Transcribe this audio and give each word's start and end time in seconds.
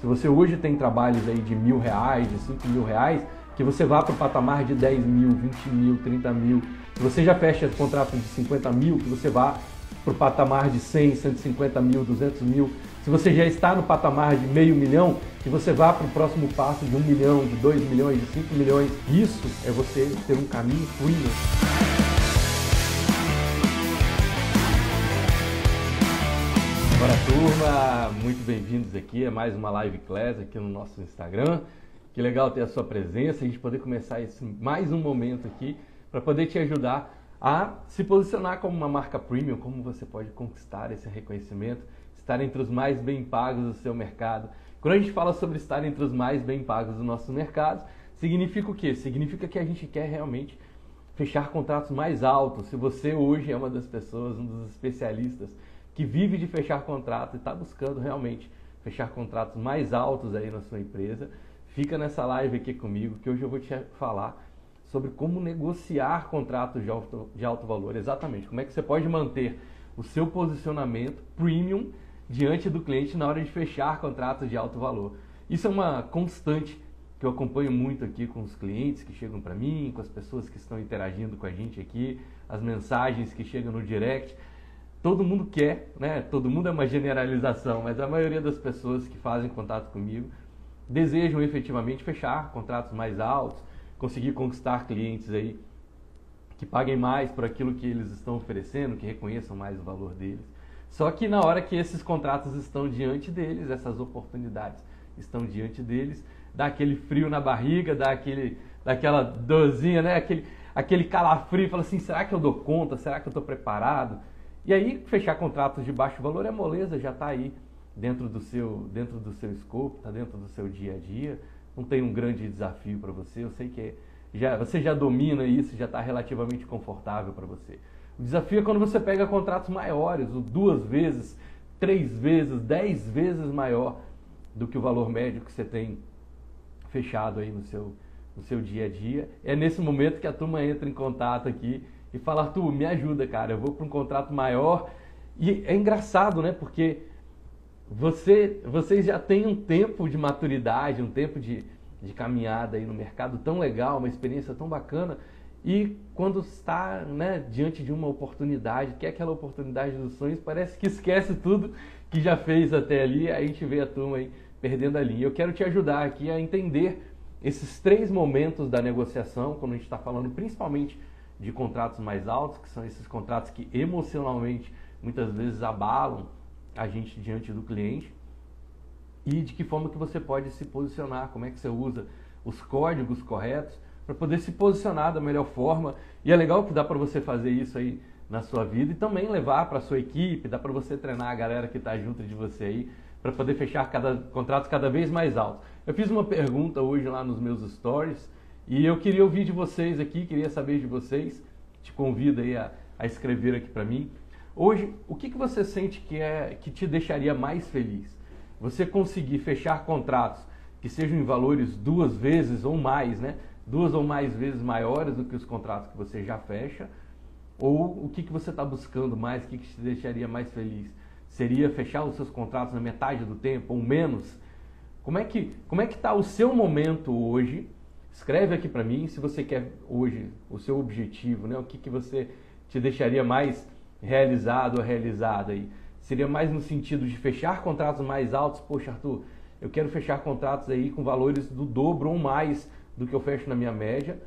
Se 0.00 0.06
você 0.06 0.28
hoje 0.28 0.56
tem 0.56 0.76
trabalhos 0.76 1.28
aí 1.28 1.36
de 1.36 1.54
mil 1.54 1.78
reais, 1.78 2.26
de 2.26 2.38
cinco 2.38 2.66
mil 2.68 2.82
reais, 2.82 3.20
que 3.54 3.62
você 3.62 3.84
vá 3.84 4.02
para 4.02 4.14
o 4.14 4.16
patamar 4.16 4.64
de 4.64 4.74
10 4.74 5.04
mil, 5.04 5.28
20 5.28 5.68
mil, 5.68 5.98
30 5.98 6.32
mil. 6.32 6.62
Se 6.96 7.02
você 7.02 7.22
já 7.22 7.34
fecha 7.34 7.68
contrato 7.76 8.16
de 8.16 8.22
50 8.22 8.72
mil, 8.72 8.96
que 8.96 9.10
você 9.10 9.28
vá 9.28 9.58
para 10.02 10.12
o 10.12 10.16
patamar 10.16 10.70
de 10.70 10.78
100, 10.78 11.16
150 11.16 11.80
mil, 11.82 12.02
200 12.02 12.40
mil. 12.40 12.70
Se 13.04 13.10
você 13.10 13.34
já 13.34 13.44
está 13.44 13.74
no 13.74 13.82
patamar 13.82 14.36
de 14.36 14.46
meio 14.46 14.74
milhão, 14.74 15.18
que 15.42 15.50
você 15.50 15.70
vá 15.70 15.92
para 15.92 16.06
o 16.06 16.10
próximo 16.10 16.48
passo 16.48 16.86
de 16.86 16.96
um 16.96 17.00
milhão, 17.00 17.44
de 17.44 17.56
dois 17.56 17.86
milhões, 17.90 18.18
de 18.20 18.26
cinco 18.28 18.54
milhões. 18.54 18.90
Isso 19.10 19.42
é 19.66 19.70
você 19.70 20.10
ter 20.26 20.32
um 20.32 20.46
caminho 20.46 20.86
freelance. 20.96 21.89
Bora 27.00 27.14
turma, 27.24 28.10
muito 28.22 28.44
bem-vindos 28.44 28.94
aqui 28.94 29.24
a 29.24 29.30
mais 29.30 29.56
uma 29.56 29.70
live 29.70 29.96
class 30.00 30.38
aqui 30.38 30.58
no 30.58 30.68
nosso 30.68 31.00
Instagram. 31.00 31.62
Que 32.12 32.20
legal 32.20 32.50
ter 32.50 32.60
a 32.60 32.66
sua 32.66 32.84
presença, 32.84 33.42
a 33.42 33.48
gente 33.48 33.58
poder 33.58 33.78
começar 33.78 34.20
esse 34.20 34.44
mais 34.44 34.92
um 34.92 34.98
momento 34.98 35.46
aqui 35.46 35.78
para 36.10 36.20
poder 36.20 36.44
te 36.44 36.58
ajudar 36.58 37.10
a 37.40 37.78
se 37.88 38.04
posicionar 38.04 38.60
como 38.60 38.76
uma 38.76 38.86
marca 38.86 39.18
premium, 39.18 39.56
como 39.56 39.82
você 39.82 40.04
pode 40.04 40.28
conquistar 40.32 40.92
esse 40.92 41.08
reconhecimento, 41.08 41.82
estar 42.14 42.38
entre 42.42 42.60
os 42.60 42.68
mais 42.68 43.00
bem 43.00 43.24
pagos 43.24 43.64
do 43.64 43.74
seu 43.76 43.94
mercado. 43.94 44.50
Quando 44.78 44.92
a 44.92 44.98
gente 44.98 45.10
fala 45.10 45.32
sobre 45.32 45.56
estar 45.56 45.82
entre 45.82 46.04
os 46.04 46.12
mais 46.12 46.42
bem 46.42 46.62
pagos 46.62 46.96
do 46.96 47.02
nosso 47.02 47.32
mercado, 47.32 47.82
significa 48.16 48.70
o 48.70 48.74
quê? 48.74 48.94
Significa 48.94 49.48
que 49.48 49.58
a 49.58 49.64
gente 49.64 49.86
quer 49.86 50.06
realmente 50.06 50.58
fechar 51.14 51.48
contratos 51.48 51.92
mais 51.92 52.22
altos. 52.22 52.66
Se 52.66 52.76
você 52.76 53.14
hoje 53.14 53.50
é 53.50 53.56
uma 53.56 53.70
das 53.70 53.86
pessoas, 53.86 54.38
um 54.38 54.44
dos 54.44 54.68
especialistas 54.68 55.48
que 56.00 56.06
vive 56.06 56.38
de 56.38 56.46
fechar 56.46 56.80
contrato 56.80 57.34
e 57.34 57.36
está 57.36 57.54
buscando 57.54 58.00
realmente 58.00 58.50
fechar 58.82 59.10
contratos 59.10 59.60
mais 59.60 59.92
altos 59.92 60.34
aí 60.34 60.50
na 60.50 60.62
sua 60.62 60.80
empresa, 60.80 61.28
fica 61.66 61.98
nessa 61.98 62.24
live 62.24 62.56
aqui 62.56 62.72
comigo 62.72 63.18
que 63.18 63.28
hoje 63.28 63.42
eu 63.42 63.50
vou 63.50 63.60
te 63.60 63.78
falar 63.98 64.42
sobre 64.86 65.10
como 65.10 65.38
negociar 65.38 66.30
contratos 66.30 66.82
de 66.82 66.88
alto, 66.88 67.28
de 67.36 67.44
alto 67.44 67.66
valor. 67.66 67.96
Exatamente, 67.96 68.48
como 68.48 68.62
é 68.62 68.64
que 68.64 68.72
você 68.72 68.80
pode 68.80 69.06
manter 69.10 69.60
o 69.94 70.02
seu 70.02 70.26
posicionamento 70.26 71.22
premium 71.36 71.92
diante 72.30 72.70
do 72.70 72.80
cliente 72.80 73.14
na 73.14 73.28
hora 73.28 73.44
de 73.44 73.50
fechar 73.50 74.00
contratos 74.00 74.48
de 74.48 74.56
alto 74.56 74.78
valor. 74.78 75.18
Isso 75.50 75.66
é 75.66 75.70
uma 75.70 76.02
constante 76.02 76.80
que 77.18 77.26
eu 77.26 77.30
acompanho 77.30 77.70
muito 77.70 78.06
aqui 78.06 78.26
com 78.26 78.42
os 78.42 78.56
clientes 78.56 79.02
que 79.02 79.12
chegam 79.12 79.38
para 79.38 79.54
mim, 79.54 79.92
com 79.94 80.00
as 80.00 80.08
pessoas 80.08 80.48
que 80.48 80.56
estão 80.56 80.80
interagindo 80.80 81.36
com 81.36 81.44
a 81.44 81.50
gente 81.50 81.78
aqui, 81.78 82.18
as 82.48 82.62
mensagens 82.62 83.34
que 83.34 83.44
chegam 83.44 83.70
no 83.70 83.82
direct. 83.82 84.34
Todo 85.02 85.24
mundo 85.24 85.46
quer, 85.46 85.92
né? 85.98 86.20
Todo 86.20 86.50
mundo 86.50 86.68
é 86.68 86.70
uma 86.70 86.86
generalização, 86.86 87.82
mas 87.82 87.98
a 87.98 88.06
maioria 88.06 88.40
das 88.40 88.58
pessoas 88.58 89.08
que 89.08 89.16
fazem 89.16 89.48
contato 89.48 89.90
comigo 89.90 90.28
desejam 90.88 91.40
efetivamente 91.40 92.04
fechar 92.04 92.50
contratos 92.52 92.92
mais 92.92 93.18
altos, 93.18 93.62
conseguir 93.98 94.32
conquistar 94.32 94.86
clientes 94.86 95.30
aí 95.32 95.58
que 96.58 96.66
paguem 96.66 96.96
mais 96.96 97.30
por 97.30 97.42
aquilo 97.42 97.72
que 97.72 97.86
eles 97.86 98.10
estão 98.10 98.36
oferecendo, 98.36 98.96
que 98.96 99.06
reconheçam 99.06 99.56
mais 99.56 99.80
o 99.80 99.82
valor 99.82 100.12
deles. 100.12 100.46
Só 100.90 101.10
que 101.10 101.26
na 101.26 101.40
hora 101.40 101.62
que 101.62 101.74
esses 101.74 102.02
contratos 102.02 102.54
estão 102.54 102.86
diante 102.86 103.30
deles, 103.30 103.70
essas 103.70 103.98
oportunidades 103.98 104.84
estão 105.16 105.46
diante 105.46 105.80
deles, 105.80 106.22
dá 106.54 106.66
aquele 106.66 106.96
frio 106.96 107.30
na 107.30 107.40
barriga, 107.40 107.94
dá 107.94 108.10
aquele, 108.10 108.58
daquela 108.84 109.22
dorzinha, 109.22 110.02
né? 110.02 110.16
aquele, 110.16 110.44
aquele 110.74 111.04
calafrio, 111.04 111.70
fala 111.70 111.80
assim, 111.82 111.98
será 111.98 112.26
que 112.26 112.34
eu 112.34 112.38
dou 112.38 112.52
conta? 112.52 112.98
Será 112.98 113.20
que 113.20 113.28
eu 113.28 113.30
estou 113.30 113.42
preparado? 113.42 114.20
E 114.64 114.74
aí 114.74 115.02
fechar 115.06 115.36
contratos 115.36 115.84
de 115.84 115.92
baixo 115.92 116.22
valor 116.22 116.46
é 116.46 116.50
moleza, 116.50 116.98
já 116.98 117.10
está 117.10 117.26
aí 117.26 117.52
dentro 117.96 118.28
do 118.28 118.40
seu, 118.40 118.88
dentro 118.92 119.18
do 119.18 119.32
seu 119.32 119.52
escopo, 119.52 119.96
está 119.98 120.10
dentro 120.10 120.38
do 120.38 120.48
seu 120.48 120.68
dia 120.68 120.94
a 120.94 120.98
dia 120.98 121.38
não 121.76 121.84
tem 121.84 122.02
um 122.02 122.12
grande 122.12 122.46
desafio 122.48 122.98
para 122.98 123.12
você. 123.12 123.44
Eu 123.44 123.50
sei 123.50 123.68
que 123.68 123.94
já, 124.34 124.56
você 124.56 124.80
já 124.80 124.94
domina 124.94 125.44
isso, 125.44 125.76
já 125.76 125.86
está 125.86 126.00
relativamente 126.00 126.66
confortável 126.66 127.32
para 127.32 127.46
você. 127.46 127.78
O 128.18 128.22
desafio 128.22 128.60
é 128.60 128.62
quando 128.62 128.78
você 128.78 129.00
pega 129.00 129.26
contratos 129.26 129.70
maiores, 129.70 130.28
duas 130.28 130.84
vezes, 130.84 131.38
três 131.78 132.16
vezes, 132.18 132.60
dez 132.60 133.08
vezes 133.08 133.46
maior 133.46 134.00
do 134.54 134.66
que 134.66 134.76
o 134.76 134.80
valor 134.80 135.08
médio 135.08 135.40
que 135.40 135.50
você 135.50 135.64
tem 135.64 135.98
fechado 136.90 137.40
aí 137.40 137.50
no 137.50 137.62
seu, 137.62 137.94
no 138.36 138.42
seu 138.42 138.60
dia 138.60 138.86
a 138.86 138.88
dia. 138.88 139.28
É 139.42 139.56
nesse 139.56 139.80
momento 139.80 140.20
que 140.20 140.26
a 140.26 140.32
turma 140.32 140.62
entra 140.62 140.88
em 140.88 140.92
contato 140.92 141.48
aqui 141.48 141.84
e 142.12 142.18
fala, 142.18 142.42
Arthur, 142.42 142.72
me 142.72 142.84
ajuda, 142.84 143.26
cara, 143.26 143.52
eu 143.52 143.58
vou 143.58 143.72
para 143.72 143.86
um 143.86 143.88
contrato 143.88 144.32
maior. 144.32 144.90
E 145.38 145.62
é 145.66 145.74
engraçado, 145.74 146.42
né? 146.42 146.52
Porque 146.52 146.98
você, 147.90 148.60
vocês 148.64 149.06
já 149.06 149.18
têm 149.18 149.46
um 149.46 149.56
tempo 149.56 150.08
de 150.08 150.18
maturidade, 150.18 151.02
um 151.02 151.10
tempo 151.10 151.40
de, 151.40 151.64
de 152.02 152.12
caminhada 152.12 152.76
aí 152.76 152.84
no 152.84 152.94
mercado 152.94 153.38
tão 153.38 153.58
legal, 153.58 153.98
uma 153.98 154.08
experiência 154.08 154.54
tão 154.54 154.68
bacana. 154.68 155.18
E 155.64 155.96
quando 156.14 156.40
está 156.40 157.00
né, 157.00 157.44
diante 157.50 157.82
de 157.82 157.92
uma 157.92 158.06
oportunidade, 158.06 158.94
que 158.94 159.06
é 159.06 159.10
aquela 159.10 159.30
oportunidade 159.30 159.96
dos 159.96 160.14
sonhos, 160.14 160.40
parece 160.40 160.78
que 160.78 160.86
esquece 160.86 161.34
tudo 161.34 161.74
que 162.10 162.20
já 162.20 162.36
fez 162.36 162.72
até 162.72 163.02
ali, 163.02 163.30
aí 163.30 163.44
a 163.44 163.46
gente 163.46 163.64
vê 163.64 163.80
a 163.80 163.86
turma 163.86 164.16
aí 164.16 164.30
perdendo 164.60 164.96
a 164.96 165.02
linha. 165.02 165.24
Eu 165.24 165.32
quero 165.32 165.52
te 165.52 165.62
ajudar 165.62 166.04
aqui 166.04 166.30
a 166.30 166.40
entender 166.40 167.02
esses 167.42 167.78
três 167.80 168.10
momentos 168.10 168.68
da 168.68 168.82
negociação, 168.82 169.54
quando 169.54 169.72
a 169.72 169.74
gente 169.76 169.84
está 169.84 169.98
falando 169.98 170.30
principalmente 170.30 170.98
de 171.40 171.50
contratos 171.50 171.98
mais 171.98 172.28
altos, 172.28 172.58
que 172.58 172.68
são 172.68 172.84
esses 172.84 173.06
contratos 173.06 173.50
que 173.50 173.66
emocionalmente 173.72 174.72
muitas 175.02 175.32
vezes 175.32 175.62
abalam 175.62 176.26
a 176.76 176.86
gente 176.86 177.18
diante 177.18 177.50
do 177.52 177.62
cliente 177.62 178.14
e 179.24 179.40
de 179.40 179.54
que 179.54 179.64
forma 179.64 179.88
que 179.88 179.96
você 179.96 180.20
pode 180.20 180.50
se 180.50 180.64
posicionar, 180.64 181.28
como 181.28 181.46
é 181.46 181.50
que 181.50 181.58
você 181.58 181.68
usa 181.68 182.06
os 182.44 182.60
códigos 182.60 183.22
corretos 183.22 183.78
para 184.04 184.14
poder 184.14 184.38
se 184.38 184.52
posicionar 184.52 185.12
da 185.12 185.20
melhor 185.20 185.46
forma. 185.46 185.94
E 186.24 186.32
é 186.32 186.36
legal 186.36 186.64
que 186.64 186.72
dá 186.72 186.84
para 186.84 186.98
você 186.98 187.20
fazer 187.20 187.50
isso 187.50 187.78
aí 187.78 188.00
na 188.28 188.42
sua 188.42 188.64
vida 188.64 188.92
e 188.92 188.94
também 188.94 189.28
levar 189.28 189.68
para 189.68 189.80
sua 189.80 189.98
equipe, 189.98 190.46
dá 190.46 190.58
para 190.58 190.72
você 190.72 190.96
treinar 190.96 191.28
a 191.28 191.34
galera 191.34 191.68
que 191.68 191.78
está 191.78 191.96
junto 191.98 192.22
de 192.22 192.34
você 192.34 192.64
aí 192.64 192.90
para 193.22 193.32
poder 193.32 193.54
fechar 193.54 193.90
cada 193.90 194.16
contratos 194.16 194.68
cada 194.68 194.88
vez 194.88 195.10
mais 195.10 195.36
altos. 195.36 195.66
Eu 195.86 195.94
fiz 195.94 196.10
uma 196.10 196.24
pergunta 196.24 196.80
hoje 196.80 197.08
lá 197.08 197.24
nos 197.24 197.40
meus 197.40 197.60
stories 197.72 198.30
e 198.68 198.84
eu 198.84 198.98
queria 198.98 199.24
ouvir 199.24 199.44
de 199.44 199.52
vocês 199.52 199.98
aqui, 199.98 200.26
queria 200.26 200.48
saber 200.48 200.78
de 200.80 200.86
vocês. 200.86 201.42
Te 201.82 201.92
convido 201.92 202.40
aí 202.40 202.56
a, 202.56 202.70
a 202.98 203.06
escrever 203.06 203.54
aqui 203.54 203.68
para 203.68 203.84
mim. 203.84 204.10
Hoje, 204.54 204.94
o 205.08 205.14
que, 205.14 205.30
que 205.30 205.38
você 205.38 205.64
sente 205.64 206.00
que, 206.00 206.20
é, 206.20 206.56
que 206.60 206.70
te 206.70 206.86
deixaria 206.86 207.34
mais 207.34 207.68
feliz? 207.68 208.16
Você 208.60 208.84
conseguir 208.84 209.38
fechar 209.38 209.84
contratos 209.84 210.42
que 210.80 210.88
sejam 210.88 211.18
em 211.18 211.24
valores 211.24 211.76
duas 211.76 212.16
vezes 212.16 212.64
ou 212.64 212.76
mais, 212.76 213.18
né? 213.18 213.36
Duas 213.66 213.94
ou 213.94 214.02
mais 214.02 214.34
vezes 214.34 214.62
maiores 214.62 215.14
do 215.14 215.24
que 215.24 215.36
os 215.36 215.44
contratos 215.44 215.90
que 215.90 215.96
você 215.96 216.22
já 216.24 216.38
fecha? 216.38 216.88
Ou 217.58 218.04
o 218.04 218.08
que, 218.08 218.22
que 218.22 218.32
você 218.32 218.50
está 218.50 218.64
buscando 218.64 219.16
mais? 219.16 219.44
O 219.44 219.46
que, 219.46 219.58
que 219.58 219.66
te 219.66 219.80
deixaria 219.80 220.26
mais 220.26 220.52
feliz? 220.52 220.90
Seria 221.28 221.70
fechar 221.70 222.04
os 222.04 222.16
seus 222.16 222.30
contratos 222.30 222.74
na 222.74 222.80
metade 222.80 223.24
do 223.24 223.34
tempo 223.34 223.74
ou 223.74 223.82
menos? 223.82 224.38
Como 225.02 225.18
é 225.18 225.24
que 225.24 225.54
como 225.68 225.80
é 225.80 225.86
que 225.86 225.94
está 225.94 226.12
o 226.12 226.22
seu 226.22 226.54
momento 226.54 227.12
hoje? 227.12 227.68
Escreve 228.20 228.54
aqui 228.54 228.68
para 228.68 228.84
mim 228.84 229.06
se 229.06 229.18
você 229.18 229.42
quer 229.42 229.72
hoje 229.88 230.28
o 230.50 230.58
seu 230.58 230.78
objetivo, 230.78 231.46
né? 231.46 231.56
O 231.56 231.62
que, 231.64 231.78
que 231.78 231.88
você 231.88 232.28
te 232.68 232.78
deixaria 232.78 233.24
mais 233.24 233.66
realizado 234.02 234.76
ou 234.76 234.84
realizada 234.84 235.52
aí? 235.52 235.70
Seria 236.02 236.28
mais 236.28 236.50
no 236.50 236.60
sentido 236.60 237.08
de 237.08 237.16
fechar 237.16 237.62
contratos 237.62 238.04
mais 238.04 238.34
altos? 238.34 238.60
Poxa, 238.60 238.90
Arthur, 238.90 239.22
eu 239.58 239.70
quero 239.70 239.88
fechar 239.88 240.18
contratos 240.18 240.68
aí 240.68 240.90
com 240.90 241.02
valores 241.02 241.48
do 241.48 241.64
dobro 241.64 242.10
ou 242.10 242.18
mais 242.18 242.70
do 242.94 243.06
que 243.06 243.14
eu 243.14 243.20
fecho 243.20 243.48
na 243.48 243.54
minha 243.54 243.72
média. 243.72 244.20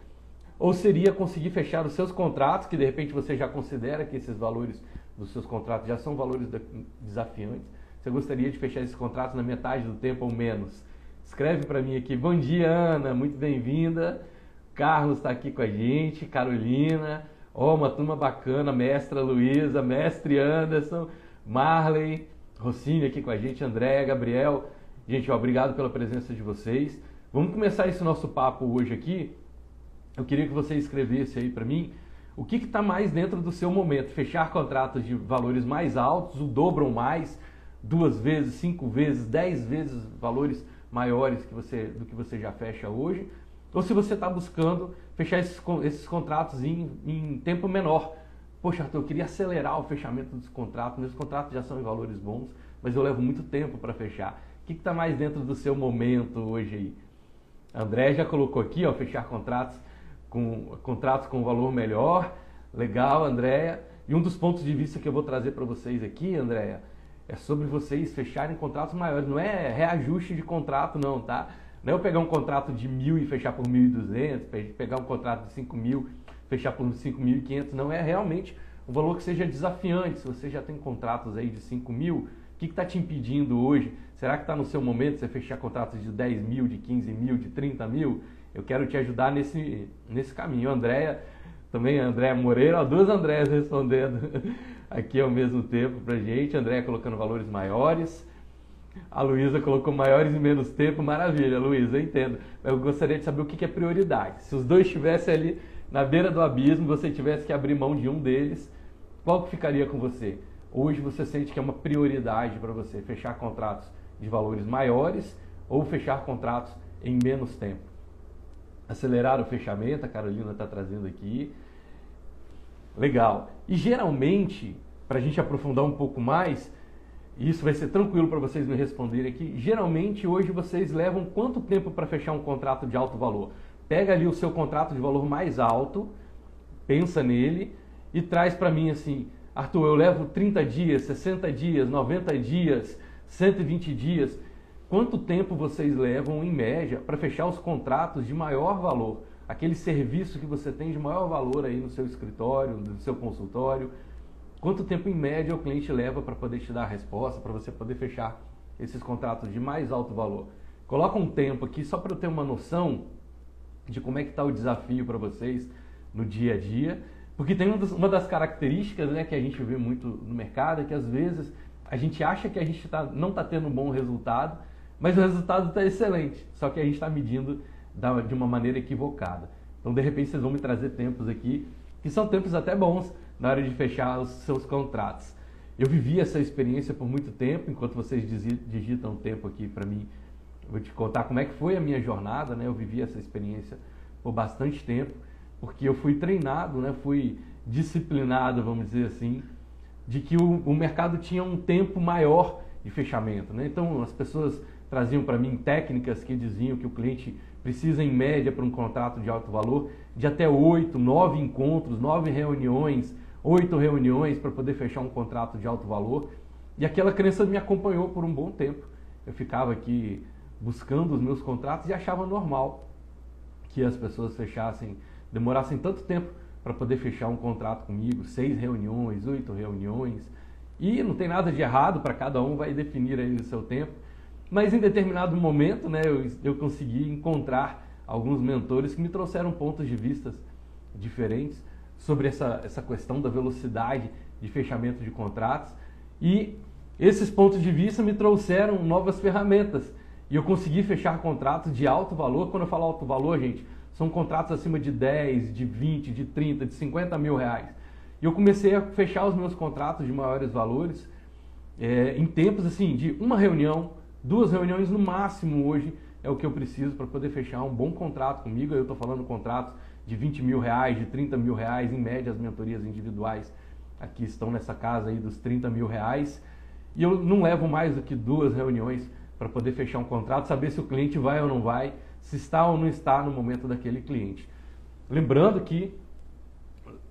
Ou 0.58 0.74
seria 0.74 1.14
conseguir 1.14 1.52
fechar 1.52 1.86
os 1.86 1.94
seus 1.94 2.12
contratos, 2.12 2.66
que 2.66 2.76
de 2.76 2.84
repente 2.84 3.14
você 3.14 3.38
já 3.38 3.48
considera 3.48 4.04
que 4.06 4.16
esses 4.16 4.36
valores 4.36 4.84
dos 5.16 5.32
seus 5.32 5.46
contratos 5.46 5.88
já 5.88 6.00
são 6.00 6.16
valores 6.16 6.50
desafiantes. 7.00 7.70
Você 8.02 8.10
gostaria 8.10 8.50
de 8.50 8.58
fechar 8.58 8.82
esses 8.82 8.96
contratos 8.96 9.36
na 9.36 9.44
metade 9.44 9.84
do 9.84 9.94
tempo 9.94 10.26
ou 10.26 10.32
menos? 10.34 10.84
Escreve 11.24 11.66
para 11.66 11.82
mim 11.82 11.96
aqui. 11.96 12.16
Bom 12.16 12.38
dia, 12.38 12.70
Ana, 12.70 13.14
muito 13.14 13.38
bem-vinda. 13.38 14.22
Carlos 14.76 15.18
está 15.18 15.32
aqui 15.32 15.52
com 15.52 15.62
a 15.62 15.68
gente, 15.68 16.26
Carolina. 16.26 17.26
Ó, 17.54 17.72
oh, 17.72 17.76
uma 17.76 17.90
turma 17.90 18.16
bacana, 18.16 18.72
mestra 18.72 19.22
Luísa, 19.22 19.82
mestre 19.82 20.38
Anderson, 20.38 21.10
Marley, 21.46 22.28
Rossini 22.60 23.06
aqui 23.06 23.22
com 23.22 23.32
a 23.32 23.38
gente, 23.38 23.64
André, 23.64 24.06
Gabriel. 24.06 24.70
Gente, 25.08 25.32
ó, 25.32 25.36
obrigado 25.36 25.76
pela 25.76 25.90
presença 25.90 26.34
de 26.34 26.42
vocês. 26.42 27.02
Vamos 27.32 27.52
começar 27.52 27.88
esse 27.88 28.04
nosso 28.04 28.28
papo 28.28 28.66
hoje 28.66 28.94
aqui. 28.94 29.36
Eu 30.16 30.26
queria 30.26 30.46
que 30.46 30.54
você 30.54 30.76
escrevesse 30.76 31.40
aí 31.40 31.50
para 31.50 31.66
mim 31.66 31.94
o 32.36 32.46
que 32.46 32.58
está 32.58 32.82
mais 32.82 33.12
dentro 33.12 33.42
do 33.42 33.52
seu 33.52 33.72
momento. 33.72 34.12
Fechar 34.12 34.52
contratos 34.52 35.04
de 35.04 35.16
valores 35.16 35.66
mais 35.66 35.98
altos, 35.98 36.40
o 36.40 36.46
dobro 36.46 36.86
ou 36.86 36.92
mais, 36.92 37.40
duas 37.82 38.20
vezes, 38.20 38.56
cinco 38.56 38.88
vezes, 38.88 39.26
dez 39.26 39.66
vezes 39.66 40.06
valores 40.20 40.64
maiores 40.94 41.44
que 41.44 41.54
você, 41.54 41.86
do 41.88 42.06
que 42.06 42.14
você 42.14 42.40
já 42.40 42.52
fecha 42.52 42.88
hoje 42.88 43.28
ou 43.74 43.82
se 43.82 43.92
você 43.94 44.14
está 44.14 44.30
buscando 44.30 44.96
fechar 45.16 45.40
esses, 45.40 45.60
esses 45.84 46.08
contratos 46.08 46.64
em, 46.64 46.92
em, 47.06 47.40
tempo 47.40 47.68
menor. 47.68 48.16
Poxa, 48.62 48.84
Arthur, 48.84 49.00
eu 49.00 49.04
queria 49.04 49.26
acelerar 49.26 49.80
o 49.80 49.84
fechamento 49.84 50.36
dos 50.36 50.48
contratos. 50.48 51.00
Meus 51.00 51.14
contratos 51.14 51.54
já 51.54 51.64
são 51.64 51.80
em 51.80 51.84
valores 51.84 52.18
bons, 52.18 52.50
mas 52.82 52.96
eu 52.96 53.02
levo 53.02 53.22
muito 53.22 53.42
tempo 53.42 53.78
para 53.78 53.94
fechar. 53.94 54.40
O 54.62 54.68
que 54.68 54.74
está 54.74 54.94
mais 54.94 55.18
dentro 55.18 55.42
do 55.42 55.56
seu 55.56 55.76
momento 55.76 56.40
hoje 56.40 56.76
aí? 56.76 56.98
André 57.74 58.14
já 58.14 58.24
colocou 58.24 58.62
aqui, 58.62 58.86
ó, 58.86 58.94
fechar 58.94 59.26
contratos 59.26 59.78
com 60.30 60.78
contratos 60.84 61.28
com 61.28 61.44
valor 61.44 61.72
melhor. 61.72 62.32
Legal, 62.72 63.26
Andréia. 63.26 63.82
E 64.08 64.14
um 64.14 64.22
dos 64.22 64.38
pontos 64.38 64.64
de 64.64 64.74
vista 64.74 65.00
que 65.00 65.08
eu 65.08 65.12
vou 65.12 65.24
trazer 65.24 65.52
para 65.52 65.66
vocês 65.66 66.04
aqui, 66.04 66.36
Andréia, 66.36 66.82
é 67.28 67.36
sobre 67.36 67.66
vocês 67.66 68.14
fecharem 68.14 68.56
contratos 68.56 68.94
maiores. 68.94 69.28
Não 69.28 69.40
é 69.40 69.72
reajuste 69.72 70.36
de 70.36 70.42
contrato, 70.42 71.00
não, 71.00 71.22
tá? 71.22 71.50
Não 71.84 71.94
é 71.94 71.96
eu 71.96 72.00
pegar 72.00 72.20
um 72.20 72.26
contrato 72.26 72.72
de 72.72 72.88
mil 72.88 73.18
e 73.18 73.26
fechar 73.26 73.54
por 73.54 73.66
1.200, 73.66 74.74
pegar 74.74 75.00
um 75.00 75.04
contrato 75.04 75.48
de 75.48 75.54
5 75.54 75.76
mil, 75.76 76.10
fechar 76.50 76.72
por 76.72 76.86
5.500. 76.86 77.74
Não 77.74 77.92
é 77.92 78.02
realmente 78.02 78.58
um 78.88 78.94
valor 78.94 79.18
que 79.18 79.24
seja 79.24 79.46
desafiante. 79.46 80.20
Se 80.20 80.28
você 80.28 80.50
já 80.50 80.62
tem 80.62 80.78
contratos 80.78 81.38
aí 81.38 81.50
de 81.50 81.60
5 81.60 81.92
mil, 81.92 82.30
o 82.56 82.58
que 82.58 82.66
está 82.66 82.86
te 82.86 82.98
impedindo 82.98 83.60
hoje? 83.60 83.94
Será 84.16 84.38
que 84.38 84.44
está 84.44 84.56
no 84.56 84.66
seu 84.66 84.82
momento 84.82 85.20
você 85.20 85.28
fechar 85.28 85.58
contratos 85.58 86.02
de 86.02 86.10
10 86.10 86.42
mil, 86.48 86.68
de 86.68 86.78
15 86.78 87.12
mil, 87.12 87.38
de 87.38 87.50
30 87.50 87.88
mil? 87.88 88.24
Eu 88.54 88.64
quero 88.64 88.86
te 88.86 88.96
ajudar 88.96 89.32
nesse, 89.32 89.90
nesse 90.10 90.34
caminho. 90.34 90.70
Andréia, 90.70 91.22
também 91.72 92.00
Andréia 92.00 92.36
Moreira, 92.36 92.80
ó, 92.80 92.84
duas 92.86 93.10
Andréas 93.10 93.50
respondendo 93.50 94.44
aqui 94.94 95.20
ao 95.20 95.30
mesmo 95.30 95.64
tempo 95.64 96.00
para 96.02 96.18
gente. 96.18 96.56
Andréia 96.56 96.84
colocando 96.84 97.18
valores 97.18 97.48
maiores. 97.48 98.28
A 99.10 99.22
Luísa 99.22 99.60
colocou 99.60 99.94
maiores 99.94 100.34
e 100.34 100.40
menos 100.40 100.70
tempo. 100.70 101.02
Maravilha, 101.02 101.58
Luísa, 101.60 102.00
entendo. 102.00 102.38
Eu 102.64 102.78
gostaria 102.80 103.18
de 103.18 103.26
saber 103.26 103.42
o 103.42 103.46
que 103.46 103.66
é 103.66 103.68
prioridade. 103.68 104.44
Se 104.44 104.56
os 104.56 104.64
dois 104.64 104.86
estivessem 104.86 105.34
ali 105.34 105.62
na 105.92 106.04
beira 106.04 106.32
do 106.32 106.42
abismo, 106.42 106.88
você 106.88 107.12
tivesse 107.12 107.46
que 107.46 107.54
abrir 107.54 107.76
mão 107.76 107.96
de 107.96 108.08
um 108.08 108.20
deles, 108.20 108.72
qual 109.24 109.44
que 109.44 109.52
ficaria 109.52 109.86
com 109.86 110.00
você? 110.00 110.38
Hoje 110.72 111.00
você 111.00 111.26
sente 111.26 111.52
que 111.52 111.60
é 111.60 111.62
uma 111.62 111.74
prioridade 111.74 112.58
para 112.60 112.72
você 112.72 113.02
fechar 113.02 113.38
contratos 113.38 113.88
de 114.20 114.28
valores 114.28 114.66
maiores 114.66 115.38
ou 115.70 115.86
fechar 115.86 116.26
contratos 116.26 116.76
em 117.04 117.20
menos 117.24 117.56
tempo? 117.56 117.84
Acelerar 118.90 119.40
o 119.40 119.46
fechamento, 119.46 120.06
a 120.06 120.10
Carolina 120.10 120.52
está 120.52 120.66
trazendo 120.66 121.08
aqui. 121.08 121.54
Legal. 122.98 123.52
E 123.68 123.76
geralmente, 123.76 124.76
para 125.08 125.20
a 125.20 125.22
gente 125.22 125.40
aprofundar 125.40 125.84
um 125.84 125.92
pouco 125.92 126.20
mais, 126.20 126.72
isso 127.38 127.64
vai 127.64 127.74
ser 127.74 127.88
tranquilo 127.88 128.28
para 128.28 128.40
vocês 128.40 128.68
me 128.68 128.76
responderem 128.76 129.32
aqui. 129.32 129.54
Geralmente, 129.58 130.28
hoje 130.28 130.52
vocês 130.52 130.92
levam 130.92 131.26
quanto 131.26 131.60
tempo 131.60 131.92
para 131.92 132.06
fechar 132.06 132.32
um 132.32 132.40
contrato 132.40 132.86
de 132.86 132.96
alto 132.96 133.18
valor? 133.18 133.52
Pega 133.88 134.14
ali 134.14 134.28
o 134.28 134.34
seu 134.34 134.52
contrato 134.52 134.94
de 134.94 135.02
valor 135.02 135.26
mais 135.26 135.60
alto, 135.60 136.10
pensa 136.86 137.24
nele 137.24 137.76
e 138.14 138.22
traz 138.22 138.54
para 138.54 138.72
mim 138.72 138.90
assim: 138.90 139.28
Arthur, 139.56 139.88
eu 139.88 139.96
levo 139.96 140.26
30 140.26 140.64
dias, 140.66 141.04
60 141.04 141.52
dias, 141.52 141.90
90 141.90 142.38
dias, 142.38 142.98
120 143.28 143.94
dias. 143.94 144.40
Quanto 144.88 145.18
tempo 145.18 145.56
vocês 145.56 145.96
levam, 145.96 146.44
em 146.44 146.52
média, 146.52 147.02
para 147.04 147.18
fechar 147.18 147.48
os 147.48 147.58
contratos 147.58 148.28
de 148.28 148.34
maior 148.34 148.80
valor? 148.80 149.24
aquele 149.48 149.76
serviço 149.76 150.40
que 150.40 150.46
você 150.46 150.72
tem 150.72 150.92
de 150.92 151.00
maior 151.00 151.28
valor 151.28 151.66
aí 151.66 151.78
no 151.78 151.90
seu 151.90 152.06
escritório, 152.06 152.76
no 152.78 153.00
seu 153.00 153.16
consultório. 153.16 153.92
Quanto 154.64 154.86
tempo 154.86 155.10
em 155.10 155.14
média 155.14 155.54
o 155.54 155.60
cliente 155.60 155.92
leva 155.92 156.22
para 156.22 156.34
poder 156.34 156.60
te 156.60 156.72
dar 156.72 156.84
a 156.84 156.88
resposta, 156.88 157.42
para 157.42 157.52
você 157.52 157.70
poder 157.70 157.96
fechar 157.96 158.42
esses 158.80 159.04
contratos 159.04 159.52
de 159.52 159.60
mais 159.60 159.92
alto 159.92 160.14
valor? 160.14 160.48
Coloca 160.88 161.20
um 161.20 161.30
tempo 161.30 161.66
aqui 161.66 161.84
só 161.84 161.98
para 161.98 162.14
eu 162.14 162.16
ter 162.18 162.28
uma 162.28 162.46
noção 162.46 163.08
de 163.90 164.00
como 164.00 164.20
é 164.20 164.24
que 164.24 164.30
está 164.30 164.42
o 164.42 164.54
desafio 164.54 165.06
para 165.06 165.18
vocês 165.18 165.70
no 166.14 166.24
dia 166.24 166.54
a 166.54 166.58
dia, 166.58 167.04
porque 167.36 167.54
tem 167.54 167.68
uma 167.70 168.08
das 168.08 168.26
características 168.26 169.12
né, 169.12 169.26
que 169.26 169.36
a 169.36 169.42
gente 169.42 169.62
vê 169.62 169.76
muito 169.76 170.08
no 170.08 170.34
mercado 170.34 170.80
é 170.80 170.86
que 170.86 170.94
às 170.94 171.06
vezes 171.06 171.52
a 171.84 171.98
gente 171.98 172.24
acha 172.24 172.48
que 172.48 172.58
a 172.58 172.64
gente 172.64 172.88
tá, 172.88 173.04
não 173.04 173.32
está 173.32 173.44
tendo 173.44 173.68
um 173.68 173.72
bom 173.72 173.90
resultado, 173.90 174.60
mas 174.98 175.18
o 175.18 175.20
resultado 175.20 175.68
está 175.68 175.86
excelente, 175.86 176.48
só 176.54 176.70
que 176.70 176.80
a 176.80 176.86
gente 176.86 176.94
está 176.94 177.10
medindo 177.10 177.62
de 178.30 178.34
uma 178.34 178.48
maneira 178.48 178.80
equivocada. 178.80 179.50
Então, 179.82 179.94
de 179.94 180.00
repente, 180.00 180.30
vocês 180.30 180.42
vão 180.42 180.54
me 180.54 180.60
trazer 180.60 180.92
tempos 180.92 181.28
aqui 181.28 181.68
que 182.02 182.10
são 182.10 182.30
tempos 182.30 182.54
até 182.54 182.74
bons 182.74 183.14
na 183.40 183.50
hora 183.50 183.62
de 183.62 183.74
fechar 183.76 184.20
os 184.20 184.30
seus 184.30 184.66
contratos. 184.66 185.34
Eu 185.78 185.90
vivi 185.90 186.20
essa 186.20 186.40
experiência 186.40 186.94
por 186.94 187.08
muito 187.08 187.32
tempo, 187.32 187.72
enquanto 187.72 187.94
vocês 187.94 188.30
digitam 188.68 189.16
tempo 189.16 189.48
aqui 189.48 189.68
para 189.68 189.86
mim, 189.86 190.08
vou 190.70 190.80
te 190.80 190.92
contar 190.92 191.24
como 191.24 191.40
é 191.40 191.46
que 191.46 191.54
foi 191.54 191.76
a 191.76 191.80
minha 191.80 192.00
jornada, 192.02 192.56
né? 192.56 192.68
Eu 192.68 192.74
vivi 192.74 193.02
essa 193.02 193.20
experiência 193.20 193.78
por 194.22 194.32
bastante 194.32 194.84
tempo, 194.84 195.14
porque 195.60 195.88
eu 195.88 195.96
fui 195.96 196.16
treinado, 196.16 196.80
né? 196.80 196.94
Fui 197.02 197.40
disciplinado, 197.66 198.62
vamos 198.62 198.86
dizer 198.86 199.08
assim, 199.08 199.42
de 200.08 200.20
que 200.20 200.38
o, 200.38 200.62
o 200.66 200.76
mercado 200.76 201.18
tinha 201.18 201.44
um 201.44 201.58
tempo 201.58 202.00
maior 202.00 202.62
de 202.84 202.92
fechamento, 202.92 203.54
né? 203.54 203.66
Então, 203.66 204.02
as 204.04 204.12
pessoas 204.12 204.62
traziam 204.90 205.24
para 205.24 205.38
mim 205.38 205.58
técnicas 205.58 206.24
que 206.24 206.36
diziam 206.36 206.78
que 206.78 206.86
o 206.86 206.90
cliente 206.90 207.36
precisa, 207.64 208.04
em 208.04 208.12
média, 208.14 208.52
para 208.52 208.64
um 208.64 208.70
contrato 208.70 209.20
de 209.22 209.30
alto 209.30 209.50
valor, 209.50 209.90
de 210.16 210.28
até 210.28 210.48
oito, 210.48 211.00
nove 211.00 211.40
encontros, 211.40 212.00
nove 212.00 212.30
reuniões, 212.30 213.16
oito 213.44 213.78
reuniões 213.78 214.40
para 214.40 214.50
poder 214.50 214.74
fechar 214.76 215.02
um 215.02 215.10
contrato 215.10 215.58
de 215.58 215.68
alto 215.68 215.86
valor. 215.86 216.30
E 216.78 216.86
aquela 216.86 217.12
crença 217.12 217.46
me 217.46 217.58
acompanhou 217.58 218.10
por 218.10 218.24
um 218.24 218.34
bom 218.34 218.50
tempo. 218.50 218.88
Eu 219.28 219.34
ficava 219.34 219.72
aqui 219.74 220.26
buscando 220.60 221.14
os 221.14 221.22
meus 221.22 221.42
contratos 221.42 221.90
e 221.90 221.94
achava 221.94 222.26
normal 222.26 222.90
que 223.70 223.84
as 223.84 223.98
pessoas 223.98 224.36
fechassem, 224.36 224.98
demorassem 225.32 225.78
tanto 225.78 226.04
tempo 226.04 226.32
para 226.64 226.74
poder 226.74 226.98
fechar 226.98 227.28
um 227.28 227.36
contrato 227.36 227.86
comigo, 227.86 228.24
seis 228.24 228.58
reuniões, 228.58 229.28
oito 229.28 229.52
reuniões. 229.52 230.32
E 230.80 231.04
não 231.04 231.16
tem 231.16 231.28
nada 231.28 231.52
de 231.52 231.62
errado, 231.62 232.00
para 232.00 232.14
cada 232.14 232.42
um 232.42 232.56
vai 232.56 232.74
definir 232.74 233.20
aí 233.20 233.36
o 233.36 233.44
seu 233.44 233.62
tempo. 233.62 233.92
Mas 234.50 234.74
em 234.74 234.80
determinado 234.80 235.36
momento, 235.36 235.90
né, 235.90 236.02
eu, 236.06 236.30
eu 236.44 236.56
consegui 236.56 237.10
encontrar 237.10 237.86
alguns 238.08 238.40
mentores 238.40 238.96
que 238.96 239.02
me 239.02 239.10
trouxeram 239.10 239.52
pontos 239.52 239.88
de 239.88 239.96
vistas 239.96 240.40
diferentes 240.96 241.62
sobre 242.04 242.28
essa, 242.28 242.62
essa 242.64 242.82
questão 242.82 243.22
da 243.22 243.30
velocidade 243.30 244.10
de 244.42 244.50
fechamento 244.50 245.04
de 245.04 245.10
contratos. 245.10 245.74
E 246.22 246.58
esses 247.00 247.30
pontos 247.30 247.62
de 247.62 247.72
vista 247.72 248.04
me 248.04 248.14
trouxeram 248.14 248.84
novas 248.84 249.20
ferramentas. 249.20 249.94
E 250.30 250.36
eu 250.36 250.44
consegui 250.44 250.84
fechar 250.84 251.18
contratos 251.20 251.76
de 251.76 251.88
alto 251.88 252.14
valor. 252.14 252.52
Quando 252.52 252.64
eu 252.64 252.68
falo 252.68 252.84
alto 252.84 253.06
valor, 253.06 253.40
gente, 253.40 253.66
são 253.94 254.10
contratos 254.10 254.52
acima 254.52 254.80
de 254.80 254.92
10, 254.92 255.54
de 255.54 255.64
20, 255.64 256.12
de 256.12 256.26
30, 256.26 256.66
de 256.66 256.74
50 256.74 257.18
mil 257.18 257.36
reais. 257.36 257.70
E 258.22 258.26
eu 258.26 258.34
comecei 258.34 258.76
a 258.76 258.82
fechar 258.82 259.26
os 259.26 259.36
meus 259.36 259.56
contratos 259.56 260.06
de 260.06 260.12
maiores 260.12 260.52
valores 260.52 261.08
é, 261.80 262.18
em 262.18 262.26
tempos 262.26 262.66
assim 262.66 262.96
de 262.96 263.12
uma 263.20 263.38
reunião, 263.38 263.92
Duas 264.24 264.54
reuniões 264.54 264.90
no 264.90 264.98
máximo 264.98 265.68
hoje 265.68 265.94
é 266.24 266.30
o 266.30 266.38
que 266.38 266.46
eu 266.46 266.52
preciso 266.52 266.96
para 266.96 267.06
poder 267.06 267.30
fechar 267.32 267.62
um 267.62 267.74
bom 267.74 267.92
contrato 267.92 268.44
comigo. 268.44 268.74
Eu 268.74 268.84
estou 268.84 268.96
falando 268.96 269.22
contratos 269.26 269.74
de 270.06 270.16
20 270.16 270.42
mil 270.42 270.60
reais, 270.60 270.98
de 270.98 271.06
30 271.06 271.38
mil 271.38 271.54
reais, 271.54 271.92
em 271.92 271.98
média 271.98 272.32
as 272.32 272.38
mentorias 272.38 272.86
individuais 272.86 273.54
aqui 274.00 274.24
estão 274.26 274.52
nessa 274.52 274.74
casa 274.74 275.10
aí 275.10 275.18
dos 275.18 275.38
30 275.38 275.70
mil 275.70 275.88
reais. 275.88 276.42
E 276.96 277.02
eu 277.04 277.24
não 277.24 277.42
levo 277.42 277.68
mais 277.68 277.96
do 277.96 278.02
que 278.02 278.16
duas 278.16 278.54
reuniões 278.54 279.10
para 279.40 279.50
poder 279.50 279.72
fechar 279.72 280.00
um 280.00 280.04
contrato, 280.04 280.48
saber 280.48 280.72
se 280.72 280.80
o 280.80 280.84
cliente 280.84 281.18
vai 281.18 281.42
ou 281.42 281.48
não 281.48 281.62
vai, 281.62 281.94
se 282.22 282.36
está 282.36 282.68
ou 282.68 282.78
não 282.78 282.88
está 282.88 283.24
no 283.24 283.32
momento 283.32 283.68
daquele 283.68 284.02
cliente. 284.02 284.48
Lembrando 285.10 285.62
que 285.62 285.94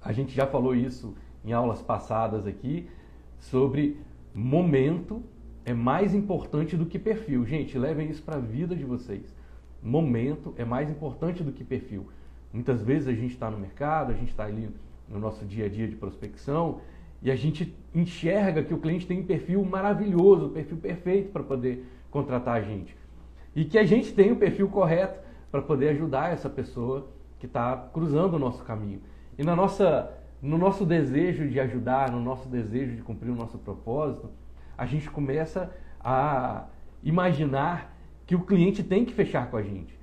a 0.00 0.12
gente 0.12 0.34
já 0.34 0.46
falou 0.46 0.74
isso 0.74 1.14
em 1.44 1.52
aulas 1.52 1.82
passadas 1.82 2.46
aqui 2.46 2.88
sobre 3.38 3.96
momento 4.34 5.22
é 5.64 5.72
mais 5.72 6.14
importante 6.14 6.76
do 6.76 6.86
que 6.86 6.98
perfil. 6.98 7.44
Gente, 7.44 7.78
levem 7.78 8.08
isso 8.08 8.22
para 8.22 8.36
a 8.36 8.40
vida 8.40 8.74
de 8.74 8.84
vocês. 8.84 9.34
Momento 9.82 10.54
é 10.56 10.64
mais 10.64 10.88
importante 10.90 11.42
do 11.42 11.52
que 11.52 11.64
perfil. 11.64 12.06
Muitas 12.52 12.82
vezes 12.82 13.08
a 13.08 13.12
gente 13.12 13.32
está 13.32 13.50
no 13.50 13.58
mercado, 13.58 14.12
a 14.12 14.14
gente 14.14 14.30
está 14.30 14.44
ali 14.44 14.68
no 15.08 15.18
nosso 15.18 15.44
dia 15.44 15.66
a 15.66 15.68
dia 15.68 15.88
de 15.88 15.96
prospecção 15.96 16.80
e 17.22 17.30
a 17.30 17.36
gente 17.36 17.74
enxerga 17.94 18.62
que 18.62 18.74
o 18.74 18.78
cliente 18.78 19.06
tem 19.06 19.20
um 19.20 19.26
perfil 19.26 19.64
maravilhoso, 19.64 20.46
um 20.46 20.52
perfil 20.52 20.76
perfeito 20.76 21.30
para 21.30 21.42
poder 21.42 21.86
contratar 22.10 22.56
a 22.56 22.60
gente. 22.60 22.96
E 23.54 23.64
que 23.64 23.78
a 23.78 23.84
gente 23.84 24.12
tem 24.12 24.32
o 24.32 24.36
perfil 24.36 24.68
correto 24.68 25.20
para 25.50 25.62
poder 25.62 25.90
ajudar 25.90 26.32
essa 26.32 26.48
pessoa 26.50 27.08
que 27.38 27.46
está 27.46 27.76
cruzando 27.92 28.34
o 28.34 28.38
nosso 28.38 28.64
caminho. 28.64 29.00
E 29.38 29.44
na 29.44 29.54
nossa, 29.54 30.12
no 30.40 30.58
nosso 30.58 30.84
desejo 30.84 31.48
de 31.48 31.60
ajudar, 31.60 32.10
no 32.10 32.20
nosso 32.20 32.48
desejo 32.48 32.96
de 32.96 33.02
cumprir 33.02 33.30
o 33.30 33.36
nosso 33.36 33.58
propósito, 33.58 34.30
a 34.76 34.86
gente 34.86 35.08
começa 35.10 35.70
a 36.00 36.66
imaginar 37.02 37.96
que 38.26 38.34
o 38.34 38.40
cliente 38.40 38.82
tem 38.82 39.04
que 39.04 39.12
fechar 39.12 39.50
com 39.50 39.56
a 39.56 39.62
gente. 39.62 39.98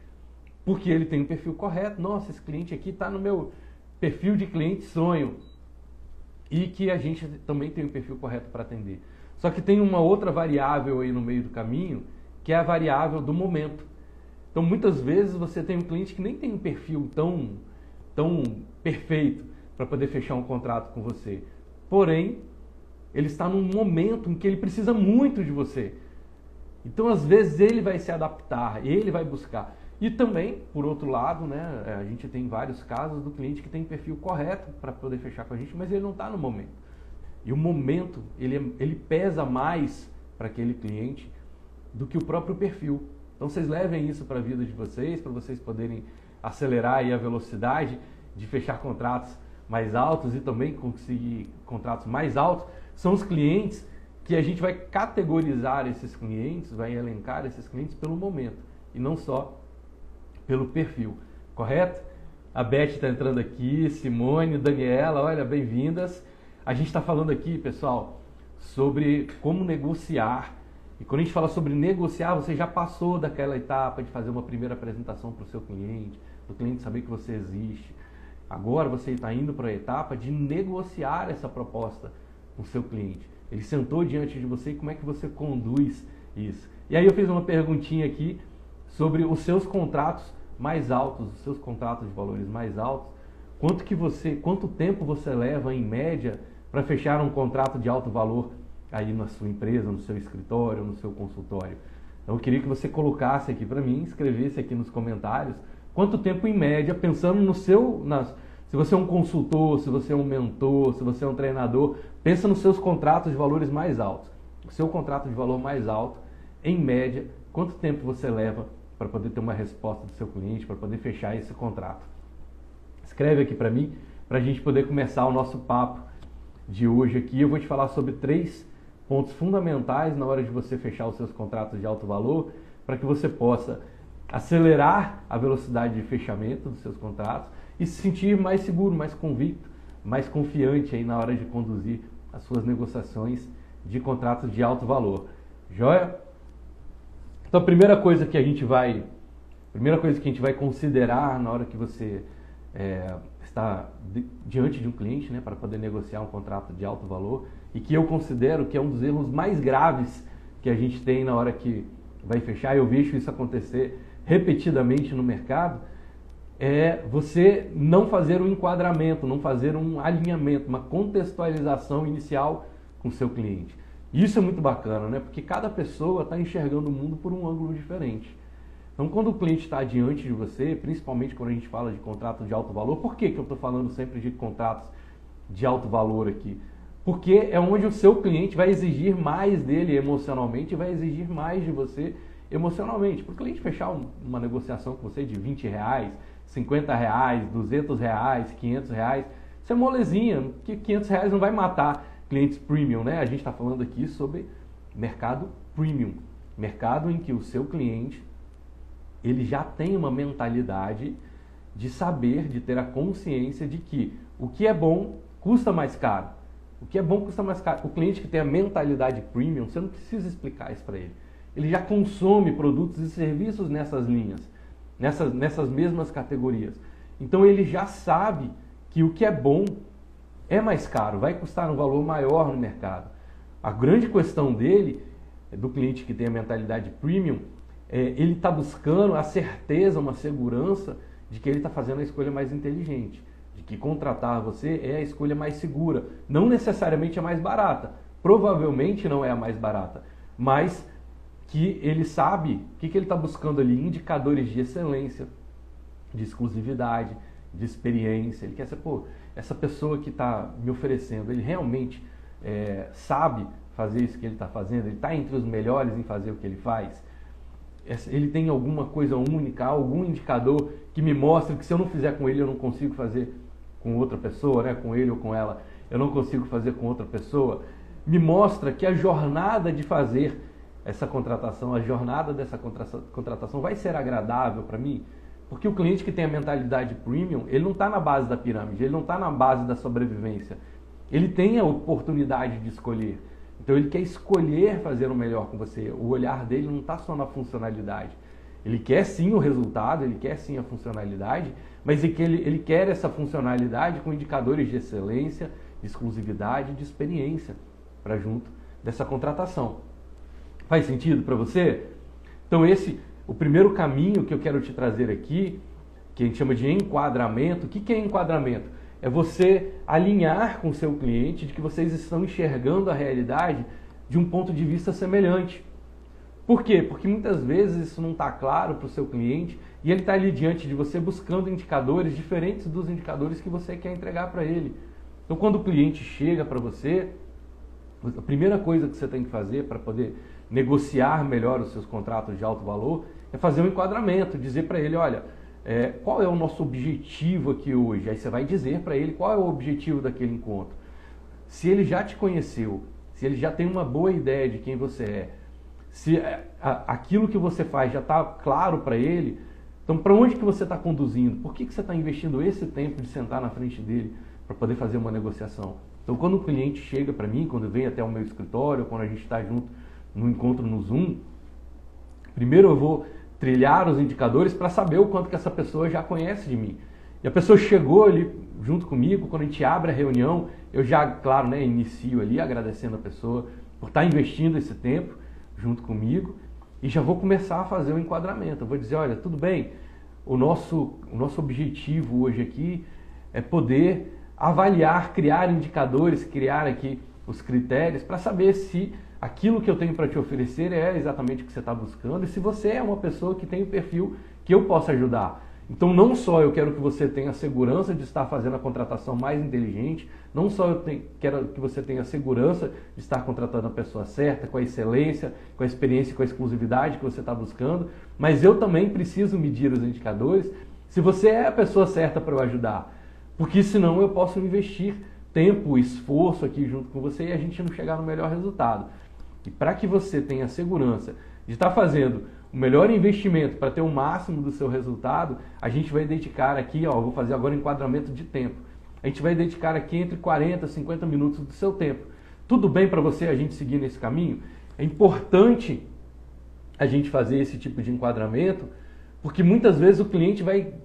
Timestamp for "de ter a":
212.47-212.83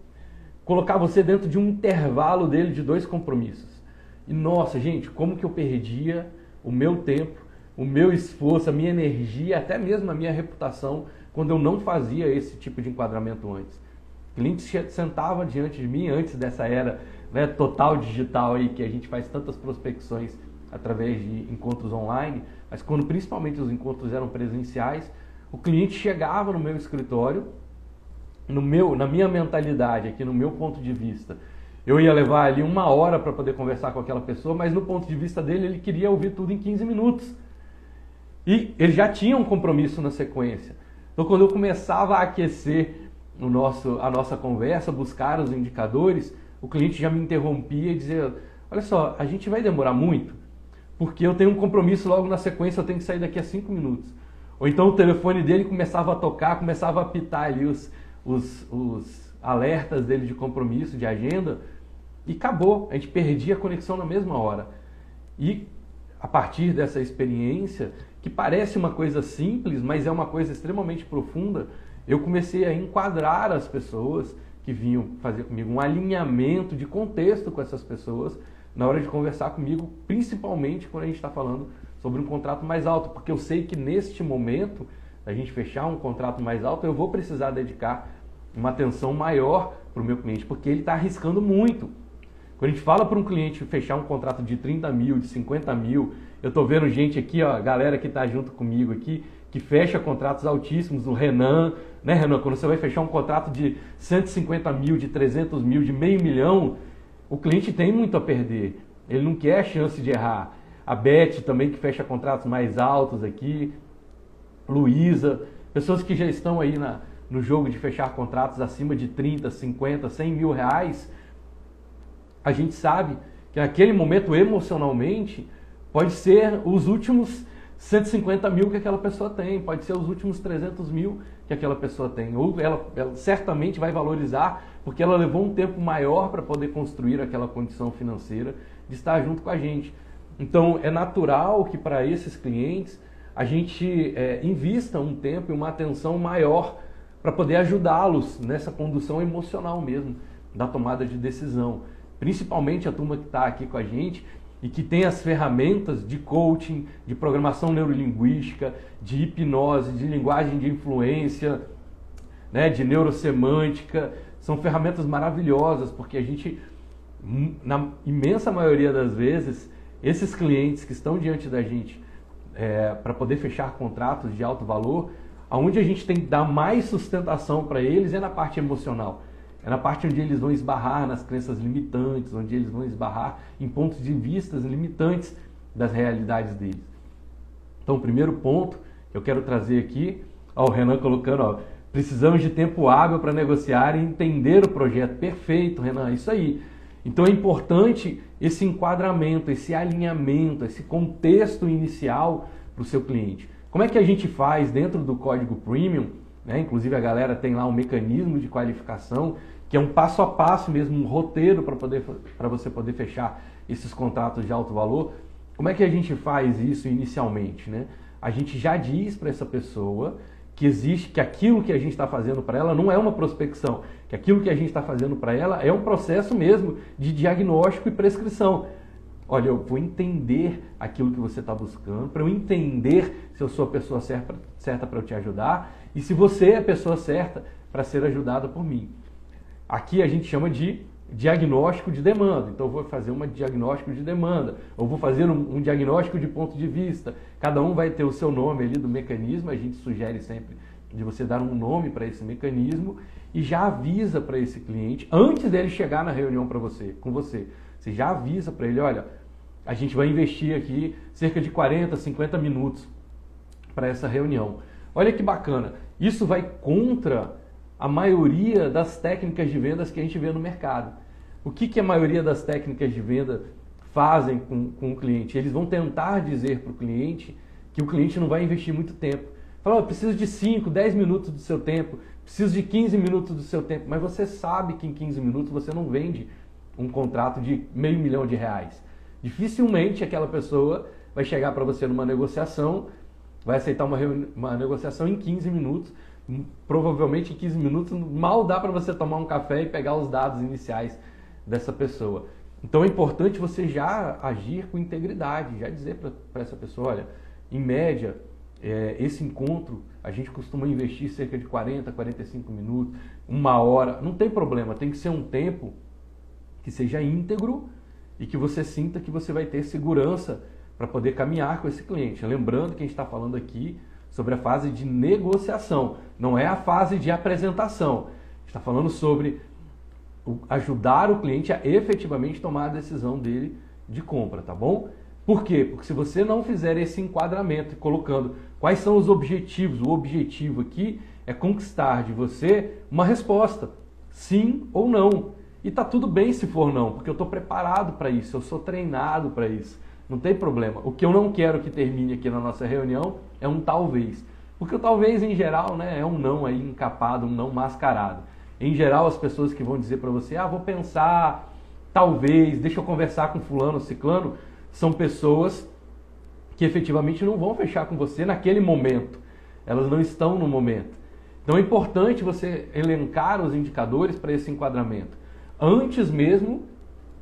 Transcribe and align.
colocar 0.64 0.96
você 0.96 1.22
dentro 1.22 1.50
de 1.50 1.58
um 1.58 1.68
intervalo 1.68 2.48
dele 2.48 2.72
de 2.72 2.82
dois 2.82 3.04
compromissos. 3.04 3.82
E 4.26 4.32
nossa, 4.32 4.80
gente, 4.80 5.10
como 5.10 5.36
que 5.36 5.44
eu 5.44 5.50
perdia 5.50 6.30
o 6.62 6.72
meu 6.72 7.02
tempo, 7.02 7.43
o 7.76 7.84
meu 7.84 8.12
esforço, 8.12 8.70
a 8.70 8.72
minha 8.72 8.90
energia, 8.90 9.58
até 9.58 9.76
mesmo 9.76 10.10
a 10.10 10.14
minha 10.14 10.32
reputação, 10.32 11.06
quando 11.32 11.50
eu 11.50 11.58
não 11.58 11.80
fazia 11.80 12.26
esse 12.26 12.56
tipo 12.56 12.80
de 12.80 12.88
enquadramento 12.88 13.52
antes. 13.52 13.76
O 14.32 14.36
cliente 14.36 14.62
sentava 14.90 15.44
diante 15.44 15.80
de 15.80 15.86
mim 15.86 16.08
antes 16.08 16.34
dessa 16.36 16.66
era 16.66 17.00
né, 17.32 17.46
total 17.46 17.96
digital 17.96 18.54
aí 18.54 18.68
que 18.68 18.82
a 18.82 18.88
gente 18.88 19.08
faz 19.08 19.28
tantas 19.28 19.56
prospecções 19.56 20.36
através 20.70 21.20
de 21.20 21.52
encontros 21.52 21.92
online, 21.92 22.42
mas 22.70 22.82
quando 22.82 23.06
principalmente 23.06 23.60
os 23.60 23.70
encontros 23.70 24.12
eram 24.12 24.28
presenciais, 24.28 25.10
o 25.52 25.58
cliente 25.58 25.94
chegava 25.94 26.52
no 26.52 26.58
meu 26.58 26.76
escritório 26.76 27.44
no 28.48 28.60
meu, 28.60 28.94
na 28.94 29.06
minha 29.06 29.26
mentalidade, 29.26 30.08
aqui 30.08 30.24
no 30.24 30.34
meu 30.34 30.50
ponto 30.50 30.80
de 30.80 30.92
vista, 30.92 31.36
eu 31.86 32.00
ia 32.00 32.12
levar 32.12 32.46
ali 32.46 32.62
uma 32.62 32.88
hora 32.88 33.18
para 33.18 33.32
poder 33.32 33.54
conversar 33.54 33.92
com 33.92 34.00
aquela 34.00 34.20
pessoa, 34.20 34.54
mas 34.54 34.72
no 34.72 34.82
ponto 34.82 35.06
de 35.06 35.14
vista 35.14 35.42
dele, 35.42 35.66
ele 35.66 35.78
queria 35.78 36.10
ouvir 36.10 36.30
tudo 36.30 36.52
em 36.52 36.58
15 36.58 36.84
minutos. 36.84 37.34
E 38.46 38.74
ele 38.78 38.92
já 38.92 39.08
tinha 39.08 39.36
um 39.36 39.44
compromisso 39.44 40.02
na 40.02 40.10
sequência. 40.10 40.76
Então, 41.12 41.24
quando 41.24 41.42
eu 41.42 41.48
começava 41.48 42.16
a 42.16 42.22
aquecer 42.22 43.10
o 43.40 43.48
nosso, 43.48 43.98
a 44.00 44.10
nossa 44.10 44.36
conversa, 44.36 44.92
buscar 44.92 45.40
os 45.40 45.52
indicadores, 45.52 46.34
o 46.60 46.68
cliente 46.68 47.00
já 47.00 47.08
me 47.08 47.20
interrompia 47.20 47.92
e 47.92 47.94
dizia: 47.94 48.34
Olha 48.70 48.82
só, 48.82 49.16
a 49.18 49.24
gente 49.24 49.48
vai 49.48 49.62
demorar 49.62 49.92
muito, 49.92 50.34
porque 50.98 51.26
eu 51.26 51.34
tenho 51.34 51.50
um 51.50 51.54
compromisso 51.54 52.08
logo 52.08 52.26
na 52.26 52.36
sequência, 52.36 52.80
eu 52.80 52.84
tenho 52.84 52.98
que 52.98 53.04
sair 53.04 53.18
daqui 53.18 53.38
a 53.38 53.42
cinco 53.42 53.72
minutos. 53.72 54.12
Ou 54.58 54.68
então 54.68 54.88
o 54.88 54.92
telefone 54.92 55.42
dele 55.42 55.64
começava 55.64 56.12
a 56.12 56.16
tocar, 56.16 56.58
começava 56.58 57.00
a 57.00 57.02
apitar 57.04 57.44
ali 57.44 57.64
os, 57.64 57.90
os, 58.24 58.66
os 58.70 59.34
alertas 59.42 60.04
dele 60.04 60.26
de 60.26 60.34
compromisso, 60.34 60.96
de 60.96 61.06
agenda, 61.06 61.60
e 62.26 62.32
acabou. 62.32 62.88
A 62.90 62.94
gente 62.94 63.08
perdia 63.08 63.54
a 63.54 63.58
conexão 63.58 63.96
na 63.96 64.04
mesma 64.04 64.38
hora. 64.38 64.68
E 65.38 65.68
a 66.20 66.26
partir 66.26 66.72
dessa 66.72 67.00
experiência, 67.00 67.92
que 68.24 68.30
parece 68.30 68.78
uma 68.78 68.88
coisa 68.88 69.20
simples, 69.20 69.82
mas 69.82 70.06
é 70.06 70.10
uma 70.10 70.24
coisa 70.24 70.50
extremamente 70.50 71.04
profunda, 71.04 71.66
eu 72.08 72.20
comecei 72.20 72.64
a 72.64 72.72
enquadrar 72.72 73.52
as 73.52 73.68
pessoas 73.68 74.34
que 74.62 74.72
vinham 74.72 75.08
fazer 75.20 75.44
comigo 75.44 75.70
um 75.70 75.78
alinhamento 75.78 76.74
de 76.74 76.86
contexto 76.86 77.50
com 77.50 77.60
essas 77.60 77.84
pessoas 77.84 78.38
na 78.74 78.88
hora 78.88 78.98
de 78.98 79.08
conversar 79.08 79.50
comigo, 79.50 79.92
principalmente 80.06 80.88
quando 80.88 81.04
a 81.04 81.06
gente 81.06 81.16
está 81.16 81.28
falando 81.28 81.68
sobre 82.00 82.18
um 82.18 82.24
contrato 82.24 82.64
mais 82.64 82.86
alto, 82.86 83.10
porque 83.10 83.30
eu 83.30 83.36
sei 83.36 83.64
que 83.66 83.76
neste 83.76 84.22
momento 84.22 84.86
a 85.26 85.34
gente 85.34 85.52
fechar 85.52 85.84
um 85.84 85.96
contrato 85.96 86.42
mais 86.42 86.64
alto, 86.64 86.86
eu 86.86 86.94
vou 86.94 87.10
precisar 87.10 87.50
dedicar 87.50 88.10
uma 88.56 88.70
atenção 88.70 89.12
maior 89.12 89.74
para 89.92 90.02
o 90.02 90.06
meu 90.06 90.16
cliente, 90.16 90.46
porque 90.46 90.70
ele 90.70 90.80
está 90.80 90.94
arriscando 90.94 91.42
muito. 91.42 91.90
Quando 92.56 92.70
a 92.70 92.74
gente 92.74 92.82
fala 92.82 93.04
para 93.04 93.18
um 93.18 93.24
cliente 93.24 93.62
fechar 93.66 93.96
um 93.96 94.04
contrato 94.04 94.42
de 94.42 94.56
30 94.56 94.90
mil, 94.92 95.18
de 95.18 95.26
50 95.26 95.74
mil, 95.74 96.14
eu 96.44 96.48
estou 96.48 96.66
vendo 96.66 96.86
gente 96.90 97.18
aqui, 97.18 97.42
ó, 97.42 97.58
galera 97.58 97.96
que 97.96 98.06
está 98.06 98.26
junto 98.26 98.52
comigo 98.52 98.92
aqui, 98.92 99.24
que 99.50 99.58
fecha 99.58 99.98
contratos 99.98 100.44
altíssimos, 100.44 101.06
o 101.06 101.14
Renan, 101.14 101.72
né 102.02 102.12
Renan, 102.12 102.38
quando 102.38 102.54
você 102.54 102.66
vai 102.66 102.76
fechar 102.76 103.00
um 103.00 103.06
contrato 103.06 103.50
de 103.50 103.78
150 103.96 104.70
mil, 104.74 104.98
de 104.98 105.08
300 105.08 105.62
mil, 105.62 105.82
de 105.82 105.90
meio 105.90 106.22
milhão, 106.22 106.76
o 107.30 107.38
cliente 107.38 107.72
tem 107.72 107.90
muito 107.90 108.14
a 108.14 108.20
perder, 108.20 108.78
ele 109.08 109.22
não 109.22 109.34
quer 109.34 109.60
a 109.60 109.64
chance 109.64 110.02
de 110.02 110.10
errar. 110.10 110.54
A 110.86 110.94
Beth 110.94 111.40
também 111.46 111.70
que 111.70 111.78
fecha 111.78 112.04
contratos 112.04 112.44
mais 112.44 112.76
altos 112.76 113.24
aqui, 113.24 113.72
Luísa, 114.68 115.48
pessoas 115.72 116.02
que 116.02 116.14
já 116.14 116.26
estão 116.26 116.60
aí 116.60 116.76
na, 116.76 117.00
no 117.30 117.40
jogo 117.40 117.70
de 117.70 117.78
fechar 117.78 118.10
contratos 118.10 118.60
acima 118.60 118.94
de 118.94 119.08
30, 119.08 119.50
50, 119.50 120.10
100 120.10 120.30
mil 120.30 120.50
reais, 120.50 121.10
a 122.44 122.52
gente 122.52 122.74
sabe 122.74 123.16
que 123.50 123.58
naquele 123.58 123.94
momento, 123.94 124.34
emocionalmente, 124.34 125.48
pode 125.94 126.10
ser 126.10 126.60
os 126.64 126.88
últimos 126.88 127.46
150 127.78 128.50
mil 128.50 128.68
que 128.68 128.76
aquela 128.76 128.98
pessoa 128.98 129.30
tem, 129.30 129.60
pode 129.60 129.84
ser 129.84 129.92
os 129.92 130.08
últimos 130.08 130.40
300 130.40 130.90
mil 130.90 131.20
que 131.46 131.54
aquela 131.54 131.76
pessoa 131.76 132.08
tem. 132.08 132.36
Ou 132.36 132.58
ela, 132.58 132.84
ela 132.96 133.14
certamente 133.14 133.78
vai 133.78 133.92
valorizar 133.92 134.64
porque 134.84 135.00
ela 135.00 135.16
levou 135.16 135.44
um 135.44 135.54
tempo 135.54 135.80
maior 135.80 136.30
para 136.30 136.42
poder 136.42 136.72
construir 136.72 137.20
aquela 137.20 137.46
condição 137.46 137.92
financeira 137.92 138.56
de 138.88 138.96
estar 138.96 139.22
junto 139.22 139.40
com 139.40 139.50
a 139.50 139.56
gente. 139.56 139.94
Então, 140.36 140.80
é 140.82 140.90
natural 140.90 141.64
que 141.66 141.78
para 141.78 142.04
esses 142.04 142.34
clientes 142.34 143.00
a 143.36 143.44
gente 143.44 144.14
é, 144.16 144.40
invista 144.42 144.98
um 144.98 145.14
tempo 145.14 145.52
e 145.52 145.54
uma 145.54 145.68
atenção 145.68 146.18
maior 146.18 146.80
para 147.22 147.30
poder 147.30 147.54
ajudá-los 147.54 148.40
nessa 148.40 148.72
condução 148.72 149.22
emocional 149.22 149.80
mesmo 149.80 150.16
da 150.52 150.66
tomada 150.66 151.06
de 151.06 151.16
decisão. 151.16 151.82
Principalmente 152.18 152.88
a 152.88 152.92
turma 152.92 153.16
que 153.16 153.26
está 153.26 153.44
aqui 153.44 153.64
com 153.64 153.76
a 153.76 153.84
gente 153.84 154.26
e 154.64 154.68
que 154.68 154.82
tem 154.82 155.04
as 155.04 155.22
ferramentas 155.22 156.04
de 156.06 156.18
coaching, 156.18 156.88
de 157.06 157.14
programação 157.14 157.72
neurolinguística, 157.72 158.74
de 159.00 159.22
hipnose, 159.22 159.92
de 159.92 160.04
linguagem 160.06 160.58
de 160.58 160.68
influência, 160.68 161.60
né, 162.52 162.68
de 162.68 162.82
neurosemântica. 162.82 164.12
São 164.40 164.56
ferramentas 164.56 165.06
maravilhosas 165.06 165.92
porque 165.92 166.16
a 166.16 166.22
gente, 166.22 166.58
na 167.62 167.90
imensa 168.04 168.50
maioria 168.50 168.92
das 168.92 169.14
vezes, 169.14 169.70
esses 170.02 170.34
clientes 170.34 170.84
que 170.84 170.92
estão 170.92 171.18
diante 171.18 171.46
da 171.46 171.62
gente 171.62 172.02
é, 172.56 172.94
para 172.94 173.14
poder 173.14 173.36
fechar 173.36 173.72
contratos 173.74 174.34
de 174.34 174.42
alto 174.42 174.64
valor, 174.64 175.10
Aonde 175.54 175.78
a 175.78 175.84
gente 175.84 176.04
tem 176.04 176.16
que 176.16 176.26
dar 176.26 176.42
mais 176.44 176.86
sustentação 176.86 177.64
para 177.64 177.80
eles 177.80 178.12
é 178.12 178.18
na 178.18 178.28
parte 178.28 178.58
emocional. 178.58 179.22
É 179.64 179.70
na 179.70 179.78
parte 179.78 180.06
onde 180.06 180.20
eles 180.20 180.40
vão 180.40 180.50
esbarrar 180.50 181.06
nas 181.06 181.22
crenças 181.22 181.58
limitantes, 181.58 182.34
onde 182.34 182.54
eles 182.54 182.68
vão 182.68 182.84
esbarrar 182.84 183.38
em 183.60 183.68
pontos 183.68 184.02
de 184.02 184.12
vista 184.12 184.56
limitantes 184.56 185.34
das 185.74 185.92
realidades 185.92 186.54
deles. 186.54 186.82
Então, 187.82 187.96
o 187.96 188.00
primeiro 188.00 188.34
ponto 188.34 188.78
que 189.10 189.16
eu 189.16 189.22
quero 189.22 189.42
trazer 189.42 189.78
aqui, 189.78 190.22
ó, 190.54 190.66
o 190.66 190.70
Renan 190.70 190.98
colocando, 190.98 191.42
ó, 191.42 191.58
precisamos 191.92 192.42
de 192.42 192.50
tempo 192.50 192.88
hábil 192.88 193.18
para 193.20 193.32
negociar 193.32 193.96
e 193.96 194.00
entender 194.00 194.64
o 194.64 194.68
projeto. 194.68 195.16
Perfeito, 195.18 195.80
Renan, 195.80 196.12
isso 196.12 196.30
aí. 196.30 196.62
Então 197.04 197.26
é 197.26 197.30
importante 197.30 198.20
esse 198.40 198.64
enquadramento, 198.64 199.50
esse 199.50 199.74
alinhamento, 199.74 200.64
esse 200.64 200.82
contexto 200.82 201.68
inicial 201.68 202.48
para 202.74 202.82
o 202.82 202.84
seu 202.84 203.02
cliente. 203.02 203.48
Como 203.70 203.84
é 203.84 203.88
que 203.88 203.98
a 203.98 204.02
gente 204.02 204.26
faz 204.26 204.70
dentro 204.70 205.00
do 205.00 205.14
código 205.16 205.56
premium? 205.56 206.06
Né? 206.44 206.60
Inclusive 206.60 206.94
a 206.96 207.00
galera 207.00 207.34
tem 207.34 207.54
lá 207.54 207.66
um 207.66 207.72
mecanismo 207.72 208.38
de 208.38 208.48
qualificação 208.48 209.36
que 209.74 209.78
é 209.78 209.80
um 209.80 209.88
passo 209.88 210.22
a 210.22 210.26
passo 210.28 210.70
mesmo, 210.70 210.96
um 210.96 211.04
roteiro 211.04 211.64
para 211.64 212.46
você 212.46 212.70
poder 212.70 212.92
fechar 212.92 213.42
esses 213.68 213.92
contratos 213.92 214.46
de 214.46 214.52
alto 214.52 214.72
valor. 214.72 215.14
Como 215.56 215.68
é 215.68 215.74
que 215.74 215.82
a 215.82 215.88
gente 215.88 216.14
faz 216.14 216.60
isso 216.60 216.86
inicialmente, 216.86 217.68
né? 217.68 217.86
A 218.22 218.30
gente 218.30 218.56
já 218.56 218.76
diz 218.76 219.16
para 219.16 219.30
essa 219.30 219.44
pessoa 219.44 220.18
que 220.54 220.64
existe, 220.64 221.08
que 221.08 221.20
aquilo 221.20 221.60
que 221.60 221.72
a 221.72 221.76
gente 221.76 221.90
está 221.90 222.06
fazendo 222.06 222.40
para 222.40 222.56
ela 222.56 222.72
não 222.72 222.92
é 222.92 222.96
uma 222.96 223.10
prospecção, 223.10 223.80
que 224.08 224.14
aquilo 224.14 224.42
que 224.42 224.48
a 224.48 224.54
gente 224.54 224.68
está 224.68 224.80
fazendo 224.80 225.16
para 225.16 225.34
ela 225.34 225.60
é 225.60 225.72
um 225.72 225.82
processo 225.82 226.36
mesmo 226.36 226.78
de 226.96 227.12
diagnóstico 227.12 227.88
e 227.88 227.90
prescrição. 227.90 228.66
Olha, 229.26 229.48
eu 229.48 229.56
vou 229.56 229.76
entender 229.76 230.62
aquilo 230.78 231.10
que 231.10 231.18
você 231.18 231.40
está 231.40 231.52
buscando, 231.52 232.10
para 232.10 232.22
eu 232.22 232.28
entender 232.28 233.32
se 233.34 233.42
eu 233.42 233.48
sou 233.48 233.64
a 233.64 233.68
pessoa 233.72 234.00
certa 234.00 234.86
para 234.86 234.98
eu 235.00 235.02
te 235.02 235.14
ajudar 235.14 235.74
e 235.96 236.00
se 236.00 236.14
você 236.14 236.50
é 236.50 236.58
a 236.58 236.62
pessoa 236.62 236.96
certa 236.96 237.42
para 237.72 237.82
ser 237.82 238.04
ajudada 238.04 238.46
por 238.46 238.64
mim. 238.64 238.88
Aqui 239.68 240.02
a 240.02 240.06
gente 240.06 240.26
chama 240.26 240.50
de 240.50 240.82
diagnóstico 241.10 241.90
de 241.90 242.02
demanda. 242.02 242.50
Então, 242.50 242.66
eu 242.66 242.72
vou 242.72 242.84
fazer 242.84 243.10
um 243.10 243.26
diagnóstico 243.26 243.92
de 243.92 244.02
demanda, 244.02 244.56
ou 244.76 244.86
vou 244.86 244.98
fazer 244.98 245.24
um, 245.24 245.56
um, 245.56 245.60
diagnóstico 245.60 246.18
de 246.18 246.26
ponto 246.26 246.56
de 246.56 246.66
vista. 246.66 247.14
Cada 247.38 247.62
um 247.62 247.74
vai 247.74 247.90
ter 247.90 248.04
o 248.04 248.12
seu 248.12 248.30
nome 248.30 248.64
ali 248.64 248.74
do 248.74 248.88
mecanismo. 248.88 249.50
A 249.50 249.56
gente 249.56 249.76
sugere 249.76 250.20
sempre 250.20 250.56
de 250.92 251.02
você 251.02 251.24
dar 251.24 251.40
um 251.40 251.54
nome 251.54 251.90
para 251.90 252.06
esse 252.06 252.22
mecanismo 252.22 252.98
e 253.32 253.42
já 253.42 253.66
avisa 253.66 254.20
para 254.20 254.38
esse 254.38 254.60
cliente 254.60 255.08
antes 255.10 255.50
dele 255.50 255.68
chegar 255.68 256.04
na 256.04 256.12
reunião 256.12 256.46
para 256.46 256.58
você, 256.58 256.94
com 257.00 257.10
você. 257.10 257.48
Você 257.78 257.92
já 257.92 258.10
avisa 258.10 258.52
para 258.52 258.66
ele, 258.68 258.78
olha, 258.78 259.06
a 259.66 259.74
gente 259.74 259.96
vai 259.96 260.06
investir 260.08 260.56
aqui 260.56 260.94
cerca 261.12 261.40
de 261.40 261.50
40, 261.50 261.96
50 261.96 262.38
minutos 262.38 262.88
para 263.74 263.88
essa 263.88 264.06
reunião. 264.06 264.58
Olha 264.94 265.12
que 265.12 265.22
bacana. 265.22 265.74
Isso 265.98 266.24
vai 266.24 266.42
contra 266.60 267.36
a 267.78 267.88
maioria 267.88 268.70
das 268.70 268.98
técnicas 268.98 269.50
de 269.50 269.58
vendas 269.58 269.90
que 269.90 270.00
a 270.00 270.02
gente 270.02 270.18
vê 270.18 270.32
no 270.32 270.40
mercado. 270.40 270.92
O 271.44 271.50
que, 271.50 271.68
que 271.68 271.80
a 271.80 271.82
maioria 271.82 272.22
das 272.22 272.42
técnicas 272.42 272.92
de 272.92 273.00
venda 273.00 273.42
fazem 273.92 274.38
com, 274.38 274.70
com 274.72 274.92
o 274.92 274.96
cliente? 274.96 275.36
Eles 275.36 275.52
vão 275.52 275.66
tentar 275.66 276.20
dizer 276.20 276.60
para 276.60 276.72
o 276.72 276.74
cliente 276.74 277.36
que 277.72 277.82
o 277.82 277.86
cliente 277.86 278.18
não 278.18 278.28
vai 278.28 278.42
investir 278.42 278.72
muito 278.72 278.94
tempo. 278.94 279.28
Fala, 279.62 279.76
oh, 279.76 279.82
preciso 279.82 280.14
de 280.14 280.26
5, 280.26 280.70
10 280.70 280.94
minutos 280.94 281.30
do 281.30 281.38
seu 281.38 281.58
tempo, 281.58 281.98
preciso 282.22 282.54
de 282.54 282.62
15 282.62 282.96
minutos 282.96 283.34
do 283.34 283.42
seu 283.42 283.62
tempo, 283.62 283.86
mas 283.88 284.00
você 284.00 284.26
sabe 284.26 284.74
que 284.74 284.86
em 284.86 284.92
15 284.92 285.20
minutos 285.20 285.52
você 285.52 285.72
não 285.72 285.88
vende 285.88 286.28
um 286.78 286.88
contrato 286.88 287.40
de 287.40 287.64
meio 287.74 287.98
milhão 287.98 288.26
de 288.26 288.36
reais. 288.36 288.82
Dificilmente 289.22 290.04
aquela 290.04 290.26
pessoa 290.26 290.90
vai 291.14 291.24
chegar 291.24 291.52
para 291.52 291.64
você 291.64 291.86
numa 291.86 292.04
negociação, 292.04 292.88
vai 293.44 293.56
aceitar 293.56 293.84
uma, 293.84 293.98
uma 294.36 294.56
negociação 294.56 295.08
em 295.08 295.16
15 295.16 295.50
minutos, 295.50 295.92
provavelmente 296.66 297.32
em 297.32 297.36
15 297.36 297.58
minutos 297.58 297.98
mal 297.98 298.44
dá 298.44 298.58
para 298.58 298.72
você 298.72 298.94
tomar 298.94 299.18
um 299.18 299.26
café 299.26 299.62
e 299.62 299.66
pegar 299.66 299.94
os 299.94 300.08
dados 300.08 300.40
iniciais 300.40 300.98
dessa 301.46 301.72
pessoa. 301.72 302.26
Então 302.62 302.82
é 302.82 302.86
importante 302.86 303.38
você 303.38 303.68
já 303.68 304.18
agir 304.22 304.66
com 304.68 304.78
integridade, 304.78 305.58
já 305.58 305.68
dizer 305.68 305.96
para 306.32 306.42
essa 306.42 306.56
pessoa, 306.56 306.88
olha, 306.88 307.06
em 307.52 307.60
média, 307.60 308.16
é, 308.62 308.96
esse 308.98 309.22
encontro 309.22 309.82
a 310.02 310.10
gente 310.10 310.30
costuma 310.30 310.66
investir 310.66 311.10
cerca 311.10 311.36
de 311.36 311.44
40, 311.44 311.92
45 311.92 312.50
minutos, 312.50 312.94
uma 313.28 313.58
hora, 313.58 314.00
não 314.00 314.14
tem 314.14 314.30
problema, 314.30 314.74
tem 314.74 314.90
que 314.90 314.96
ser 314.96 315.10
um 315.10 315.22
tempo 315.22 315.74
que 316.62 316.70
seja 316.70 317.02
íntegro 317.02 317.68
e 318.18 318.26
que 318.26 318.36
você 318.36 318.64
sinta 318.64 318.98
que 318.98 319.10
você 319.10 319.32
vai 319.32 319.44
ter 319.44 319.62
segurança 319.62 320.42
para 320.76 320.86
poder 320.86 321.14
caminhar 321.14 321.60
com 321.60 321.68
esse 321.68 321.82
cliente. 321.82 322.24
Lembrando 322.24 322.70
que 322.70 322.82
a 322.82 322.86
gente 322.86 322.90
está 322.90 323.04
falando 323.04 323.36
aqui 323.36 323.78
sobre 324.10 324.34
a 324.34 324.38
fase 324.38 324.70
de 324.70 324.84
negociação, 324.84 325.98
não 326.18 326.38
é 326.38 326.46
a 326.46 326.56
fase 326.56 326.98
de 326.98 327.10
apresentação. 327.10 328.08
Está 328.46 328.60
falando 328.60 328.88
sobre 328.88 329.40
ajudar 330.48 331.10
o 331.10 331.18
cliente 331.18 331.52
a 331.52 331.60
efetivamente 331.64 332.40
tomar 332.40 332.66
a 332.66 332.74
decisão 332.74 333.18
dele 333.18 333.58
de 333.88 334.00
compra, 334.00 334.42
tá 334.42 334.54
bom? 334.54 334.88
Por 335.26 335.42
quê? 335.42 335.64
Porque 335.64 335.86
se 335.86 335.92
você 335.92 336.24
não 336.24 336.42
fizer 336.42 336.76
esse 336.76 337.00
enquadramento, 337.00 337.76
colocando 337.76 338.36
quais 338.60 338.78
são 338.78 338.96
os 338.96 339.08
objetivos, 339.08 339.80
o 339.80 339.90
objetivo 339.90 340.60
aqui 340.60 341.00
é 341.26 341.32
conquistar 341.32 342.02
de 342.02 342.12
você 342.12 342.78
uma 342.90 343.04
resposta, 343.04 343.70
sim 344.10 344.68
ou 344.72 344.88
não. 344.88 345.32
E 345.62 345.70
tá 345.70 345.82
tudo 345.82 346.06
bem 346.06 346.32
se 346.32 346.46
for 346.46 346.72
não, 346.72 346.92
porque 346.92 347.08
eu 347.08 347.12
estou 347.12 347.26
preparado 347.26 347.96
para 347.96 348.10
isso, 348.10 348.36
eu 348.36 348.42
sou 348.42 348.58
treinado 348.58 349.30
para 349.30 349.48
isso. 349.48 349.80
Não 350.08 350.18
tem 350.18 350.34
problema. 350.34 350.82
O 350.84 350.92
que 350.92 351.04
eu 351.04 351.10
não 351.10 351.32
quero 351.32 351.60
que 351.60 351.70
termine 351.70 352.12
aqui 352.12 352.28
na 352.28 352.38
nossa 352.38 352.66
reunião 352.66 353.16
é 353.40 353.48
um 353.48 353.60
talvez. 353.60 354.22
Porque 354.64 354.78
talvez, 354.78 355.22
em 355.22 355.34
geral, 355.34 355.76
né, 355.76 356.00
é 356.00 356.06
um 356.06 356.16
não 356.16 356.46
aí 356.46 356.58
encapado, 356.58 357.26
um 357.26 357.30
não 357.30 357.50
mascarado. 357.50 358.22
Em 358.58 358.74
geral, 358.74 359.06
as 359.06 359.14
pessoas 359.14 359.52
que 359.52 359.62
vão 359.62 359.78
dizer 359.78 359.98
para 359.98 360.08
você, 360.08 360.38
ah, 360.38 360.46
vou 360.46 360.60
pensar, 360.60 361.52
talvez, 361.92 362.58
deixa 362.58 362.80
eu 362.80 362.84
conversar 362.84 363.30
com 363.30 363.40
fulano, 363.40 363.78
ciclano, 363.78 364.38
são 364.72 364.90
pessoas 364.90 365.68
que 366.56 366.64
efetivamente 366.64 367.22
não 367.26 367.36
vão 367.36 367.54
fechar 367.54 367.84
com 367.84 367.94
você 367.94 368.24
naquele 368.24 368.58
momento. 368.58 369.18
Elas 369.66 369.90
não 369.90 370.00
estão 370.00 370.38
no 370.38 370.48
momento. 370.48 370.96
Então 371.42 371.58
é 371.58 371.60
importante 371.60 372.24
você 372.24 372.66
elencar 372.72 373.42
os 373.42 373.54
indicadores 373.54 374.16
para 374.18 374.32
esse 374.32 374.50
enquadramento, 374.50 375.18
antes 375.60 376.10
mesmo 376.10 376.62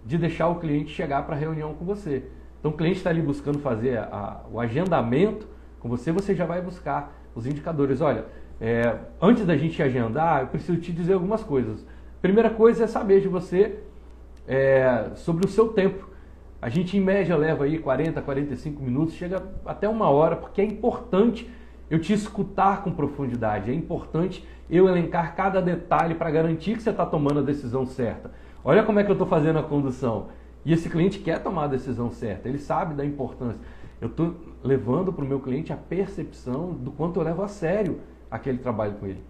de 0.07 0.17
deixar 0.17 0.47
o 0.47 0.61
cliente 0.61 0.95
chegar 0.95 1.27
para 1.27 1.35
a 1.35 1.39
reunião 1.39 1.75
com 1.75 1.85
você. 1.85 2.23
Então 2.61 2.71
o 2.71 2.77
cliente 2.77 2.99
está 2.99 3.11
ali 3.11 3.21
buscando 3.21 3.59
fazer 3.59 3.99
a, 3.99 4.43
o 4.49 4.61
agendamento 4.61 5.49
com 5.81 5.89
você, 5.89 6.13
você 6.13 6.37
já 6.37 6.47
vai 6.47 6.63
buscar 6.63 7.21
os 7.35 7.47
indicadores. 7.47 8.01
Olha, 8.01 8.25
é, 8.61 8.97
antes 9.21 9.45
da 9.45 9.57
gente 9.57 9.83
agendar, 9.83 10.43
eu 10.43 10.47
preciso 10.49 10.79
te 10.79 10.93
dizer 10.93 11.15
algumas 11.15 11.43
coisas. 11.43 11.85
Primeira 12.21 12.51
coisa 12.51 12.85
é 12.85 12.87
saber 12.87 13.21
de 13.21 13.29
você 13.29 13.81
é, 14.47 15.11
sobre 15.17 15.47
o 15.47 15.49
seu 15.49 15.69
tempo. 15.69 16.09
A 16.61 16.69
gente 16.69 16.97
em 16.97 17.01
média 17.01 17.37
leva 17.37 17.65
aí 17.65 17.79
40, 17.79 18.23
45 18.23 18.81
minutos, 18.81 19.15
chega 19.15 19.43
até 19.67 19.89
uma 19.89 20.09
hora, 20.09 20.37
porque 20.37 20.61
é 20.61 20.65
importante 20.65 21.51
eu 21.91 21.99
te 21.99 22.13
escutar 22.13 22.85
com 22.85 22.93
profundidade, 22.93 23.71
é 23.71 23.75
importante 23.75 24.47
eu 24.71 24.89
elencar 24.89 25.35
cada 25.35 25.61
detalhe 25.61 26.15
para 26.15 26.31
garantir 26.31 26.77
que 26.77 26.83
você 26.83 26.91
está 26.91 27.05
tomando 27.05 27.41
a 27.41 27.43
decisão 27.43 27.85
certa. 27.85 28.31
Olha 28.65 28.85
como 28.85 29.01
é 29.01 29.05
que 29.05 29.11
eu 29.11 29.15
estou 29.15 29.27
fazendo 29.27 29.59
a 29.59 29.63
condução. 29.63 30.29
E 30.65 30.73
esse 30.73 30.89
cliente 30.89 31.19
quer 31.19 31.43
tomar 31.43 31.65
a 31.65 31.67
decisão 31.67 32.11
certa, 32.11 32.49
ele 32.49 32.59
sabe 32.59 32.95
da 32.95 33.05
importância. 33.05 33.61
Eu 34.01 34.07
estou 34.09 34.37
levando 34.63 35.13
para 35.13 35.25
o 35.25 35.29
meu 35.29 35.41
cliente 35.41 35.73
a 35.73 35.77
percepção 35.77 36.73
do 36.73 36.91
quanto 36.91 37.19
eu 37.19 37.25
levo 37.25 37.43
a 37.43 37.49
sério 37.49 38.01
aquele 38.31 38.59
trabalho 38.59 38.95
com 38.95 39.07
ele. 39.07 39.23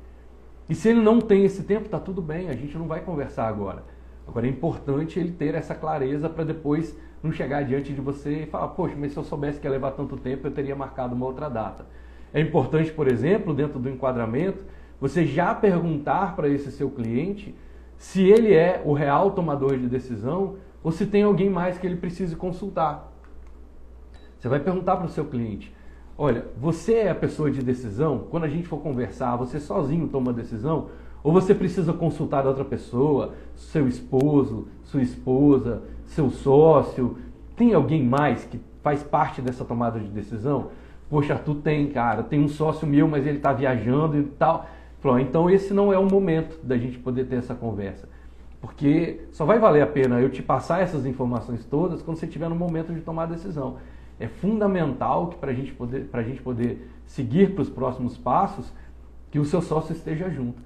E 0.69 0.75
se 0.75 0.89
ele 0.89 1.01
não 1.01 1.21
tem 1.21 1.45
esse 1.45 1.65
tempo, 1.65 1.87
está 1.87 1.99
tudo 1.99 2.23
bem, 2.23 2.49
a 2.49 2.55
gente 2.55 2.77
não 2.77 2.87
vai 2.87 3.01
conversar 3.01 3.49
agora. 3.49 3.85
Agora 4.27 4.47
é 4.47 4.51
importante 4.51 5.19
ele 5.19 5.33
ter 5.33 5.55
essa 5.55 5.75
clareza 5.75 6.29
para 6.29 6.45
depois 6.45 6.97
não 7.23 7.33
chegar 7.33 7.63
diante 7.63 7.93
de 7.93 8.01
você 8.01 8.43
e 8.43 8.47
falar, 8.47 8.69
poxa, 8.69 8.95
mas 8.99 9.13
se 9.13 9.19
eu 9.19 9.25
soubesse 9.25 9.61
que 9.61 9.67
ia 9.67 9.71
levar 9.71 9.93
tanto 9.93 10.17
tempo, 10.17 10.47
eu 10.47 10.51
teria 10.51 10.75
marcado 10.75 11.15
uma 11.15 11.27
outra 11.27 11.49
data. 11.49 11.87
É 12.33 12.41
importante, 12.41 12.91
por 12.91 13.09
exemplo, 13.09 13.55
dentro 13.55 13.79
do 13.79 13.89
enquadramento, 13.89 14.65
você 15.01 15.27
já 15.27 15.55
perguntar 15.55 16.35
para 16.35 16.49
esse 16.49 16.71
seu 16.71 16.91
cliente 16.91 17.55
se 17.97 18.23
ele 18.23 18.53
é 18.53 18.83
o 18.85 18.93
real 18.93 19.33
tomador 19.33 19.77
de 19.77 19.87
decisão 19.87 20.57
ou 20.83 20.91
se 20.91 21.07
tem 21.07 21.23
alguém 21.23 21.51
mais 21.51 21.79
que 21.79 21.87
ele 21.87 21.97
precise 21.97 22.35
consultar. 22.35 23.12
Você 24.43 24.49
vai 24.49 24.59
perguntar 24.59 24.97
para 24.97 25.07
o 25.07 25.09
seu 25.09 25.25
cliente: 25.25 25.73
olha, 26.19 26.47
você 26.59 26.95
é 26.95 27.11
a 27.11 27.15
pessoa 27.15 27.49
de 27.49 27.63
decisão? 27.63 28.27
Quando 28.29 28.43
a 28.43 28.49
gente 28.49 28.67
for 28.67 28.79
conversar, 28.79 29.37
você 29.37 29.61
sozinho 29.61 30.09
toma 30.09 30.33
a 30.33 30.35
decisão? 30.35 30.89
Ou 31.23 31.33
você 31.33 31.55
precisa 31.55 31.93
consultar 31.93 32.45
outra 32.45 32.65
pessoa, 32.65 33.35
seu 33.55 33.87
esposo, 33.87 34.67
sua 34.83 35.01
esposa, 35.01 35.85
seu 36.07 36.29
sócio? 36.29 37.19
Tem 37.55 37.73
alguém 37.73 38.03
mais 38.03 38.45
que 38.45 38.61
faz 38.83 39.05
parte 39.05 39.41
dessa 39.41 39.65
tomada 39.65 40.01
de 40.01 40.09
decisão? 40.09 40.71
Poxa, 41.09 41.37
tu 41.37 41.55
tem, 41.55 41.87
cara, 41.93 42.25
tem 42.25 42.41
um 42.41 42.49
sócio 42.49 42.85
meu, 42.85 43.07
mas 43.07 43.25
ele 43.25 43.37
está 43.37 43.53
viajando 43.53 44.19
e 44.19 44.25
tal. 44.25 44.67
Falou, 44.99 45.21
então 45.21 45.49
esse 45.49 45.73
não 45.73 45.93
é 45.93 45.99
o 45.99 46.11
momento 46.11 46.59
da 46.65 46.77
gente 46.77 46.99
poder 46.99 47.27
ter 47.27 47.37
essa 47.37 47.55
conversa. 47.55 48.09
Porque 48.61 49.21
só 49.31 49.45
vai 49.45 49.61
valer 49.61 49.83
a 49.83 49.87
pena 49.87 50.21
eu 50.21 50.31
te 50.31 50.43
passar 50.43 50.83
essas 50.83 51.07
informações 51.07 51.65
todas 51.65 52.03
quando 52.03 52.17
você 52.17 52.27
estiver 52.27 52.49
no 52.49 52.57
momento 52.57 52.93
de 52.93 53.03
tomar 53.03 53.25
a 53.25 53.27
decisão. 53.27 53.77
É 54.23 54.29
fundamental 54.29 55.27
que 55.27 55.37
para 55.37 55.53
gente 55.53 55.73
poder, 55.73 56.09
a 56.13 56.23
gente 56.23 56.41
poder 56.41 56.89
seguir 57.05 57.55
para 57.55 57.63
os 57.63 57.69
próximos 57.69 58.17
passos, 58.17 58.73
que 59.33 59.39
o 59.41 59.45
seu 59.45 59.61
sócio 59.61 59.93
esteja 59.93 60.31
junto. 60.31 60.63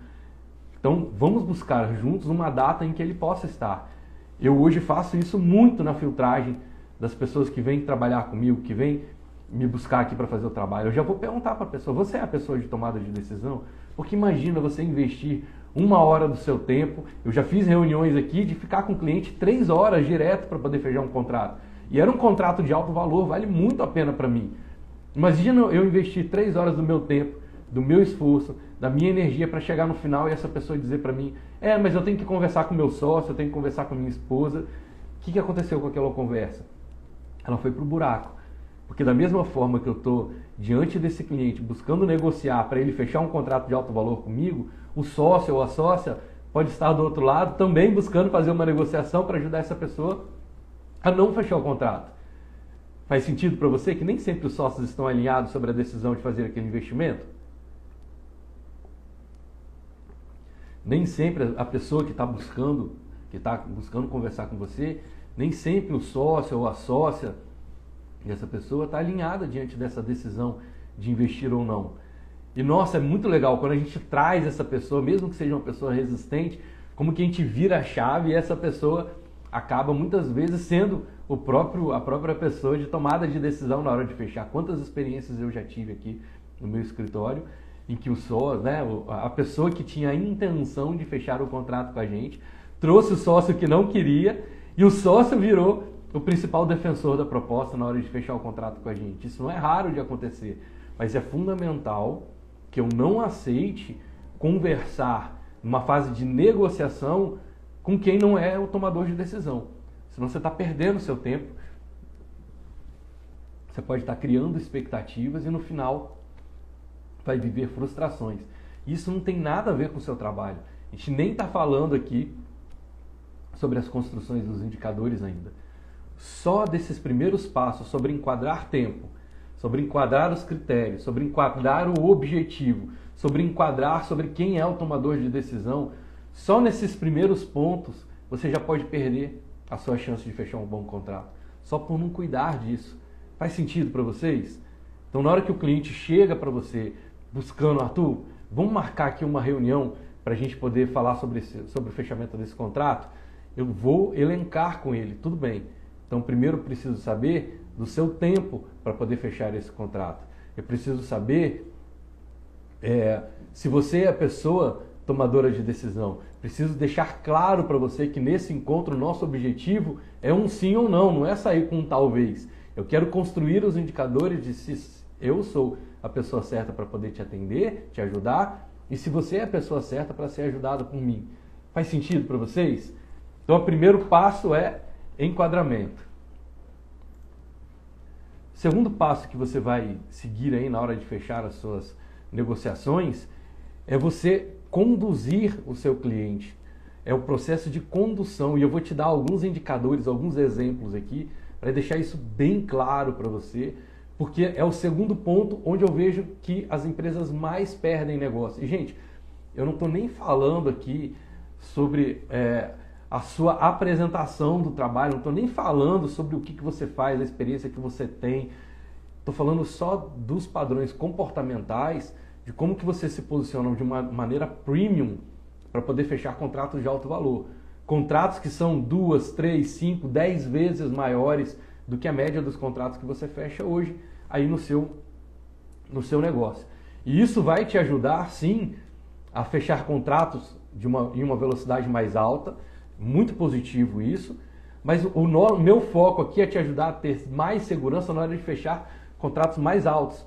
Então, 0.78 1.08
vamos 1.16 1.42
buscar 1.42 1.94
juntos 1.94 2.28
uma 2.28 2.50
data 2.50 2.84
em 2.84 2.92
que 2.92 3.02
ele 3.02 3.14
possa 3.14 3.46
estar. 3.46 3.90
Eu 4.38 4.60
hoje 4.60 4.78
faço 4.78 5.16
isso 5.16 5.38
muito 5.38 5.82
na 5.82 5.94
filtragem 5.94 6.58
das 7.00 7.14
pessoas 7.14 7.48
que 7.48 7.62
vêm 7.62 7.80
trabalhar 7.80 8.24
comigo, 8.24 8.60
que 8.60 8.74
vêm 8.74 9.04
me 9.48 9.66
buscar 9.66 10.00
aqui 10.00 10.14
para 10.14 10.26
fazer 10.26 10.46
o 10.46 10.50
trabalho. 10.50 10.88
Eu 10.88 10.92
já 10.92 11.00
vou 11.00 11.16
perguntar 11.16 11.54
para 11.54 11.64
a 11.64 11.70
pessoa: 11.70 11.96
você 11.96 12.18
é 12.18 12.20
a 12.20 12.26
pessoa 12.26 12.58
de 12.58 12.68
tomada 12.68 13.00
de 13.00 13.10
decisão? 13.10 13.62
Porque 13.96 14.14
imagina 14.14 14.60
você 14.60 14.82
investir 14.82 15.44
uma 15.74 15.98
hora 16.00 16.28
do 16.28 16.36
seu 16.36 16.58
tempo. 16.58 17.04
Eu 17.24 17.32
já 17.32 17.42
fiz 17.42 17.66
reuniões 17.66 18.14
aqui 18.16 18.44
de 18.44 18.54
ficar 18.54 18.82
com 18.82 18.92
o 18.92 18.98
cliente 18.98 19.32
três 19.32 19.70
horas 19.70 20.06
direto 20.06 20.46
para 20.46 20.58
poder 20.58 20.78
fechar 20.80 21.00
um 21.00 21.08
contrato. 21.08 21.58
E 21.90 22.00
era 22.00 22.10
um 22.10 22.16
contrato 22.16 22.62
de 22.62 22.72
alto 22.72 22.92
valor, 22.92 23.26
vale 23.26 23.46
muito 23.46 23.82
a 23.82 23.86
pena 23.86 24.12
para 24.12 24.28
mim. 24.28 24.52
Imagina 25.14 25.62
eu 25.62 25.84
investir 25.84 26.28
três 26.28 26.56
horas 26.56 26.76
do 26.76 26.82
meu 26.82 27.00
tempo, 27.00 27.38
do 27.70 27.80
meu 27.80 28.02
esforço, 28.02 28.54
da 28.78 28.90
minha 28.90 29.08
energia 29.08 29.48
para 29.48 29.60
chegar 29.60 29.86
no 29.86 29.94
final 29.94 30.28
e 30.28 30.32
essa 30.32 30.48
pessoa 30.48 30.78
dizer 30.78 30.98
para 30.98 31.12
mim: 31.12 31.34
é, 31.60 31.78
mas 31.78 31.94
eu 31.94 32.02
tenho 32.02 32.16
que 32.16 32.24
conversar 32.24 32.64
com 32.64 32.74
meu 32.74 32.90
sócio, 32.90 33.30
eu 33.30 33.34
tenho 33.34 33.48
que 33.48 33.54
conversar 33.54 33.86
com 33.86 33.94
minha 33.94 34.10
esposa. 34.10 34.60
O 34.60 34.64
que, 35.20 35.32
que 35.32 35.38
aconteceu 35.38 35.80
com 35.80 35.86
aquela 35.86 36.10
conversa? 36.12 36.66
Ela 37.44 37.56
foi 37.56 37.70
para 37.70 37.82
o 37.82 37.86
buraco. 37.86 38.36
Porque 38.86 39.02
da 39.02 39.14
mesma 39.14 39.44
forma 39.44 39.80
que 39.80 39.88
eu 39.88 39.94
estou 39.94 40.32
diante 40.56 40.98
desse 40.98 41.24
cliente 41.24 41.60
buscando 41.60 42.06
negociar 42.06 42.64
para 42.68 42.80
ele 42.80 42.92
fechar 42.92 43.20
um 43.20 43.28
contrato 43.28 43.66
de 43.66 43.74
alto 43.74 43.92
valor 43.92 44.18
comigo, 44.18 44.68
o 44.94 45.02
sócio 45.02 45.54
ou 45.54 45.62
a 45.62 45.68
sócia 45.68 46.18
pode 46.52 46.70
estar 46.70 46.92
do 46.92 47.02
outro 47.02 47.24
lado 47.24 47.56
também 47.56 47.92
buscando 47.92 48.30
fazer 48.30 48.50
uma 48.50 48.64
negociação 48.64 49.24
para 49.24 49.38
ajudar 49.38 49.58
essa 49.58 49.74
pessoa 49.74 50.26
a 51.06 51.10
não 51.12 51.32
fechar 51.32 51.56
o 51.56 51.62
contrato. 51.62 52.10
Faz 53.06 53.22
sentido 53.22 53.56
para 53.56 53.68
você 53.68 53.94
que 53.94 54.04
nem 54.04 54.18
sempre 54.18 54.48
os 54.48 54.54
sócios 54.54 54.90
estão 54.90 55.06
alinhados 55.06 55.52
sobre 55.52 55.70
a 55.70 55.72
decisão 55.72 56.16
de 56.16 56.20
fazer 56.20 56.46
aquele 56.46 56.66
investimento? 56.66 57.24
Nem 60.84 61.06
sempre 61.06 61.54
a 61.56 61.64
pessoa 61.64 62.04
que 62.04 62.10
está 62.10 62.26
buscando, 62.26 62.96
que 63.30 63.36
está 63.36 63.56
buscando 63.56 64.08
conversar 64.08 64.46
com 64.46 64.56
você, 64.56 65.00
nem 65.36 65.52
sempre 65.52 65.94
o 65.94 66.00
sócio 66.00 66.58
ou 66.58 66.66
a 66.66 66.74
sócia 66.74 67.36
e 68.24 68.32
essa 68.32 68.46
pessoa 68.46 68.86
está 68.86 68.98
alinhada 68.98 69.46
diante 69.46 69.76
dessa 69.76 70.02
decisão 70.02 70.58
de 70.98 71.12
investir 71.12 71.52
ou 71.54 71.64
não. 71.64 71.92
E 72.56 72.64
nossa, 72.64 72.96
é 72.96 73.00
muito 73.00 73.28
legal 73.28 73.58
quando 73.58 73.72
a 73.72 73.76
gente 73.76 74.00
traz 74.00 74.44
essa 74.44 74.64
pessoa, 74.64 75.00
mesmo 75.00 75.28
que 75.28 75.36
seja 75.36 75.54
uma 75.54 75.62
pessoa 75.62 75.94
resistente, 75.94 76.58
como 76.96 77.12
que 77.12 77.22
a 77.22 77.24
gente 77.24 77.44
vira 77.44 77.78
a 77.78 77.82
chave 77.84 78.30
e 78.30 78.34
essa 78.34 78.56
pessoa 78.56 79.12
acaba 79.50 79.92
muitas 79.92 80.30
vezes 80.30 80.62
sendo 80.62 81.06
o 81.28 81.36
próprio 81.36 81.92
a 81.92 82.00
própria 82.00 82.34
pessoa 82.34 82.76
de 82.76 82.86
tomada 82.86 83.26
de 83.26 83.38
decisão 83.38 83.82
na 83.82 83.90
hora 83.90 84.04
de 84.04 84.14
fechar. 84.14 84.46
Quantas 84.46 84.80
experiências 84.80 85.40
eu 85.40 85.50
já 85.50 85.62
tive 85.62 85.92
aqui 85.92 86.20
no 86.60 86.68
meu 86.68 86.80
escritório 86.80 87.44
em 87.88 87.96
que 87.96 88.10
o 88.10 88.16
sócio, 88.16 88.62
né, 88.62 88.80
a 89.08 89.30
pessoa 89.30 89.70
que 89.70 89.84
tinha 89.84 90.10
a 90.10 90.14
intenção 90.14 90.96
de 90.96 91.04
fechar 91.04 91.40
o 91.40 91.46
contrato 91.46 91.92
com 91.92 92.00
a 92.00 92.06
gente, 92.06 92.40
trouxe 92.80 93.12
o 93.12 93.16
sócio 93.16 93.54
que 93.54 93.66
não 93.66 93.86
queria 93.86 94.44
e 94.76 94.84
o 94.84 94.90
sócio 94.90 95.38
virou 95.38 95.84
o 96.12 96.20
principal 96.20 96.66
defensor 96.66 97.16
da 97.16 97.24
proposta 97.24 97.76
na 97.76 97.86
hora 97.86 98.00
de 98.00 98.08
fechar 98.08 98.34
o 98.34 98.40
contrato 98.40 98.80
com 98.80 98.88
a 98.88 98.94
gente. 98.94 99.26
Isso 99.26 99.42
não 99.42 99.50
é 99.50 99.56
raro 99.56 99.92
de 99.92 100.00
acontecer, 100.00 100.62
mas 100.98 101.14
é 101.14 101.20
fundamental 101.20 102.28
que 102.70 102.80
eu 102.80 102.88
não 102.94 103.20
aceite 103.20 104.00
conversar 104.38 105.42
numa 105.62 105.80
fase 105.80 106.10
de 106.12 106.24
negociação 106.24 107.38
com 107.86 107.96
quem 107.96 108.18
não 108.18 108.36
é 108.36 108.58
o 108.58 108.66
tomador 108.66 109.06
de 109.06 109.14
decisão. 109.14 109.68
Senão 110.10 110.28
você 110.28 110.38
está 110.38 110.50
perdendo 110.50 110.98
seu 110.98 111.16
tempo. 111.16 111.54
Você 113.70 113.80
pode 113.80 114.02
estar 114.02 114.16
criando 114.16 114.58
expectativas 114.58 115.46
e 115.46 115.50
no 115.50 115.60
final 115.60 116.18
vai 117.24 117.38
viver 117.38 117.68
frustrações. 117.68 118.40
Isso 118.84 119.08
não 119.08 119.20
tem 119.20 119.38
nada 119.38 119.70
a 119.70 119.74
ver 119.74 119.90
com 119.90 119.98
o 119.98 120.00
seu 120.00 120.16
trabalho. 120.16 120.58
A 120.92 120.96
gente 120.96 121.12
nem 121.12 121.30
está 121.30 121.46
falando 121.46 121.94
aqui 121.94 122.36
sobre 123.54 123.78
as 123.78 123.86
construções 123.86 124.42
dos 124.44 124.60
indicadores 124.62 125.22
ainda 125.22 125.52
só 126.16 126.64
desses 126.64 126.98
primeiros 126.98 127.46
passos 127.46 127.88
sobre 127.88 128.12
enquadrar 128.12 128.68
tempo, 128.68 129.08
sobre 129.56 129.82
enquadrar 129.82 130.32
os 130.32 130.42
critérios, 130.42 131.02
sobre 131.02 131.24
enquadrar 131.24 131.88
o 131.88 132.10
objetivo, 132.10 132.90
sobre 133.14 133.42
enquadrar 133.42 134.04
sobre 134.04 134.28
quem 134.28 134.58
é 134.58 134.66
o 134.66 134.74
tomador 134.74 135.18
de 135.18 135.28
decisão, 135.28 135.92
só 136.36 136.60
nesses 136.60 136.94
primeiros 136.94 137.42
pontos 137.42 138.06
você 138.28 138.50
já 138.50 138.60
pode 138.60 138.84
perder 138.84 139.42
a 139.70 139.78
sua 139.78 139.96
chance 139.96 140.22
de 140.22 140.30
fechar 140.32 140.58
um 140.58 140.66
bom 140.66 140.84
contrato, 140.84 141.30
só 141.64 141.78
por 141.78 141.98
não 141.98 142.10
cuidar 142.10 142.58
disso. 142.58 142.96
Faz 143.38 143.54
sentido 143.54 143.90
para 143.90 144.02
vocês? 144.02 144.60
Então, 145.08 145.22
na 145.22 145.30
hora 145.30 145.40
que 145.40 145.50
o 145.50 145.56
cliente 145.56 145.94
chega 145.94 146.36
para 146.36 146.50
você 146.50 146.92
buscando, 147.32 147.80
Arthur, 147.80 148.18
vamos 148.52 148.70
marcar 148.70 149.06
aqui 149.06 149.24
uma 149.24 149.40
reunião 149.40 149.94
para 150.22 150.34
a 150.34 150.36
gente 150.36 150.54
poder 150.54 150.88
falar 150.88 151.16
sobre, 151.16 151.38
esse, 151.38 151.66
sobre 151.68 151.88
o 151.88 151.92
fechamento 151.92 152.36
desse 152.36 152.54
contrato, 152.54 153.08
eu 153.56 153.64
vou 153.64 154.14
elencar 154.14 154.82
com 154.82 154.94
ele, 154.94 155.14
tudo 155.14 155.36
bem. 155.36 155.64
Então, 156.06 156.20
primeiro 156.20 156.58
preciso 156.58 156.98
saber 156.98 157.64
do 157.78 157.86
seu 157.86 158.10
tempo 158.10 158.66
para 158.84 158.92
poder 158.92 159.16
fechar 159.16 159.54
esse 159.54 159.72
contrato. 159.72 160.22
Eu 160.54 160.62
preciso 160.62 161.02
saber 161.02 161.72
é, 162.82 163.22
se 163.54 163.68
você 163.68 164.02
é 164.02 164.08
a 164.08 164.12
pessoa 164.12 164.85
tomadora 165.06 165.50
de 165.50 165.62
decisão. 165.62 166.18
Preciso 166.40 166.74
deixar 166.74 167.22
claro 167.22 167.64
para 167.64 167.78
você 167.78 168.08
que 168.08 168.18
nesse 168.18 168.52
encontro 168.52 168.96
nosso 168.96 169.24
objetivo 169.24 169.98
é 170.20 170.34
um 170.34 170.48
sim 170.48 170.74
ou 170.74 170.88
não, 170.88 171.12
não 171.12 171.26
é 171.26 171.36
sair 171.36 171.68
com 171.68 171.78
um 171.78 171.86
talvez. 171.86 172.48
Eu 172.74 172.84
quero 172.84 173.06
construir 173.06 173.64
os 173.64 173.76
indicadores 173.76 174.44
de 174.44 174.52
se 174.52 175.04
eu 175.20 175.42
sou 175.42 175.78
a 176.02 176.08
pessoa 176.08 176.42
certa 176.42 176.72
para 176.72 176.84
poder 176.84 177.12
te 177.12 177.22
atender, 177.22 177.88
te 177.92 178.00
ajudar, 178.00 178.68
e 178.90 178.96
se 178.96 179.08
você 179.08 179.36
é 179.36 179.44
a 179.44 179.46
pessoa 179.46 179.80
certa 179.80 180.12
para 180.12 180.28
ser 180.28 180.42
ajudado 180.42 180.84
por 180.84 181.00
mim. 181.00 181.28
Faz 181.72 181.86
sentido 181.86 182.26
para 182.26 182.36
vocês? 182.36 182.92
Então, 183.44 183.56
o 183.56 183.64
primeiro 183.64 184.06
passo 184.06 184.54
é 184.54 184.80
enquadramento. 185.18 186.06
Segundo 188.54 188.90
passo 188.90 189.28
que 189.28 189.36
você 189.36 189.60
vai 189.60 189.98
seguir 190.08 190.54
aí 190.54 190.68
na 190.68 190.80
hora 190.80 190.96
de 190.96 191.04
fechar 191.04 191.44
as 191.44 191.54
suas 191.54 191.96
negociações 192.32 193.28
é 193.86 193.96
você 193.96 194.55
conduzir 194.70 195.58
o 195.66 195.74
seu 195.74 195.96
cliente. 195.96 196.56
É 197.04 197.14
o 197.14 197.20
processo 197.20 197.70
de 197.70 197.80
condução 197.80 198.58
e 198.58 198.62
eu 198.62 198.68
vou 198.68 198.80
te 198.80 198.92
dar 198.92 199.06
alguns 199.06 199.44
indicadores, 199.44 200.08
alguns 200.08 200.36
exemplos 200.36 200.94
aqui 200.94 201.28
para 201.60 201.70
deixar 201.70 201.96
isso 201.96 202.16
bem 202.16 202.60
claro 202.60 203.12
para 203.14 203.28
você, 203.28 203.74
porque 204.18 204.44
é 204.44 204.64
o 204.64 204.72
segundo 204.72 205.14
ponto 205.14 205.60
onde 205.64 205.84
eu 205.84 205.92
vejo 205.92 206.24
que 206.42 206.66
as 206.68 206.84
empresas 206.84 207.30
mais 207.30 207.74
perdem 207.74 208.16
negócio. 208.16 208.62
E 208.62 208.66
gente, 208.66 208.96
eu 209.54 209.64
não 209.64 209.72
estou 209.72 209.88
nem 209.88 210.08
falando 210.08 210.68
aqui 210.68 211.16
sobre 211.58 212.24
é, 212.28 212.70
a 213.10 213.20
sua 213.20 213.54
apresentação 213.54 214.60
do 214.60 214.70
trabalho, 214.70 215.12
não 215.12 215.18
estou 215.18 215.32
nem 215.32 215.46
falando 215.46 216.08
sobre 216.08 216.36
o 216.36 216.40
que, 216.40 216.52
que 216.52 216.62
você 216.62 216.86
faz, 216.86 217.20
a 217.20 217.24
experiência 217.24 217.70
que 217.70 217.80
você 217.80 218.06
tem. 218.06 218.50
Estou 219.18 219.34
falando 219.34 219.64
só 219.64 220.12
dos 220.16 220.46
padrões 220.46 220.92
comportamentais, 220.92 222.14
de 222.46 222.52
como 222.52 222.76
que 222.76 222.84
você 222.84 223.08
se 223.08 223.22
posiciona 223.22 223.74
de 223.74 223.82
uma 223.82 224.00
maneira 224.00 224.46
premium 224.46 225.18
para 225.72 225.82
poder 225.82 226.04
fechar 226.04 226.36
contratos 226.36 226.80
de 226.80 226.86
alto 226.86 227.08
valor. 227.08 227.46
Contratos 227.84 228.38
que 228.38 228.48
são 228.48 228.80
duas, 228.80 229.32
três, 229.32 229.70
cinco, 229.70 230.06
dez 230.06 230.46
vezes 230.46 230.88
maiores 230.88 231.58
do 231.88 231.98
que 231.98 232.06
a 232.06 232.12
média 232.12 232.40
dos 232.40 232.54
contratos 232.54 232.98
que 232.98 233.04
você 233.04 233.26
fecha 233.26 233.64
hoje 233.64 233.96
aí 234.30 234.46
no 234.46 234.58
seu, 234.58 234.92
no 235.92 236.02
seu 236.02 236.20
negócio. 236.20 236.64
E 237.04 237.20
isso 237.20 237.42
vai 237.42 237.64
te 237.64 237.78
ajudar, 237.78 238.30
sim, 238.30 238.76
a 239.34 239.44
fechar 239.44 239.84
contratos 239.84 240.56
de 240.72 240.86
uma, 240.86 241.10
em 241.16 241.24
uma 241.24 241.36
velocidade 241.36 241.88
mais 241.88 242.14
alta, 242.14 242.56
muito 242.96 243.34
positivo 243.34 244.00
isso. 244.00 244.38
Mas 244.84 245.04
o 245.04 245.26
no, 245.26 245.58
meu 245.58 245.80
foco 245.80 246.22
aqui 246.22 246.40
é 246.40 246.46
te 246.46 246.58
ajudar 246.58 246.88
a 246.88 246.92
ter 246.92 247.28
mais 247.28 247.62
segurança 247.62 248.12
na 248.12 248.20
hora 248.20 248.36
de 248.36 248.42
fechar 248.44 248.88
contratos 249.18 249.58
mais 249.58 249.84
altos. 249.84 250.24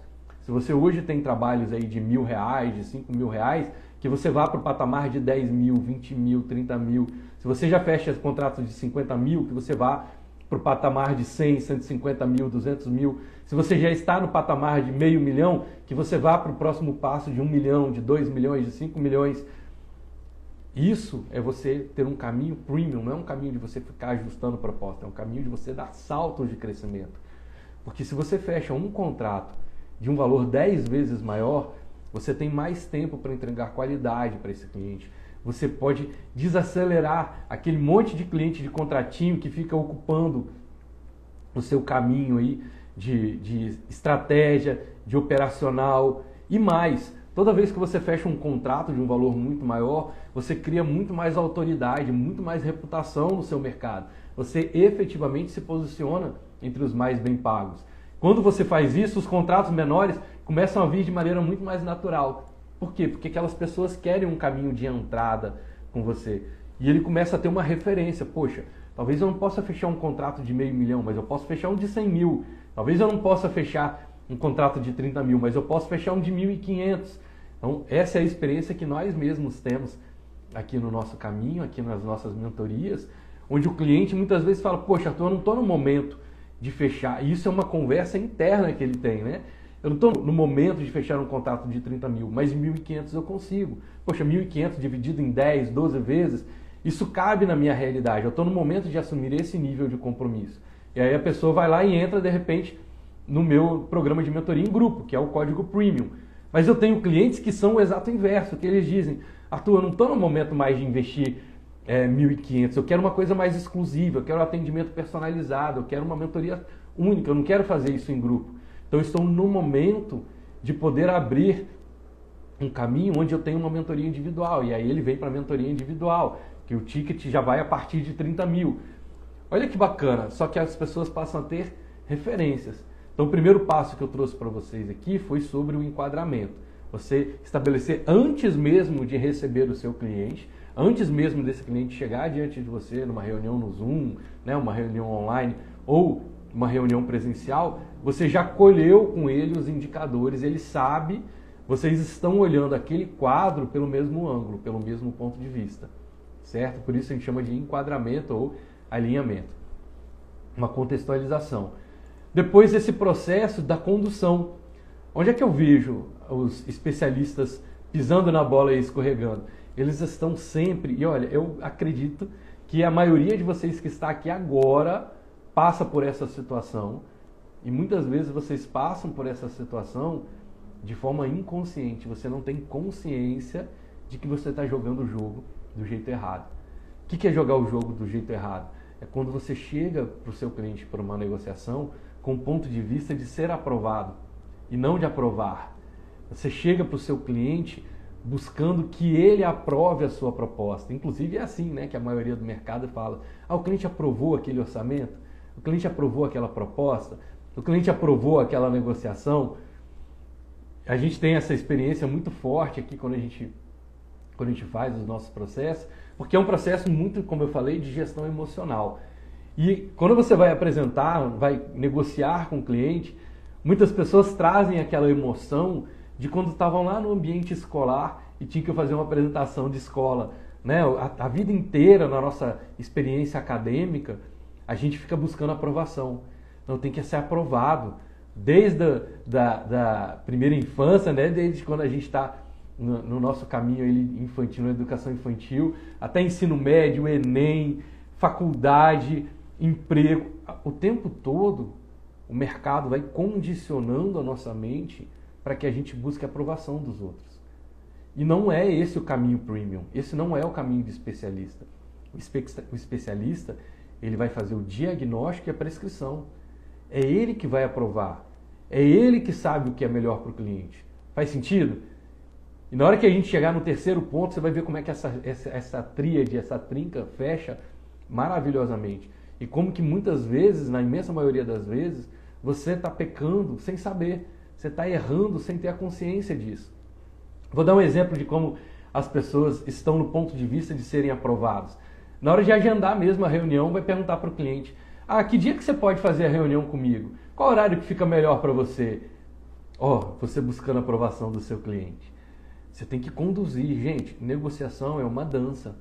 Se 0.50 0.54
você 0.54 0.74
hoje 0.74 1.04
tem 1.04 1.22
trabalhos 1.22 1.72
aí 1.72 1.84
de 1.84 2.02
mil 2.02 2.24
reais, 2.24 2.74
de 2.74 2.84
cinco 2.84 3.16
mil 3.16 3.28
reais, 3.30 3.72
que 4.00 4.10
você 4.10 4.32
vá 4.32 4.48
para 4.48 4.60
o 4.60 4.64
patamar 4.64 5.08
de 5.08 5.20
10 5.20 5.52
mil, 5.52 5.76
20 5.76 6.16
mil, 6.16 6.42
30 6.42 6.76
mil. 6.76 7.06
Se 7.38 7.48
você 7.48 7.70
já 7.70 7.80
fecha 7.80 8.12
contratos 8.16 8.66
de 8.66 8.74
50 8.74 9.16
mil, 9.16 9.46
que 9.46 9.54
você 9.54 9.76
vá 9.76 10.08
para 10.50 10.58
o 10.58 10.60
patamar 10.60 11.14
de 11.14 11.24
100, 11.24 11.60
150 11.60 12.26
mil, 12.26 12.50
200 12.50 12.88
mil. 12.88 13.22
Se 13.46 13.54
você 13.54 13.78
já 13.78 13.92
está 13.92 14.20
no 14.20 14.30
patamar 14.30 14.82
de 14.82 14.92
meio 14.92 15.22
milhão, 15.22 15.66
que 15.86 15.94
você 15.94 16.18
vá 16.18 16.36
para 16.36 16.52
o 16.52 16.56
próximo 16.56 16.96
passo 16.96 17.30
de 17.30 17.40
um 17.40 17.46
milhão, 17.48 17.92
de 17.92 18.02
2 18.02 18.28
milhões, 18.28 18.66
de 18.66 18.72
5 18.72 18.98
milhões. 18.98 19.46
Isso 20.76 21.26
é 21.30 21.40
você 21.40 21.88
ter 21.96 22.08
um 22.08 22.16
caminho 22.16 22.56
premium, 22.56 23.04
não 23.04 23.12
é 23.12 23.16
um 23.16 23.24
caminho 23.24 23.52
de 23.52 23.60
você 23.60 23.80
ficar 23.80 24.10
ajustando 24.18 24.58
proposta, 24.58 25.06
é 25.06 25.08
um 25.08 25.12
caminho 25.12 25.44
de 25.44 25.50
você 25.50 25.74
dar 25.74 25.94
saltos 25.94 26.50
de 26.50 26.56
crescimento. 26.56 27.22
Porque 27.84 28.04
se 28.04 28.16
você 28.16 28.40
fecha 28.40 28.74
um 28.74 28.90
contrato 28.92 29.59
de 30.00 30.10
um 30.10 30.16
valor 30.16 30.46
10 30.46 30.88
vezes 30.88 31.22
maior, 31.22 31.74
você 32.12 32.34
tem 32.34 32.50
mais 32.50 32.86
tempo 32.86 33.18
para 33.18 33.34
entregar 33.34 33.72
qualidade 33.74 34.38
para 34.38 34.52
esse 34.52 34.68
cliente. 34.68 35.12
Você 35.44 35.68
pode 35.68 36.10
desacelerar 36.36 37.46
aquele 37.50 37.78
monte 37.78 38.16
de 38.16 38.26
cliente 38.26 38.62
de 38.62 38.70
contratinho 38.70 39.38
que 39.38 39.50
fica 39.50 39.76
ocupando 39.76 40.48
o 41.56 41.62
seu 41.62 41.82
caminho 41.82 42.38
aí 42.38 42.64
de, 42.96 43.38
de 43.38 43.78
estratégia, 43.90 44.84
de 45.06 45.16
operacional 45.16 46.24
e 46.50 46.60
mais 46.60 47.14
Toda 47.40 47.54
vez 47.54 47.72
que 47.72 47.80
você 47.80 48.02
fecha 48.02 48.28
um 48.28 48.36
contrato 48.36 48.92
de 48.92 49.00
um 49.00 49.08
valor 49.08 49.34
muito 49.34 49.64
maior, 49.64 50.12
você 50.36 50.54
cria 50.54 50.84
muito 50.84 51.14
mais 51.14 51.38
autoridade, 51.38 52.12
muito 52.12 52.42
mais 52.42 52.66
reputação 52.66 53.30
no 53.30 53.44
seu 53.44 53.58
mercado. 53.58 54.08
Você 54.36 54.70
efetivamente 54.74 55.50
se 55.52 55.62
posiciona 55.62 56.34
entre 56.62 56.84
os 56.84 56.94
mais 56.94 57.18
bem 57.18 57.38
pagos. 57.38 57.86
Quando 58.19 58.41
você 58.41 58.65
faz 58.65 58.95
isso, 58.95 59.17
os 59.17 59.25
contratos 59.25 59.71
menores 59.71 60.19
começam 60.43 60.84
a 60.84 60.86
vir 60.86 61.05
de 61.05 61.12
maneira 61.12 61.39
muito 61.41 61.63
mais 61.63 61.82
natural. 61.82 62.49
Por 62.77 62.93
quê? 62.93 63.08
Porque 63.08 63.29
aquelas 63.29 63.53
pessoas 63.53 63.95
querem 63.95 64.27
um 64.27 64.36
caminho 64.36 64.73
de 64.73 64.86
entrada 64.86 65.55
com 65.93 66.03
você. 66.03 66.43
E 66.79 66.89
ele 66.89 66.99
começa 66.99 67.38
a 67.38 67.39
ter 67.39 67.47
uma 67.47 67.63
referência. 67.63 68.25
Poxa, 68.25 68.65
talvez 68.95 69.21
eu 69.21 69.27
não 69.27 69.36
possa 69.36 69.62
fechar 69.62 69.88
um 69.88 69.95
contrato 69.95 70.41
de 70.41 70.53
meio 70.53 70.73
milhão, 70.73 71.01
mas 71.01 71.15
eu 71.15 71.23
posso 71.23 71.45
fechar 71.45 71.69
um 71.69 71.75
de 71.75 71.88
100 71.88 72.10
mil. 72.10 72.45
Talvez 72.75 72.99
eu 72.99 73.08
não 73.08 73.19
possa 73.19 73.47
fechar 73.49 74.10
um 74.29 74.36
contrato 74.36 74.79
de 74.79 74.91
30 74.91 75.23
mil, 75.23 75.39
mas 75.39 75.55
eu 75.55 75.62
posso 75.62 75.88
fechar 75.88 76.13
um 76.13 76.19
de 76.19 76.32
1.500. 76.32 77.19
Então, 77.58 77.84
essa 77.89 78.17
é 78.17 78.21
a 78.21 78.23
experiência 78.23 78.75
que 78.75 78.86
nós 78.86 79.15
mesmos 79.15 79.60
temos 79.60 79.97
aqui 80.53 80.77
no 80.77 80.91
nosso 80.91 81.17
caminho, 81.17 81.63
aqui 81.63 81.82
nas 81.82 82.03
nossas 82.03 82.34
mentorias, 82.34 83.08
onde 83.49 83.67
o 83.67 83.73
cliente 83.73 84.15
muitas 84.15 84.43
vezes 84.43 84.62
fala: 84.62 84.77
Poxa, 84.77 85.10
Arthur, 85.10 85.25
eu 85.25 85.29
não 85.32 85.39
estou 85.39 85.55
no 85.55 85.63
momento 85.63 86.17
de 86.62 86.72
fechar. 86.72 87.24
Isso 87.24 87.48
é 87.48 87.52
uma 87.52 87.63
conversa 87.63 88.17
interna 88.17 88.72
que 88.74 88.84
ele 88.84 88.95
tem, 88.95 89.24
né? 89.24 89.41
Eu 89.82 89.89
não 89.91 89.95
estou 89.95 90.12
no 90.12 90.34
momento 90.34 90.80
de 90.80 90.91
fechar 90.91 91.17
um 91.19 91.26
contrato 91.26 91.67
de 91.69 91.80
30 91.80 92.10
mil, 92.10 92.30
mas 92.30 92.54
1.500 92.54 93.13
eu 93.13 93.22
consigo. 93.22 93.78
Poxa, 94.06 94.26
1.500 94.26 94.80
dividido 94.80 95.22
em 95.22 95.32
10, 95.32 95.69
12 95.69 96.00
vezes, 96.00 96.45
isso 96.84 97.08
cabe 97.08 97.45
na 97.45 97.56
minha 97.56 97.74
realidade. 97.74 98.26
Eu 98.26 98.30
estou 98.30 98.43
no 98.43 98.52
momento 98.52 98.89
de 98.89 98.98
assumir 98.98 99.34
esse 99.34 99.58
nível 99.58 99.88
de 99.88 99.95
compromisso. 99.95 100.62
E 100.93 101.00
aí 101.00 101.15
a 101.15 101.19
pessoa 101.19 101.54
vai 101.54 101.69
lá 101.69 101.84
e 101.86 101.95
entra, 101.95 102.19
de 102.19 102.30
repente, 102.30 102.78
no 103.26 103.41
meu 103.41 103.88
programa 103.89 104.22
de 104.22 104.30
mentoria 104.30 104.63
em 104.63 104.72
grupo, 104.72 105.06
que 105.06 105.15
é 105.15 105.19
o 105.19 105.28
código 105.28 105.63
premium. 105.63 106.08
Mas 106.52 106.67
eu 106.67 106.76
tenho 106.76 107.00
clientes 107.00 107.39
que 107.39 107.52
são 107.52 107.76
o 107.76 107.82
exato 107.82 108.10
inverso, 108.10 108.58
que 108.58 108.67
eles 108.67 108.86
dizem, 108.86 109.19
Arthur, 109.50 109.78
eu 109.78 109.82
não 109.84 109.89
estou 109.91 110.10
no 110.10 110.15
momento 110.15 110.54
mais 110.54 110.78
de 110.78 110.84
investir 110.84 111.38
é, 111.89 112.08
1.500, 112.08 112.78
eu 112.78 112.84
quero 112.84 113.02
uma 113.02 113.10
coisa 113.10 113.34
mais 113.34 113.56
exclusiva, 113.56 114.19
eu 114.19 114.23
quero 114.23 114.39
atendimento 114.39 114.91
personalizado, 114.91 115.80
eu 115.80 115.86
quero 115.86 116.06
uma 116.06 116.15
mentoria 116.15 116.63
única, 116.95 117.32
eu 117.32 117.34
não 117.34 117.41
quero 117.41 117.63
fazer 117.63 117.91
isso 117.91 118.12
em 118.12 118.21
grupo. 118.21 118.54
Então, 118.88 119.02
estou 119.02 119.23
no 119.23 119.47
momento 119.47 120.23
de 120.62 120.71
poder 120.71 121.10
abrir 121.10 121.65
um 122.62 122.69
caminho 122.69 123.13
onde 123.17 123.34
eu 123.34 123.39
tenho 123.39 123.58
uma 123.58 123.71
mentoria 123.71 124.08
individual. 124.08 124.63
E 124.63 124.71
aí 124.71 124.88
ele 124.88 125.02
vem 125.02 125.17
para 125.17 125.30
a 125.30 125.32
mentoria 125.32 125.67
individual, 125.67 126.39
que 126.67 126.75
o 126.75 126.82
ticket 126.82 127.25
já 127.25 127.41
vai 127.41 127.60
a 127.60 127.65
partir 127.65 128.02
de 128.02 128.13
30 128.13 128.45
mil. 128.45 128.78
Olha 129.49 129.67
que 129.67 129.75
bacana, 129.75 130.30
só 130.30 130.45
que 130.45 130.60
as 130.60 130.75
pessoas 130.75 131.10
passam 131.10 131.41
a 131.41 131.43
ter 131.43 131.73
referências. 132.06 132.86
Então, 133.15 133.25
o 133.25 133.30
primeiro 133.32 133.62
passo 133.62 133.97
que 133.97 134.04
eu 134.04 134.08
trouxe 134.08 134.36
para 134.36 134.47
vocês 134.47 134.91
aqui 134.91 135.17
foi 135.17 135.41
sobre 135.41 135.75
o 135.75 135.82
enquadramento. 135.82 136.54
Você 136.91 137.39
estabelecer 137.43 138.04
antes 138.06 138.56
mesmo 138.56 139.08
de 139.08 139.17
receber 139.17 139.67
o 139.71 139.73
seu 139.73 139.91
cliente, 139.91 140.47
antes 140.80 141.10
mesmo 141.10 141.44
desse 141.44 141.62
cliente 141.62 141.94
chegar 141.94 142.30
diante 142.30 142.62
de 142.62 142.70
você 142.70 143.06
numa 143.06 143.22
reunião 143.22 143.60
no 143.60 143.70
Zoom, 143.74 144.15
né, 144.46 144.56
uma 144.56 144.74
reunião 144.74 145.12
online 145.12 145.54
ou 145.86 146.22
uma 146.54 146.68
reunião 146.68 147.04
presencial, 147.04 147.82
você 148.02 148.30
já 148.30 148.46
colheu 148.46 149.08
com 149.08 149.30
ele 149.30 149.60
os 149.60 149.68
indicadores, 149.68 150.42
ele 150.42 150.58
sabe, 150.58 151.22
vocês 151.68 152.00
estão 152.00 152.39
olhando 152.39 152.74
aquele 152.74 153.06
quadro 153.06 153.68
pelo 153.68 153.86
mesmo 153.86 154.28
ângulo, 154.30 154.58
pelo 154.60 154.80
mesmo 154.80 155.12
ponto 155.12 155.38
de 155.38 155.50
vista, 155.50 155.89
certo? 156.42 156.80
Por 156.86 156.96
isso 156.96 157.12
a 157.12 157.15
gente 157.15 157.26
chama 157.26 157.44
de 157.44 157.54
enquadramento 157.54 158.34
ou 158.34 158.56
alinhamento, 158.89 159.50
uma 160.56 160.70
contextualização. 160.70 161.74
Depois 162.34 162.74
esse 162.74 162.94
processo 162.94 163.62
da 163.62 163.76
condução, 163.76 164.54
onde 165.13 165.30
é 165.30 165.34
que 165.34 165.44
eu 165.44 165.52
vejo 165.52 166.06
os 166.30 166.65
especialistas 166.70 167.62
pisando 167.92 168.32
na 168.32 168.44
bola 168.44 168.74
e 168.74 168.80
escorregando? 168.80 169.44
Eles 169.82 170.02
estão 170.02 170.36
sempre. 170.36 170.96
E 170.98 171.06
olha, 171.06 171.28
eu 171.28 171.58
acredito 171.62 172.30
que 172.68 172.84
a 172.84 172.92
maioria 172.92 173.38
de 173.38 173.44
vocês 173.44 173.80
que 173.80 173.88
está 173.88 174.10
aqui 174.10 174.30
agora 174.30 175.12
passa 175.54 175.84
por 175.84 176.04
essa 176.04 176.28
situação. 176.28 177.02
E 177.63 177.72
muitas 177.72 178.06
vezes 178.06 178.32
vocês 178.32 178.65
passam 178.65 179.12
por 179.12 179.28
essa 179.28 179.50
situação 179.50 180.24
de 180.84 180.96
forma 180.96 181.28
inconsciente. 181.28 182.08
Você 182.08 182.30
não 182.30 182.42
tem 182.42 182.58
consciência 182.58 183.70
de 184.08 184.18
que 184.18 184.28
você 184.28 184.50
está 184.50 184.65
jogando 184.65 185.04
o 185.04 185.08
jogo 185.08 185.44
do 185.76 185.86
jeito 185.86 186.10
errado. 186.10 186.50
O 187.06 187.08
que 187.08 187.28
é 187.28 187.34
jogar 187.34 187.56
o 187.56 187.68
jogo 187.68 187.94
do 187.94 188.08
jeito 188.08 188.32
errado? 188.32 188.70
É 189.02 189.06
quando 189.06 189.32
você 189.32 189.56
chega 189.56 190.06
para 190.06 190.30
o 190.30 190.34
seu 190.34 190.52
cliente 190.52 190.86
para 190.86 191.02
uma 191.02 191.18
negociação 191.18 191.92
com 192.22 192.34
o 192.34 192.38
ponto 192.38 192.68
de 192.68 192.82
vista 192.82 193.15
de 193.15 193.26
ser 193.26 193.50
aprovado 193.50 194.13
e 194.70 194.78
não 194.78 195.00
de 195.00 195.06
aprovar. 195.06 195.76
Você 196.30 196.50
chega 196.50 196.86
para 196.86 196.96
o 196.96 197.00
seu 197.00 197.18
cliente 197.18 197.84
buscando 198.23 198.84
que 198.84 199.15
ele 199.15 199.43
aprove 199.43 200.05
a 200.05 200.10
sua 200.10 200.32
proposta. 200.32 200.93
Inclusive 200.93 201.38
é 201.38 201.41
assim, 201.41 201.69
né, 201.71 201.88
que 201.88 201.97
a 201.97 201.99
maioria 201.99 202.36
do 202.36 202.45
mercado 202.45 202.88
fala: 202.88 203.21
"Ah, 203.47 203.55
o 203.55 203.63
cliente 203.63 203.88
aprovou 203.88 204.36
aquele 204.36 204.60
orçamento, 204.60 205.17
o 205.58 205.62
cliente 205.62 205.88
aprovou 205.88 206.25
aquela 206.25 206.47
proposta, 206.47 207.17
o 207.55 207.62
cliente 207.62 207.89
aprovou 207.89 208.39
aquela 208.39 208.69
negociação". 208.69 209.58
A 210.86 210.97
gente 210.97 211.19
tem 211.19 211.36
essa 211.36 211.53
experiência 211.53 212.08
muito 212.08 212.32
forte 212.32 212.79
aqui 212.79 212.97
quando 212.97 213.13
a 213.13 213.19
gente 213.19 213.53
quando 214.36 214.49
a 214.49 214.51
gente 214.53 214.63
faz 214.63 214.95
os 214.95 215.05
nossos 215.05 215.27
processos, 215.27 215.86
porque 216.17 216.34
é 216.34 216.39
um 216.39 216.45
processo 216.45 216.89
muito, 216.89 217.21
como 217.23 217.43
eu 217.43 217.49
falei, 217.49 217.77
de 217.77 217.91
gestão 217.91 218.25
emocional. 218.25 219.01
E 219.58 219.89
quando 219.97 220.15
você 220.15 220.34
vai 220.34 220.49
apresentar, 220.49 221.27
vai 221.27 221.62
negociar 221.75 222.47
com 222.49 222.60
o 222.60 222.63
cliente, 222.63 223.17
muitas 223.62 223.91
pessoas 223.91 224.34
trazem 224.34 224.79
aquela 224.79 225.12
emoção 225.12 225.88
de 226.19 226.27
quando 226.27 226.51
estavam 226.51 226.84
lá 226.84 226.99
no 226.99 227.13
ambiente 227.13 227.53
escolar 227.53 228.21
e 228.41 228.45
tinham 228.45 228.65
que 228.65 228.73
fazer 228.73 228.93
uma 228.93 229.03
apresentação 229.03 229.69
de 229.69 229.77
escola. 229.77 230.34
Né? 230.62 230.82
A, 230.82 231.12
a, 231.17 231.27
vida 231.29 231.49
inteira, 231.49 232.10
na 232.10 232.19
nossa 232.19 232.60
experiência 232.77 233.39
acadêmica, 233.39 234.19
a 234.67 234.75
gente 234.75 234.97
fica 234.97 235.15
buscando 235.15 235.53
aprovação. 235.53 236.21
Então 236.62 236.77
tem 236.77 236.91
que 236.91 237.01
ser 237.01 237.15
aprovado. 237.15 237.93
Desde 238.36 238.84
a 238.84 239.01
da, 239.25 239.58
da 239.63 240.19
primeira 240.25 240.53
infância, 240.53 241.13
né? 241.13 241.29
desde 241.29 241.63
quando 241.63 241.82
a 241.82 241.88
gente 241.88 242.03
está 242.03 242.36
no, 242.77 243.01
no, 243.01 243.19
nosso 243.19 243.45
caminho 243.45 243.88
infantil, 244.21 244.65
na 244.65 244.71
educação 244.71 245.13
infantil, 245.13 245.73
até 246.01 246.21
ensino 246.21 246.58
médio, 246.58 247.08
Enem, 247.08 247.79
faculdade, 248.17 249.25
emprego. 249.58 250.32
O 250.65 250.71
tempo 250.71 251.10
todo 251.10 251.73
o 252.27 252.36
mercado 252.36 252.89
vai 252.89 252.99
condicionando 253.01 254.19
a 254.19 254.23
nossa 254.23 254.53
mente 254.53 255.08
para 255.43 255.56
que 255.56 255.65
a 255.65 255.71
gente 255.71 255.95
busque 255.95 256.25
a 256.25 256.28
aprovação 256.28 256.78
dos 256.78 257.02
outros. 257.02 257.39
E 258.15 258.25
não 258.25 258.52
é 258.52 258.69
esse 258.69 258.97
o 258.97 259.04
caminho 259.04 259.39
premium. 259.39 259.84
Esse 259.93 260.15
não 260.15 260.36
é 260.36 260.43
o 260.43 260.52
caminho 260.52 260.84
do 260.84 260.89
especialista. 260.89 261.65
O 262.13 262.75
especialista 262.75 263.56
ele 264.02 264.15
vai 264.15 264.30
fazer 264.30 264.56
o 264.56 264.63
diagnóstico 264.63 265.49
e 265.49 265.52
a 265.52 265.54
prescrição. 265.54 266.25
É 266.89 266.99
ele 266.99 267.34
que 267.34 267.47
vai 267.47 267.63
aprovar. 267.63 268.25
É 268.69 268.82
ele 268.82 269.19
que 269.21 269.34
sabe 269.34 269.69
o 269.69 269.73
que 269.73 269.86
é 269.86 269.88
melhor 269.88 270.21
para 270.21 270.32
o 270.32 270.34
cliente. 270.34 270.84
Faz 271.13 271.30
sentido? 271.30 271.82
E 272.71 272.75
na 272.75 272.86
hora 272.86 272.97
que 272.97 273.06
a 273.06 273.10
gente 273.10 273.28
chegar 273.28 273.52
no 273.52 273.62
terceiro 273.62 274.02
ponto, 274.02 274.34
você 274.34 274.39
vai 274.39 274.52
ver 274.52 274.63
como 274.63 274.78
é 274.78 274.84
que 274.84 274.91
essa, 274.91 275.19
essa, 275.23 275.49
essa 275.49 275.84
tríade, 275.84 276.38
essa 276.38 276.58
trinca 276.60 277.06
fecha 277.17 277.60
maravilhosamente. 278.08 279.10
E 279.39 279.47
como 279.47 279.71
que 279.71 279.82
muitas 279.82 280.25
vezes, 280.25 280.69
na 280.69 280.82
imensa 280.82 281.12
maioria 281.12 281.43
das 281.43 281.65
vezes, 281.65 282.10
você 282.43 282.73
está 282.73 282.89
pecando 282.89 283.58
sem 283.60 283.75
saber. 283.75 284.28
Você 284.60 284.67
está 284.67 284.89
errando 284.89 285.39
sem 285.39 285.58
ter 285.58 285.69
a 285.69 285.74
consciência 285.74 286.36
disso. 286.36 286.69
Vou 287.50 287.63
dar 287.63 287.74
um 287.74 287.80
exemplo 287.80 288.17
de 288.17 288.26
como 288.26 288.58
as 288.93 289.08
pessoas 289.08 289.65
estão 289.65 289.98
no 289.98 290.10
ponto 290.10 290.36
de 290.36 290.45
vista 290.45 290.74
de 290.74 290.82
serem 290.82 291.10
aprovados. 291.12 291.78
Na 292.22 292.34
hora 292.34 292.43
de 292.43 292.52
agendar 292.52 293.00
mesmo 293.00 293.24
a 293.24 293.30
reunião, 293.30 293.72
vai 293.72 293.82
perguntar 293.82 294.17
para 294.17 294.30
o 294.30 294.34
cliente: 294.34 294.76
Ah, 295.08 295.24
que 295.24 295.38
dia 295.38 295.54
que 295.54 295.63
você 295.63 295.74
pode 295.74 296.02
fazer 296.02 296.26
a 296.26 296.30
reunião 296.30 296.65
comigo? 296.65 297.12
Qual 297.38 297.50
horário 297.50 297.80
que 297.80 297.86
fica 297.86 298.06
melhor 298.06 298.41
para 298.41 298.51
você? 298.51 299.01
Ó, 299.80 299.97
oh, 299.97 299.99
você 300.20 300.41
buscando 300.41 300.76
a 300.76 300.82
aprovação 300.82 301.32
do 301.32 301.39
seu 301.39 301.60
cliente. 301.60 302.14
Você 302.70 302.84
tem 302.84 302.99
que 302.99 303.10
conduzir. 303.10 303.82
Gente, 303.82 304.18
negociação 304.20 304.99
é 304.99 305.05
uma 305.05 305.24
dança. 305.24 305.78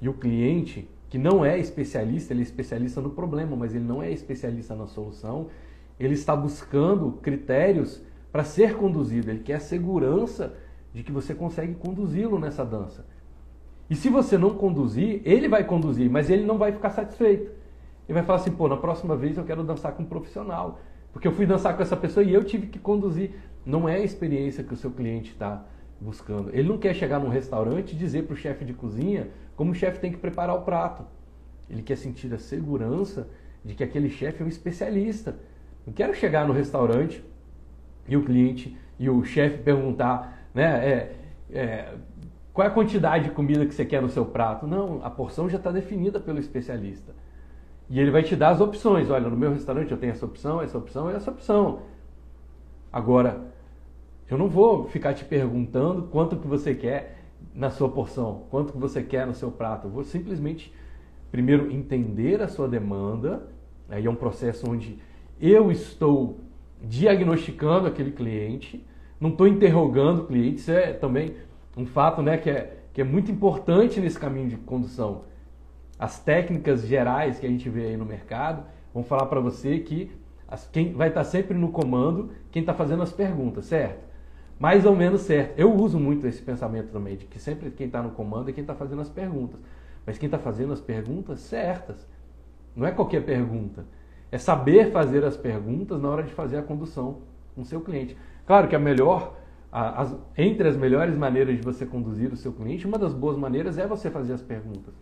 E 0.00 0.08
o 0.08 0.14
cliente, 0.14 0.90
que 1.08 1.16
não 1.16 1.44
é 1.44 1.60
especialista, 1.60 2.32
ele 2.32 2.40
é 2.40 2.42
especialista 2.42 3.00
no 3.00 3.10
problema, 3.10 3.54
mas 3.54 3.72
ele 3.72 3.84
não 3.84 4.02
é 4.02 4.10
especialista 4.10 4.74
na 4.74 4.88
solução, 4.88 5.46
ele 5.98 6.14
está 6.14 6.34
buscando 6.34 7.12
critérios 7.22 8.02
para 8.32 8.44
ser 8.44 8.76
conduzido, 8.76 9.30
ele 9.30 9.40
quer 9.40 9.60
segurança 9.60 10.54
de 10.92 11.02
que 11.02 11.12
você 11.12 11.34
consegue 11.34 11.74
conduzi-lo 11.74 12.38
nessa 12.38 12.64
dança. 12.64 13.06
E 13.88 13.94
se 13.94 14.08
você 14.08 14.38
não 14.38 14.50
conduzir, 14.50 15.20
ele 15.24 15.48
vai 15.48 15.64
conduzir, 15.64 16.10
mas 16.10 16.30
ele 16.30 16.44
não 16.44 16.58
vai 16.58 16.72
ficar 16.72 16.90
satisfeito. 16.90 17.50
Ele 18.08 18.14
vai 18.14 18.22
falar 18.22 18.40
assim: 18.40 18.50
pô, 18.50 18.68
na 18.68 18.76
próxima 18.76 19.16
vez 19.16 19.36
eu 19.36 19.44
quero 19.44 19.62
dançar 19.62 19.92
com 19.92 20.02
um 20.02 20.06
profissional, 20.06 20.80
porque 21.12 21.28
eu 21.28 21.32
fui 21.32 21.46
dançar 21.46 21.76
com 21.76 21.82
essa 21.82 21.96
pessoa 21.96 22.24
e 22.24 22.32
eu 22.32 22.42
tive 22.44 22.66
que 22.66 22.78
conduzir. 22.78 23.32
Não 23.64 23.88
é 23.88 23.96
a 23.96 24.04
experiência 24.04 24.62
que 24.62 24.74
o 24.74 24.76
seu 24.76 24.90
cliente 24.90 25.30
está 25.32 25.64
buscando. 26.00 26.50
Ele 26.52 26.68
não 26.68 26.76
quer 26.76 26.94
chegar 26.94 27.18
num 27.18 27.28
restaurante 27.28 27.92
e 27.92 27.96
dizer 27.96 28.24
para 28.24 28.34
o 28.34 28.36
chefe 28.36 28.64
de 28.64 28.74
cozinha 28.74 29.28
como 29.56 29.72
o 29.72 29.74
chefe 29.74 30.00
tem 30.00 30.12
que 30.12 30.18
preparar 30.18 30.56
o 30.56 30.62
prato. 30.62 31.04
Ele 31.68 31.82
quer 31.82 31.96
sentir 31.96 32.32
a 32.34 32.38
segurança 32.38 33.28
de 33.64 33.74
que 33.74 33.82
aquele 33.82 34.10
chefe 34.10 34.42
é 34.42 34.44
um 34.44 34.48
especialista 34.48 35.36
não 35.86 35.92
quero 35.92 36.14
chegar 36.14 36.46
no 36.46 36.52
restaurante 36.52 37.24
e 38.08 38.16
o 38.16 38.24
cliente 38.24 38.76
e 38.98 39.08
o 39.10 39.24
chefe 39.24 39.58
perguntar 39.58 40.34
né? 40.54 40.88
É, 40.88 41.16
é, 41.50 41.94
qual 42.52 42.66
é 42.66 42.70
a 42.70 42.72
quantidade 42.72 43.24
de 43.24 43.30
comida 43.30 43.66
que 43.66 43.74
você 43.74 43.84
quer 43.84 44.00
no 44.00 44.08
seu 44.08 44.24
prato? 44.24 44.66
Não, 44.66 45.04
a 45.04 45.10
porção 45.10 45.50
já 45.50 45.58
está 45.58 45.72
definida 45.72 46.20
pelo 46.20 46.38
especialista. 46.38 47.12
E 47.90 47.98
ele 47.98 48.12
vai 48.12 48.22
te 48.22 48.36
dar 48.36 48.50
as 48.50 48.60
opções. 48.60 49.10
Olha, 49.10 49.28
no 49.28 49.36
meu 49.36 49.50
restaurante 49.50 49.90
eu 49.90 49.98
tenho 49.98 50.12
essa 50.12 50.24
opção, 50.24 50.62
essa 50.62 50.78
opção 50.78 51.10
e 51.10 51.14
essa 51.14 51.30
opção. 51.30 51.80
Agora, 52.92 53.52
eu 54.30 54.38
não 54.38 54.48
vou 54.48 54.86
ficar 54.86 55.12
te 55.14 55.24
perguntando 55.24 56.04
quanto 56.04 56.36
que 56.36 56.46
você 56.46 56.74
quer 56.74 57.18
na 57.52 57.70
sua 57.70 57.88
porção, 57.88 58.44
quanto 58.50 58.72
que 58.72 58.78
você 58.78 59.02
quer 59.02 59.26
no 59.26 59.34
seu 59.34 59.50
prato. 59.50 59.88
Eu 59.88 59.90
vou 59.90 60.04
simplesmente 60.04 60.72
primeiro 61.32 61.70
entender 61.72 62.40
a 62.40 62.46
sua 62.46 62.68
demanda. 62.68 63.48
Aí 63.88 64.06
é 64.06 64.10
um 64.10 64.14
processo 64.14 64.70
onde 64.70 64.98
eu 65.50 65.70
estou 65.70 66.40
diagnosticando 66.82 67.86
aquele 67.86 68.12
cliente, 68.12 68.84
não 69.20 69.30
estou 69.30 69.46
interrogando 69.46 70.22
o 70.22 70.26
cliente. 70.26 70.56
Isso 70.56 70.70
é 70.70 70.92
também 70.92 71.34
um 71.76 71.86
fato 71.86 72.22
né, 72.22 72.36
que, 72.36 72.50
é, 72.50 72.78
que 72.92 73.00
é 73.00 73.04
muito 73.04 73.30
importante 73.30 74.00
nesse 74.00 74.18
caminho 74.18 74.48
de 74.48 74.56
condução. 74.56 75.24
As 75.98 76.18
técnicas 76.18 76.86
gerais 76.86 77.38
que 77.38 77.46
a 77.46 77.48
gente 77.48 77.68
vê 77.68 77.86
aí 77.86 77.96
no 77.96 78.04
mercado 78.04 78.64
vão 78.92 79.02
falar 79.02 79.26
para 79.26 79.40
você 79.40 79.78
que 79.78 80.10
as, 80.48 80.66
quem 80.66 80.92
vai 80.92 81.08
estar 81.08 81.24
tá 81.24 81.24
sempre 81.24 81.56
no 81.56 81.70
comando, 81.70 82.30
quem 82.50 82.60
está 82.60 82.74
fazendo 82.74 83.02
as 83.02 83.12
perguntas, 83.12 83.66
certo? 83.66 84.04
Mais 84.58 84.84
ou 84.86 84.94
menos 84.94 85.22
certo. 85.22 85.58
Eu 85.58 85.74
uso 85.74 85.98
muito 85.98 86.26
esse 86.26 86.42
pensamento 86.42 86.92
também, 86.92 87.16
de 87.16 87.24
que 87.26 87.38
sempre 87.38 87.70
quem 87.70 87.86
está 87.86 88.02
no 88.02 88.10
comando 88.10 88.50
é 88.50 88.52
quem 88.52 88.62
está 88.62 88.74
fazendo 88.74 89.02
as 89.02 89.08
perguntas. 89.08 89.60
Mas 90.06 90.18
quem 90.18 90.26
está 90.26 90.38
fazendo 90.38 90.72
as 90.72 90.80
perguntas 90.80 91.40
certas. 91.40 92.06
Não 92.76 92.86
é 92.86 92.92
qualquer 92.92 93.24
pergunta. 93.24 93.84
É 94.30 94.38
saber 94.38 94.90
fazer 94.90 95.24
as 95.24 95.36
perguntas 95.36 96.00
na 96.00 96.08
hora 96.08 96.22
de 96.22 96.32
fazer 96.32 96.58
a 96.58 96.62
condução 96.62 97.22
com 97.54 97.64
seu 97.64 97.80
cliente. 97.80 98.16
Claro 98.46 98.68
que 98.68 98.74
a 98.74 98.78
melhor 98.78 99.36
as, 99.76 100.16
entre 100.38 100.68
as 100.68 100.76
melhores 100.76 101.16
maneiras 101.16 101.56
de 101.56 101.62
você 101.62 101.84
conduzir 101.84 102.32
o 102.32 102.36
seu 102.36 102.52
cliente, 102.52 102.86
uma 102.86 102.96
das 102.96 103.12
boas 103.12 103.36
maneiras 103.36 103.76
é 103.76 103.86
você 103.88 104.08
fazer 104.08 104.32
as 104.32 104.42
perguntas. 104.42 104.94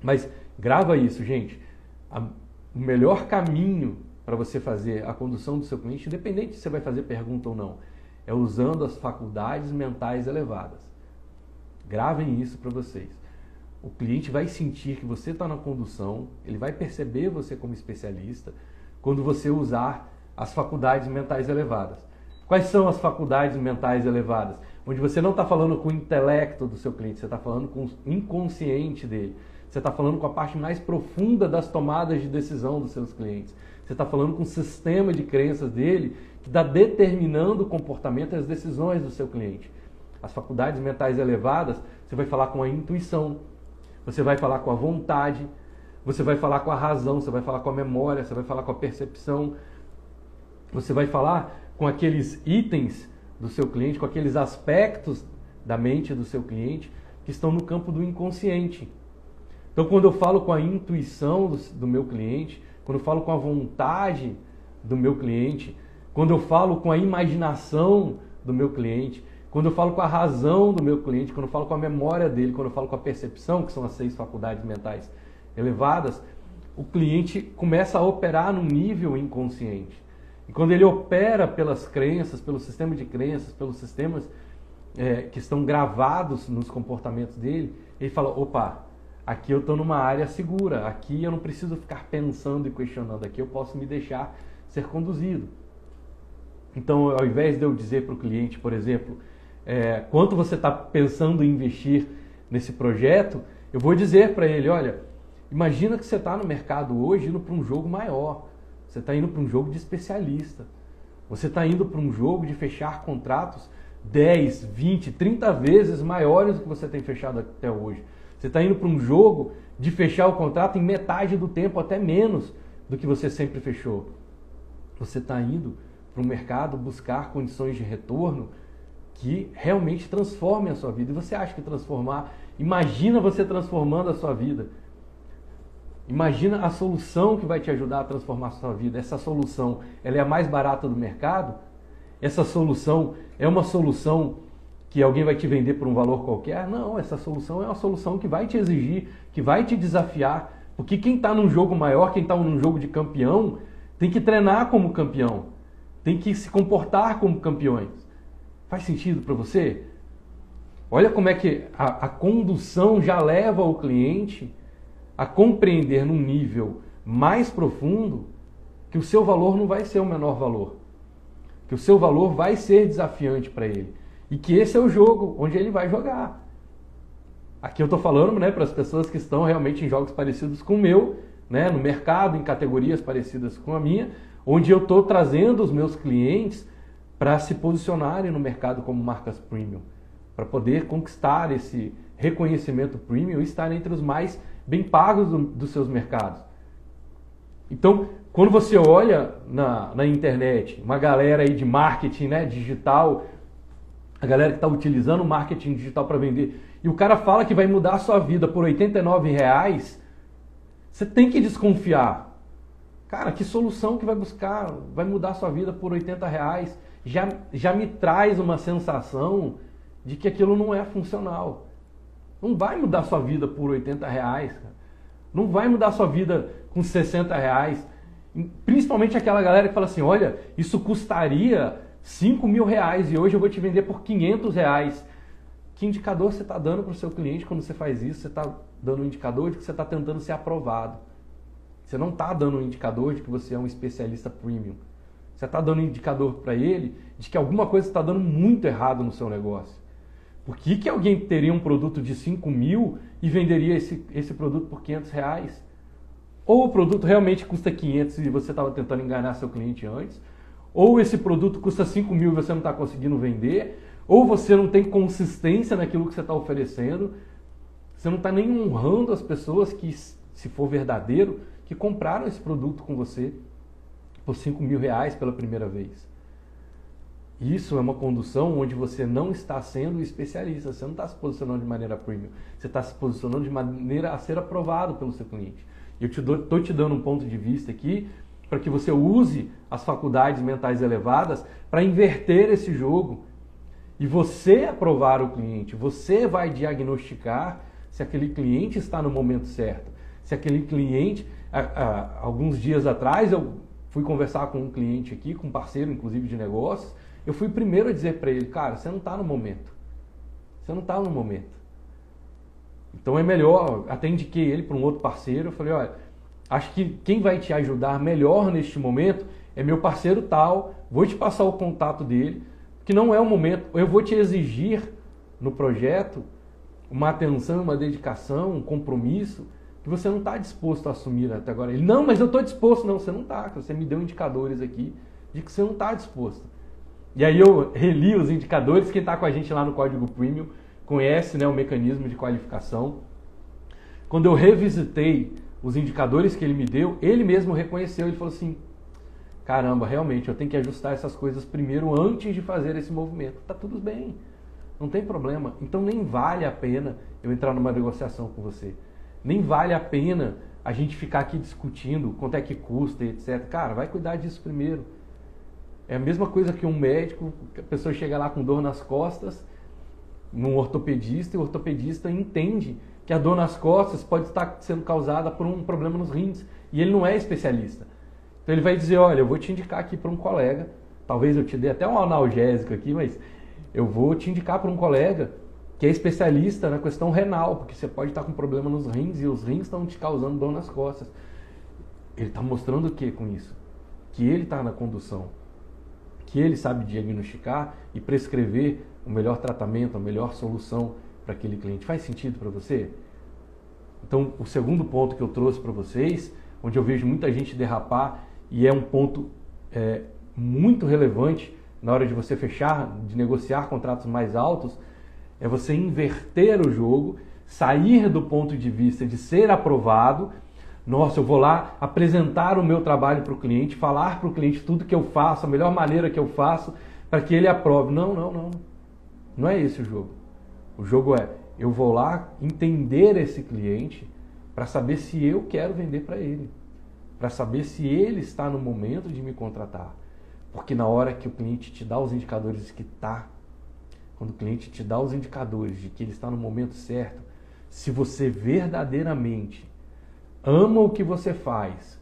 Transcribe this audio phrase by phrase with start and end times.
[0.00, 1.60] Mas grava isso, gente.
[2.08, 6.68] A, o melhor caminho para você fazer a condução do seu cliente, independente se você
[6.68, 7.78] vai fazer pergunta ou não,
[8.24, 10.78] é usando as faculdades mentais elevadas.
[11.88, 13.18] Gravem isso para vocês.
[13.82, 18.52] O cliente vai sentir que você está na condução, ele vai perceber você como especialista
[19.00, 22.04] quando você usar as faculdades mentais elevadas.
[22.46, 24.56] Quais são as faculdades mentais elevadas?
[24.86, 27.86] Onde você não está falando com o intelecto do seu cliente, você está falando com
[27.86, 29.36] o inconsciente dele.
[29.68, 33.54] Você está falando com a parte mais profunda das tomadas de decisão dos seus clientes.
[33.84, 38.36] Você está falando com o sistema de crenças dele que está determinando o comportamento e
[38.36, 39.70] as decisões do seu cliente.
[40.22, 43.38] As faculdades mentais elevadas, você vai falar com a intuição,
[44.06, 45.46] você vai falar com a vontade,
[46.04, 48.62] você vai falar com a razão, você vai falar com a memória, você vai falar
[48.62, 49.56] com a percepção,
[50.72, 55.24] você vai falar com aqueles itens do seu cliente, com aqueles aspectos
[55.64, 56.90] da mente do seu cliente
[57.24, 58.88] que estão no campo do inconsciente.
[59.72, 63.32] Então, quando eu falo com a intuição do, do meu cliente, quando eu falo com
[63.32, 64.36] a vontade
[64.82, 65.76] do meu cliente,
[66.14, 69.24] quando eu falo com a imaginação do meu cliente,
[69.56, 72.28] quando eu falo com a razão do meu cliente, quando eu falo com a memória
[72.28, 75.10] dele, quando eu falo com a percepção, que são as seis faculdades mentais
[75.56, 76.22] elevadas,
[76.76, 79.98] o cliente começa a operar no nível inconsciente.
[80.46, 84.28] E quando ele opera pelas crenças, pelo sistema de crenças, pelos sistemas
[84.94, 88.84] é, que estão gravados nos comportamentos dele, ele fala: opa,
[89.26, 93.40] aqui eu estou numa área segura, aqui eu não preciso ficar pensando e questionando, aqui
[93.40, 94.36] eu posso me deixar
[94.68, 95.48] ser conduzido.
[96.76, 99.16] Então, ao invés de eu dizer para o cliente, por exemplo,
[99.66, 102.06] é, quanto você está pensando em investir
[102.48, 103.42] nesse projeto,
[103.72, 105.00] eu vou dizer para ele: olha,
[105.50, 108.46] imagina que você está no mercado hoje indo para um jogo maior.
[108.86, 110.64] Você está indo para um jogo de especialista.
[111.28, 113.68] Você está indo para um jogo de fechar contratos
[114.04, 118.04] 10, 20, 30 vezes maiores do que você tem fechado até hoje.
[118.38, 121.98] Você está indo para um jogo de fechar o contrato em metade do tempo, até
[121.98, 122.54] menos
[122.88, 124.10] do que você sempre fechou.
[124.98, 125.76] Você está indo
[126.14, 128.50] para o mercado buscar condições de retorno
[129.20, 131.12] que realmente transformem a sua vida.
[131.12, 134.68] E você acha que transformar, imagina você transformando a sua vida
[136.08, 138.98] Imagina a solução que vai te ajudar a transformar a sua vida.
[138.98, 141.54] Essa solução, ela é a mais barata do mercado?
[142.22, 144.36] Essa solução é uma solução
[144.88, 146.68] que alguém vai te vender por um valor qualquer?
[146.68, 150.52] Não, essa solução é uma solução que vai te exigir, que vai te desafiar.
[150.76, 153.58] Porque quem está num jogo maior, quem está num jogo de campeão,
[153.98, 155.46] tem que treinar como campeão,
[156.04, 158.05] tem que se comportar como campeões.
[158.68, 159.82] Faz sentido para você?
[160.90, 164.52] Olha como é que a, a condução já leva o cliente
[165.16, 168.26] a compreender num nível mais profundo
[168.90, 170.76] que o seu valor não vai ser o menor valor.
[171.68, 173.94] Que o seu valor vai ser desafiante para ele.
[174.30, 176.44] E que esse é o jogo onde ele vai jogar.
[177.60, 180.74] Aqui eu estou falando né, para as pessoas que estão realmente em jogos parecidos com
[180.74, 181.16] o meu,
[181.48, 184.10] né, no mercado, em categorias parecidas com a minha,
[184.44, 186.66] onde eu estou trazendo os meus clientes
[187.18, 189.80] para se posicionarem no mercado como marcas premium,
[190.34, 195.70] para poder conquistar esse reconhecimento premium e estar entre os mais bem pagos do, dos
[195.70, 196.40] seus mercados.
[197.70, 203.26] Então, quando você olha na, na internet, uma galera aí de marketing né, digital,
[204.20, 207.54] a galera que está utilizando o marketing digital para vender, e o cara fala que
[207.54, 210.00] vai mudar a sua vida por 89 reais,
[210.92, 212.38] você tem que desconfiar.
[213.08, 216.78] Cara, que solução que vai buscar, vai mudar a sua vida por 80 reais?
[217.06, 219.54] Já, já me traz uma sensação
[220.04, 221.68] de que aquilo não é funcional.
[222.42, 224.52] Não vai mudar sua vida por 80 reais.
[224.52, 224.74] Cara.
[225.32, 227.86] Não vai mudar sua vida com 60 reais.
[228.64, 233.40] Principalmente aquela galera que fala assim: olha, isso custaria 5 mil reais e hoje eu
[233.40, 235.06] vou te vender por 500 reais.
[235.76, 238.22] Que indicador você está dando para o seu cliente quando você faz isso?
[238.22, 238.52] Você está
[238.82, 240.98] dando um indicador de que você está tentando ser aprovado.
[241.84, 244.74] Você não está dando um indicador de que você é um especialista premium.
[245.36, 249.04] Você está dando um indicador para ele de que alguma coisa está dando muito errado
[249.04, 249.76] no seu negócio.
[250.46, 254.66] Por que, que alguém teria um produto de 5 mil e venderia esse, esse produto
[254.66, 255.62] por 500 reais?
[256.46, 260.20] Ou o produto realmente custa 500 e você estava tentando enganar seu cliente antes,
[260.72, 264.68] ou esse produto custa 5 mil e você não está conseguindo vender, ou você não
[264.68, 267.14] tem consistência naquilo que você está oferecendo,
[267.96, 272.84] você não está nem honrando as pessoas que, se for verdadeiro, que compraram esse produto
[272.84, 273.34] com você
[274.26, 276.06] por 5 mil reais pela primeira vez.
[277.40, 281.60] Isso é uma condução onde você não está sendo especialista, você não está se posicionando
[281.60, 285.64] de maneira premium, você está se posicionando de maneira a ser aprovado pelo seu cliente.
[286.00, 288.08] Eu estou te dando um ponto de vista aqui
[288.48, 293.24] para que você use as faculdades mentais elevadas para inverter esse jogo
[293.98, 295.76] e você aprovar o cliente.
[295.76, 297.60] Você vai diagnosticar
[297.90, 299.90] se aquele cliente está no momento certo.
[300.24, 301.26] Se aquele cliente.
[302.20, 303.54] alguns dias atrás eu
[303.96, 306.94] fui conversar com um cliente aqui, com um parceiro, inclusive de negócios.
[307.26, 309.74] Eu fui primeiro a dizer para ele: cara, você não está no momento.
[310.60, 311.56] Você não está no momento.
[312.92, 315.92] Então é melhor, até indiquei ele para um outro parceiro, eu falei, olha,
[316.48, 319.24] acho que quem vai te ajudar melhor neste momento
[319.54, 322.42] é meu parceiro tal, vou te passar o contato dele,
[322.84, 324.92] que não é o momento, eu vou te exigir
[325.40, 326.22] no projeto
[326.90, 329.46] uma atenção, uma dedicação, um compromisso
[329.86, 331.72] que você não está disposto a assumir até agora.
[331.72, 332.84] Ele, não, mas eu estou disposto.
[332.84, 334.92] Não, você não está, você me deu indicadores aqui
[335.32, 336.44] de que você não está disposto.
[337.14, 340.48] E aí eu reli os indicadores, quem está com a gente lá no Código Premium,
[340.84, 343.02] conhece né, o mecanismo de qualificação.
[344.08, 345.32] Quando eu revisitei
[345.62, 348.56] os indicadores que ele me deu, ele mesmo reconheceu, ele falou assim,
[349.44, 353.40] caramba, realmente, eu tenho que ajustar essas coisas primeiro antes de fazer esse movimento.
[353.46, 354.16] Tá tudo bem,
[354.80, 355.54] não tem problema.
[355.62, 358.74] Então nem vale a pena eu entrar numa negociação com você.
[359.26, 363.48] Nem vale a pena a gente ficar aqui discutindo quanto é que custa, etc.
[363.48, 364.86] Cara, vai cuidar disso primeiro.
[365.88, 369.44] É a mesma coisa que um médico, a pessoa chega lá com dor nas costas
[370.32, 375.28] num ortopedista e o ortopedista entende que a dor nas costas pode estar sendo causada
[375.28, 377.84] por um problema nos rins e ele não é especialista.
[378.44, 380.70] Então ele vai dizer, olha, eu vou te indicar aqui para um colega,
[381.04, 383.18] talvez eu te dê até um analgésico aqui, mas
[383.74, 385.32] eu vou te indicar para um colega
[385.78, 389.26] que é especialista na questão renal, porque você pode estar com problema nos rins e
[389.26, 391.10] os rins estão te causando dor nas costas.
[392.16, 393.54] Ele está mostrando o que com isso?
[394.12, 395.26] Que ele está na condução,
[396.24, 401.84] que ele sabe diagnosticar e prescrever o melhor tratamento, a melhor solução para aquele cliente.
[401.84, 402.90] Faz sentido para você?
[404.02, 408.24] Então, o segundo ponto que eu trouxe para vocês, onde eu vejo muita gente derrapar
[408.50, 409.30] e é um ponto
[409.70, 410.02] é,
[410.34, 414.78] muito relevante na hora de você fechar, de negociar contratos mais altos,
[415.40, 417.16] é você inverter o jogo,
[417.46, 420.30] sair do ponto de vista de ser aprovado.
[420.86, 424.60] Nossa, eu vou lá apresentar o meu trabalho para o cliente, falar para o cliente
[424.60, 426.72] tudo que eu faço, a melhor maneira que eu faço,
[427.10, 427.92] para que ele aprove.
[427.92, 428.50] Não, não, não.
[429.36, 430.10] Não é esse o jogo.
[430.78, 431.28] O jogo é
[431.58, 434.06] eu vou lá entender esse cliente
[434.54, 436.50] para saber se eu quero vender para ele,
[437.18, 439.94] para saber se ele está no momento de me contratar.
[440.52, 443.26] Porque na hora que o cliente te dá os indicadores que está,
[444.16, 447.22] quando o cliente te dá os indicadores de que ele está no momento certo,
[447.68, 449.66] se você verdadeiramente
[450.42, 452.00] ama o que você faz